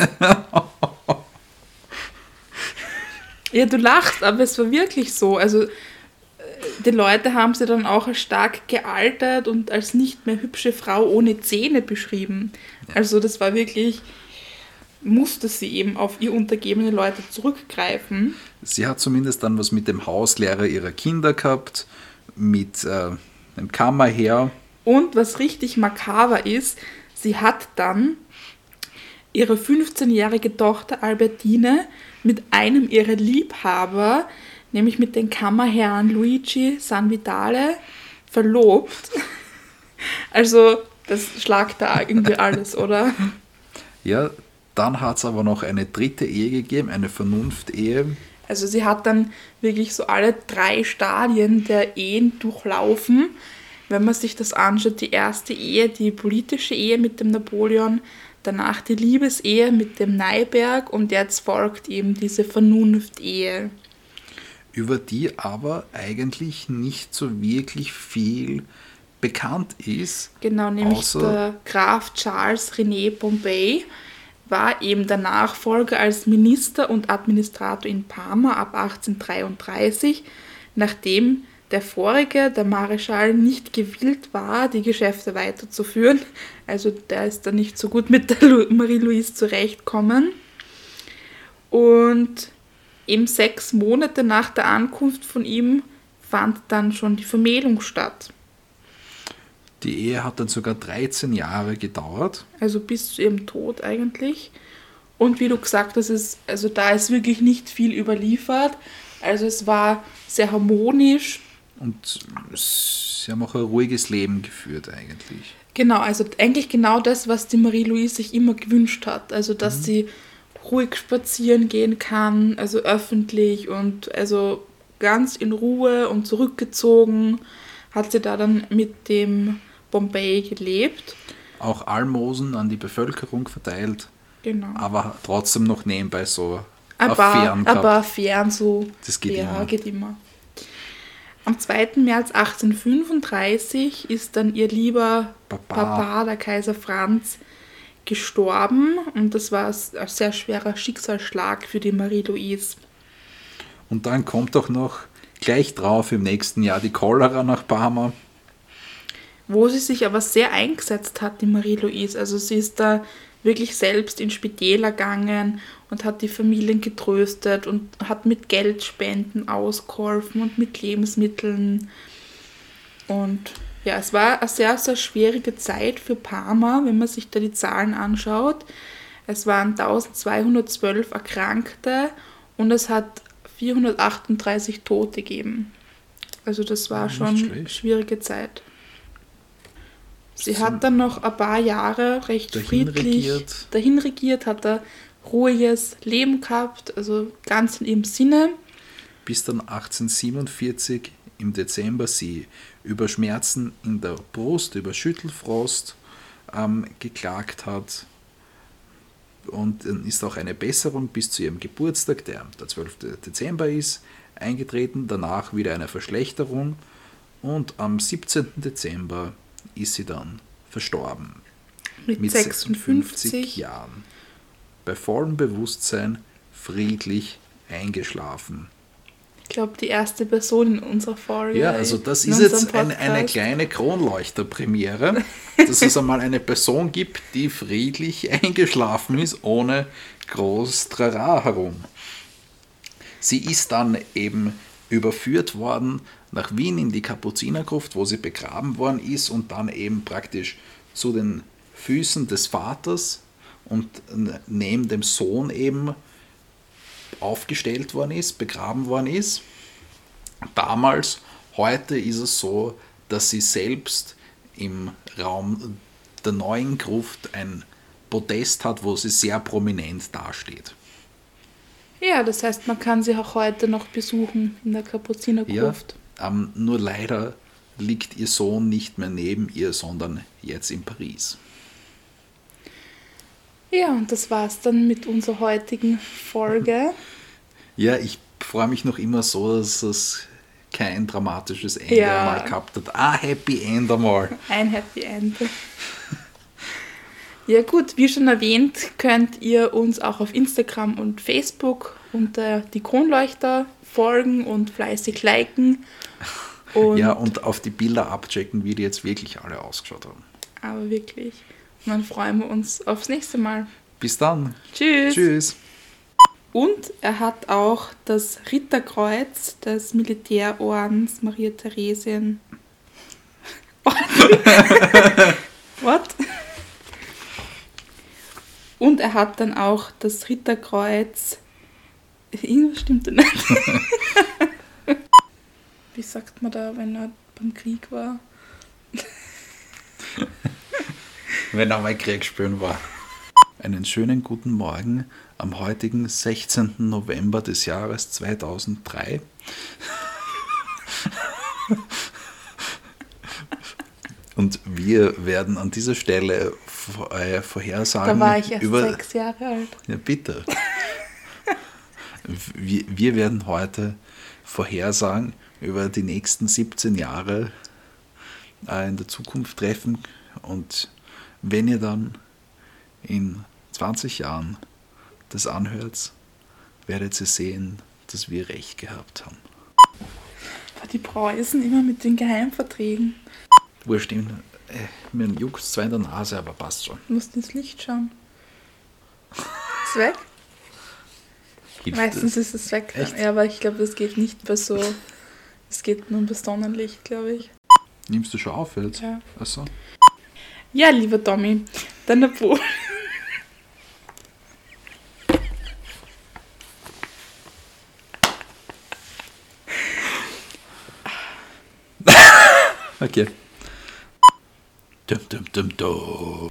Ja, 3.53 3.67
du 3.67 3.77
lachst, 3.77 4.23
aber 4.23 4.41
es 4.41 4.59
war 4.59 4.71
wirklich 4.71 5.15
so. 5.15 5.37
Also 5.37 5.63
äh, 5.63 5.69
die 6.85 6.91
Leute 6.91 7.35
haben 7.35 7.55
sie 7.55 7.67
dann 7.67 7.87
auch 7.87 8.07
als 8.07 8.19
stark 8.19 8.69
gealtert 8.69 9.49
und 9.49 9.71
als 9.71 9.95
nicht 9.95 10.27
mehr 10.27 10.41
hübsche 10.41 10.73
Frau 10.73 11.09
ohne 11.09 11.41
Zähne 11.41 11.81
beschrieben. 11.81 12.53
Also 12.95 13.21
das 13.21 13.41
war 13.41 13.55
wirklich, 13.55 14.03
musste 15.01 15.49
sie 15.49 15.75
eben 15.75 15.97
auf 15.97 16.17
ihr 16.21 16.33
untergebene 16.33 16.91
Leute 16.91 17.23
zurückgreifen. 17.31 18.35
Sie 18.63 18.87
hat 18.87 19.01
zumindest 19.01 19.43
dann 19.43 19.59
was 19.59 19.73
mit 19.73 19.89
dem 19.89 20.07
Hauslehrer 20.07 20.67
ihrer 20.67 20.93
Kinder 20.93 21.33
gehabt, 21.33 21.87
mit 22.37 22.85
äh, 22.85 23.11
dem 23.57 23.73
Kammerherr. 23.73 24.51
Und 24.85 25.17
was 25.17 25.39
richtig 25.39 25.77
makaber 25.77 26.47
ist, 26.47 26.79
sie 27.21 27.37
hat 27.37 27.69
dann 27.77 28.17
ihre 29.33 29.55
15-jährige 29.55 30.57
Tochter 30.57 31.03
Albertine 31.03 31.87
mit 32.23 32.43
einem 32.51 32.89
ihrer 32.89 33.17
Liebhaber, 33.17 34.27
nämlich 34.73 34.99
mit 34.99 35.17
dem 35.17 35.31
Kammerherrn 35.31 36.11
Luigi 36.11 36.79
Sanvitale, 36.81 37.75
verlobt. 38.31 39.11
Also, 40.31 40.77
das 41.09 41.43
schlagt 41.43 41.83
da 41.83 42.01
irgendwie 42.01 42.35
alles, 42.39 42.77
oder? 42.77 43.13
Ja, 44.05 44.31
dann 44.77 45.01
hat 45.01 45.17
es 45.17 45.25
aber 45.25 45.43
noch 45.43 45.65
eine 45.65 45.87
dritte 45.87 46.25
Ehe 46.25 46.51
gegeben, 46.51 46.89
eine 46.89 47.09
Vernunftehe. 47.09 48.17
Also 48.47 48.69
sie 48.69 48.85
hat 48.85 49.07
dann 49.07 49.33
wirklich 49.61 49.95
so 49.95 50.07
alle 50.07 50.37
drei 50.47 50.85
Stadien 50.85 51.65
der 51.65 51.97
Ehen 51.97 52.39
durchlaufen. 52.39 53.31
Wenn 53.89 54.05
man 54.05 54.15
sich 54.15 54.37
das 54.37 54.53
anschaut, 54.53 55.01
die 55.01 55.11
erste 55.11 55.53
Ehe, 55.53 55.89
die 55.89 56.11
politische 56.11 56.75
Ehe 56.75 56.99
mit 56.99 57.21
dem 57.21 57.31
Napoleon, 57.31 58.01
danach 58.43 58.81
die 58.81 58.95
Liebesehe 58.95 59.73
mit 59.73 59.99
dem 59.99 60.17
Neiberg 60.17 60.93
und 60.93 61.11
jetzt 61.11 61.41
folgt 61.41 61.89
eben 61.89 62.15
diese 62.15 62.45
Vernunftehe. 62.45 63.71
über 64.73 64.99
die 64.99 65.39
aber 65.39 65.87
eigentlich 65.93 66.69
nicht 66.69 67.15
so 67.15 67.41
wirklich 67.43 67.93
viel 67.93 68.63
bekannt 69.21 69.75
ist. 69.85 70.31
Genau, 70.41 70.71
nämlich 70.71 71.11
der 71.13 71.55
Graf 71.65 72.15
Charles 72.15 72.75
René 72.75 73.11
Pompey 73.11 73.85
war 74.49 74.81
eben 74.81 75.07
der 75.07 75.17
Nachfolger 75.17 75.99
als 75.99 76.27
Minister 76.27 76.89
und 76.91 77.11
Administrator 77.11 77.87
in 77.87 78.05
Parma 78.05 78.53
ab 78.53 78.75
1833, 78.75 80.23
nachdem 80.75 81.45
der 81.71 81.83
vorige, 81.83 82.51
der 82.51 82.65
Marischal, 82.65 83.35
nicht 83.35 83.73
gewillt 83.73 84.33
war, 84.33 84.69
die 84.69 84.83
Geschäfte 84.83 85.35
weiterzuführen. 85.35 86.21
Also 86.67 86.91
der 86.91 87.27
ist 87.27 87.47
da 87.47 87.53
nicht 87.53 87.79
so 87.79 87.89
gut 87.89 88.11
mit 88.11 88.31
der 88.31 88.67
Marie-Louise 88.71 89.35
zurechtkommen. 89.35 90.33
Und 91.71 92.51
eben 93.07 93.27
sechs 93.27 93.73
Monate 93.73 94.25
nach 94.25 94.51
der 94.51 94.67
Ankunft 94.67 95.25
von 95.25 95.45
ihm 95.45 95.83
fand 96.29 96.61
dann 96.69 96.93
schon 96.93 97.17
die 97.17 97.25
Vermählung 97.25 97.81
statt. 97.81 98.31
Die 99.83 100.09
Ehe 100.09 100.25
hat 100.25 100.41
dann 100.41 100.49
sogar 100.49 100.75
13 100.75 101.33
Jahre 101.33 101.77
gedauert. 101.77 102.45
Also 102.61 102.81
bis 102.81 103.15
zu 103.15 103.23
ihrem 103.23 103.47
Tod 103.47 103.85
eigentlich. 103.85 104.51
Und 105.19 105.41
wie 105.41 105.49
du 105.49 105.57
gesagt 105.57 105.97
hast, 105.97 106.11
ist, 106.11 106.39
also 106.47 106.69
da 106.69 106.91
ist 106.91 107.11
wirklich 107.11 107.41
nicht 107.41 107.69
viel 107.69 107.93
überliefert. 107.93 108.77
Also 109.21 109.47
es 109.47 109.67
war 109.67 110.05
sehr 110.27 110.53
harmonisch. 110.53 111.41
Und 111.81 112.21
sie 112.55 113.31
haben 113.31 113.43
auch 113.43 113.55
ein 113.55 113.63
ruhiges 113.63 114.11
Leben 114.11 114.43
geführt 114.43 114.89
eigentlich. 114.89 115.55
Genau, 115.75 116.01
also 116.01 116.25
eigentlich 116.39 116.69
genau 116.69 117.01
das, 117.01 117.29
was 117.29 117.47
die 117.47 117.57
Marie-Louise 117.57 118.17
sich 118.17 118.35
immer 118.35 118.55
gewünscht 118.55 119.07
hat. 119.07 119.33
Also 119.33 119.55
dass 119.55 119.85
sie 119.85 120.09
ruhig 120.71 120.97
spazieren 120.97 121.69
gehen 121.69 121.99
kann, 121.99 122.59
also 122.59 122.79
öffentlich 122.81 123.69
und 123.69 124.13
also 124.15 124.67
ganz 124.99 125.37
in 125.37 125.53
Ruhe 125.53 126.09
und 126.09 126.27
zurückgezogen 126.27 127.41
hat 127.93 128.13
sie 128.13 128.21
da 128.21 128.37
dann 128.37 128.67
mit 128.71 129.09
dem 129.09 129.61
Bombay 129.91 130.43
gelebt. 130.43 131.17
Auch 131.59 131.87
Almosen 131.87 132.55
an 132.55 132.69
die 132.69 132.77
Bevölkerung 132.77 133.49
verteilt, 133.49 134.09
Genau. 134.43 134.69
aber 134.75 135.17
trotzdem 135.23 135.65
noch 135.65 135.85
nebenbei 135.85 136.25
so 136.25 136.61
ein 136.99 137.15
paar, 137.15 137.35
Affären 137.35 137.59
ein 137.61 137.65
gehabt. 137.65 137.85
Affären 137.85 138.51
so. 138.51 138.87
Das 139.07 139.19
geht 139.21 139.37
ja, 139.37 139.51
immer. 139.51 139.65
geht 139.65 139.87
immer. 139.87 140.17
Am 141.49 141.59
2. 141.59 141.93
März 141.97 142.33
1835 142.33 144.11
ist 144.11 144.37
dann 144.37 144.55
ihr 144.55 144.69
lieber 144.69 145.35
Papa. 145.49 145.75
Papa, 145.75 146.25
der 146.25 146.37
Kaiser 146.37 146.75
Franz, 146.75 147.39
gestorben 148.05 148.99
und 149.15 149.35
das 149.35 149.51
war 149.51 149.69
ein 149.69 150.09
sehr 150.09 150.33
schwerer 150.35 150.77
Schicksalsschlag 150.77 151.67
für 151.67 151.81
die 151.81 151.93
Marie-Louise. 151.93 152.77
Und 153.89 154.05
dann 154.05 154.27
kommt 154.27 154.57
doch 154.57 154.69
noch 154.69 154.99
gleich 155.41 155.75
drauf 155.75 156.13
im 156.13 156.23
nächsten 156.23 156.63
Jahr 156.63 156.81
die 156.81 156.93
Cholera 156.93 157.43
nach 157.43 157.67
Parma. 157.67 158.13
Wo 159.47 159.69
sie 159.69 159.79
sich 159.79 160.05
aber 160.05 160.21
sehr 160.21 160.53
eingesetzt 160.53 161.23
hat, 161.23 161.41
die 161.41 161.47
Marie-Louise. 161.47 162.19
Also 162.19 162.37
sie 162.37 162.57
ist 162.57 162.79
da 162.79 163.03
wirklich 163.43 163.75
selbst 163.75 164.21
in 164.21 164.29
Spitäler 164.29 164.91
gegangen 164.91 165.63
und 165.91 166.05
hat 166.05 166.23
die 166.23 166.29
Familien 166.29 166.81
getröstet 166.81 167.67
und 167.67 167.89
hat 168.05 168.27
mit 168.27 168.49
Geldspenden 168.49 169.49
ausgeholfen 169.49 170.43
und 170.43 170.59
mit 170.59 170.83
Lebensmitteln. 170.83 171.89
Und 173.07 173.53
ja, 173.85 173.97
es 173.97 174.13
war 174.13 174.41
eine 174.41 174.49
sehr, 174.49 174.77
sehr 174.77 174.97
schwierige 174.97 175.57
Zeit 175.57 175.99
für 175.99 176.15
Parma, 176.15 176.83
wenn 176.85 176.99
man 176.99 177.09
sich 177.09 177.31
da 177.31 177.41
die 177.41 177.53
Zahlen 177.53 177.95
anschaut. 177.95 178.65
Es 179.27 179.47
waren 179.47 179.71
1212 179.71 181.11
Erkrankte 181.11 182.11
und 182.57 182.71
es 182.71 182.89
hat 182.89 183.23
438 183.59 184.83
Tote 184.83 185.23
gegeben. 185.23 185.73
Also 186.45 186.65
das 186.65 186.91
war 186.91 187.07
nicht 187.07 187.17
schon 187.17 187.27
eine 187.27 187.39
schlecht. 187.39 187.71
schwierige 187.71 188.21
Zeit. 188.21 188.63
Sie 190.35 190.57
hat 190.57 190.85
dann 190.85 190.97
noch 190.97 191.23
ein 191.23 191.37
paar 191.37 191.59
Jahre 191.59 192.29
recht 192.29 192.55
dahin 192.55 192.67
friedlich 192.67 193.05
regiert. 193.05 193.67
dahin 193.73 193.99
regiert, 193.99 194.47
hat 194.47 194.65
ein 194.65 194.81
ruhiges 195.33 195.97
Leben 196.05 196.41
gehabt, 196.41 196.97
also 196.97 197.33
ganz 197.45 197.81
in 197.81 197.87
ihrem 197.87 198.05
Sinne. 198.05 198.51
bis 199.25 199.45
dann 199.45 199.61
1847 199.61 201.13
im 201.39 201.53
Dezember 201.53 202.07
sie 202.07 202.47
über 202.83 203.09
Schmerzen 203.09 203.73
in 203.85 204.01
der 204.01 204.17
Brust, 204.33 204.75
über 204.75 204.93
Schüttelfrost 204.93 205.95
ähm, 206.53 206.87
geklagt 206.99 207.67
hat. 207.67 208.07
Und 209.47 209.85
dann 209.85 210.05
ist 210.05 210.25
auch 210.25 210.37
eine 210.37 210.55
Besserung 210.55 211.09
bis 211.09 211.31
zu 211.31 211.43
ihrem 211.43 211.61
Geburtstag, 211.61 212.25
der 212.25 212.47
der 212.59 212.69
12. 212.69 213.21
Dezember 213.25 213.69
ist, 213.69 214.03
eingetreten. 214.35 215.07
Danach 215.07 215.55
wieder 215.55 215.75
eine 215.75 215.89
Verschlechterung. 215.89 216.77
Und 217.41 217.75
am 217.79 218.01
17. 218.01 218.47
Dezember 218.57 219.33
ist 219.75 219.95
sie 219.95 220.05
dann 220.05 220.41
verstorben. 220.71 221.37
Mit, 222.07 222.21
Mit 222.21 222.33
56. 222.33 223.31
56 223.31 223.57
Jahren. 223.57 224.05
Bei 224.89 224.97
vollem 224.97 225.37
Bewusstsein, 225.37 226.17
friedlich 226.51 227.39
eingeschlafen. 227.69 228.69
Ich 229.43 229.51
glaube, 229.51 229.75
die 229.79 229.89
erste 229.89 230.25
Person 230.25 230.77
in 230.77 230.79
unserer 230.79 231.19
Folge. 231.19 231.59
Ja, 231.59 231.73
also 231.73 231.99
das 231.99 232.25
ist 232.25 232.41
jetzt 232.41 232.75
ein, 232.75 232.91
eine 232.91 233.27
kleine 233.27 233.67
Kronleuchterpremiere, 233.67 235.23
dass 235.59 235.83
es 235.83 235.95
einmal 235.99 236.21
eine 236.21 236.41
Person 236.41 236.91
gibt, 236.91 237.21
die 237.35 237.51
friedlich 237.51 238.33
eingeschlafen 238.43 239.19
ist, 239.19 239.45
ohne 239.45 239.89
groß 240.29 240.89
Trara 240.89 241.45
herum. 241.45 241.77
Sie 243.21 243.45
ist 243.45 243.71
dann 243.73 243.99
eben 244.15 244.59
überführt 244.89 245.59
worden 245.59 246.01
nach 246.33 246.57
Wien 246.57 246.79
in 246.79 246.93
die 246.93 247.03
Kapuzinergruft, 247.03 247.95
wo 247.95 248.07
sie 248.07 248.17
begraben 248.17 248.79
worden 248.79 249.01
ist 249.01 249.29
und 249.29 249.53
dann 249.53 249.69
eben 249.69 250.07
praktisch 250.07 250.57
zu 250.95 251.13
den 251.13 251.43
Füßen 251.75 252.27
des 252.27 252.47
Vaters 252.47 253.21
und 253.69 253.89
neben 254.47 254.89
dem 254.89 255.03
Sohn 255.03 255.51
eben 255.51 255.95
aufgestellt 257.21 257.95
worden 257.95 258.13
ist, 258.13 258.39
begraben 258.39 258.87
worden 258.87 259.07
ist 259.09 259.43
damals, 260.55 261.21
heute 261.57 261.99
ist 261.99 262.19
es 262.19 262.39
so, 262.39 262.79
dass 263.09 263.31
sie 263.31 263.41
selbst 263.41 264.17
im 264.57 264.91
Raum 265.19 265.77
der 266.25 266.33
neuen 266.33 266.79
Gruft 266.79 267.35
ein 267.35 267.65
Podest 268.11 268.65
hat, 268.65 268.83
wo 268.85 268.97
sie 268.97 269.11
sehr 269.11 269.41
prominent 269.41 270.15
dasteht. 270.15 270.75
Ja, 272.01 272.23
das 272.23 272.43
heißt, 272.43 272.67
man 272.69 272.79
kann 272.79 273.03
sie 273.03 273.17
auch 273.17 273.35
heute 273.35 273.67
noch 273.69 273.87
besuchen 273.87 274.57
in 274.65 274.73
der 274.73 274.83
Ja, 274.83 274.89
Kapuzinergruft. 274.89 275.97
ähm, 276.21 276.51
nur 276.55 276.79
leider 276.79 277.35
liegt 277.79 278.17
ihr 278.17 278.27
Sohn 278.27 278.69
nicht 278.69 278.99
mehr 278.99 279.11
neben 279.11 279.49
ihr, 279.55 279.73
sondern 279.73 280.25
jetzt 280.43 280.71
in 280.71 280.83
Paris. 280.83 281.39
Ja. 283.71 283.89
und 283.89 284.11
das 284.13 284.31
war's 284.31 284.61
dann 284.61 284.87
mit 284.89 285.07
unserer 285.07 285.41
heutigen 285.41 285.99
Folge. 285.99 286.91
Ja, 287.81 287.97
ich 287.97 288.19
freue 288.41 288.67
mich 288.67 288.85
noch 288.85 288.99
immer 288.99 289.23
so, 289.23 289.57
dass 289.57 289.85
es 289.85 290.27
kein 290.73 291.07
dramatisches 291.07 291.77
Ende 291.77 291.95
Ja. 291.99 292.19
einmal 292.33 292.45
gehabt 292.45 292.75
hat. 292.75 292.93
Ah, 292.93 293.13
Happy 293.17 293.63
End 293.63 293.89
einmal. 293.89 294.37
Ein 294.49 294.69
Happy 294.71 295.03
End. 295.03 295.37
Ja 297.47 297.63
gut, 297.63 297.97
wie 297.97 298.09
schon 298.11 298.29
erwähnt, 298.29 298.91
könnt 298.99 299.41
ihr 299.41 299.73
uns 299.73 300.01
auch 300.01 300.21
auf 300.21 300.35
Instagram 300.35 300.99
und 300.99 301.21
Facebook 301.23 301.97
unter 302.13 302.61
die 302.61 302.81
Kronleuchter 302.83 303.65
folgen 303.83 304.45
und 304.45 304.69
fleißig 304.71 305.23
liken. 305.23 305.85
Und 306.75 306.99
ja, 306.99 307.13
und 307.13 307.45
auf 307.45 307.61
die 307.61 307.71
Bilder 307.71 308.11
abchecken, 308.11 308.65
wie 308.65 308.75
die 308.75 308.83
jetzt 308.83 309.03
wirklich 309.03 309.41
alle 309.41 309.63
ausgeschaut 309.63 310.05
haben. 310.05 310.23
aber 310.61 310.91
wirklich. 310.91 311.33
Und 311.89 311.95
dann 311.95 312.05
freuen 312.05 312.41
wir 312.41 312.51
uns 312.51 312.87
aufs 312.87 313.09
nächste 313.09 313.39
Mal. 313.39 313.67
Bis 313.99 314.19
dann. 314.19 314.55
Tschüss. 314.75 315.15
Tschüss. 315.15 315.57
Und 316.53 316.93
er 317.01 317.19
hat 317.19 317.49
auch 317.49 317.89
das 318.05 318.41
Ritterkreuz 318.53 319.59
des 319.61 319.95
Militärordens 319.95 321.23
Maria 321.23 321.49
Theresien. 321.49 322.41
What? 325.81 326.15
Und 328.79 329.01
er 329.01 329.15
hat 329.15 329.41
dann 329.41 329.57
auch 329.57 329.91
das 329.99 330.29
Ritterkreuz. 330.29 331.39
Irgendwas 332.33 332.81
stimmt 332.81 333.07
da 333.07 333.13
nicht. 333.13 333.49
Wie 335.95 336.03
sagt 336.03 336.43
man 336.43 336.53
da, 336.53 336.77
wenn 336.77 336.95
er 336.97 337.11
beim 337.35 337.55
Krieg 337.55 337.91
war? 337.91 338.21
wenn 341.53 341.71
er 341.71 341.79
mal 341.81 341.97
Krieg 341.97 342.25
spüren 342.25 342.61
war. 342.61 342.79
Einen 343.61 343.85
schönen 343.85 344.23
guten 344.23 344.53
Morgen 344.53 345.05
am 345.37 345.59
heutigen 345.59 346.09
16. 346.09 346.75
November 346.79 347.43
des 347.43 347.67
Jahres 347.67 348.11
2003. 348.13 349.21
Und 354.37 354.61
wir 354.65 355.25
werden 355.27 355.59
an 355.59 355.71
dieser 355.71 355.95
Stelle 355.95 356.53
vor- 356.67 357.13
äh, 357.13 357.43
vorhersagen 357.43 358.21
Da 358.21 358.25
war 358.27 358.39
ich 358.39 358.53
erst 358.53 358.63
über 358.63 358.83
sechs 358.83 359.13
Jahre 359.13 359.45
alt. 359.47 359.69
ja, 359.89 359.97
bitte. 359.97 360.45
Wir, 362.55 362.85
wir 362.89 363.17
werden 363.17 363.47
heute 363.47 363.95
vorhersagen 364.45 365.33
über 365.61 365.89
die 365.89 366.03
nächsten 366.03 366.47
17 366.47 366.95
Jahre 366.95 367.51
äh, 368.69 368.87
in 368.89 368.97
der 368.97 369.09
Zukunft 369.09 369.57
treffen. 369.59 369.99
Und 370.43 370.89
wenn 371.43 371.69
ihr 371.69 371.79
dann 371.79 372.17
in 373.03 373.45
20 373.73 374.19
Jahren 374.19 374.57
das 375.29 375.47
anhört, 375.47 376.13
werdet 376.87 377.21
ihr 377.21 377.27
sehen, 377.27 377.79
dass 378.09 378.31
wir 378.31 378.49
recht 378.49 378.79
gehabt 378.79 379.25
haben. 379.25 379.37
Die 380.93 380.99
Preußen 380.99 381.63
immer 381.63 381.83
mit 381.83 382.03
den 382.05 382.17
Geheimverträgen. 382.17 383.15
Wurscht, 383.85 384.13
äh, 384.13 384.23
mir 385.13 385.27
juckt 385.27 385.63
zwar 385.63 385.85
in 385.85 385.91
der 385.91 385.99
Nase, 385.99 386.39
aber 386.39 386.53
passt 386.53 386.87
schon. 386.87 386.99
Du 387.09 387.15
musst 387.15 387.37
ins 387.37 387.53
Licht 387.53 387.83
schauen. 387.83 388.11
Ist 389.33 389.97
weg? 389.97 390.15
Hilft 391.85 391.97
Meistens 391.97 392.35
das? 392.35 392.47
ist 392.49 392.55
es 392.55 392.73
weg. 392.73 392.95
Echt? 392.97 393.19
Ja, 393.19 393.31
aber 393.31 393.45
ich 393.45 393.61
glaube, 393.61 393.79
das 393.79 393.95
geht 393.95 394.17
nicht 394.17 394.45
bei 394.45 394.57
so. 394.57 394.83
Es 395.71 395.83
geht 395.83 396.11
nur 396.11 396.23
bis 396.23 396.43
Sonnenlicht, 396.43 397.05
glaube 397.05 397.33
ich. 397.33 397.51
Nimmst 398.09 398.33
du 398.33 398.39
schon 398.39 398.53
auf 398.53 398.77
jetzt? 398.77 399.01
Ja. 399.01 399.21
Achso. 399.39 399.65
Ja, 400.73 400.91
Tommy, 401.25 401.65
dann 402.07 402.21
der 402.21 402.29
Bo. 402.29 402.59
Okay. 413.01 413.29
Dum, 415.07 415.19
dum, 415.29 415.45
dum, 415.53 415.77
dum. 415.77 416.51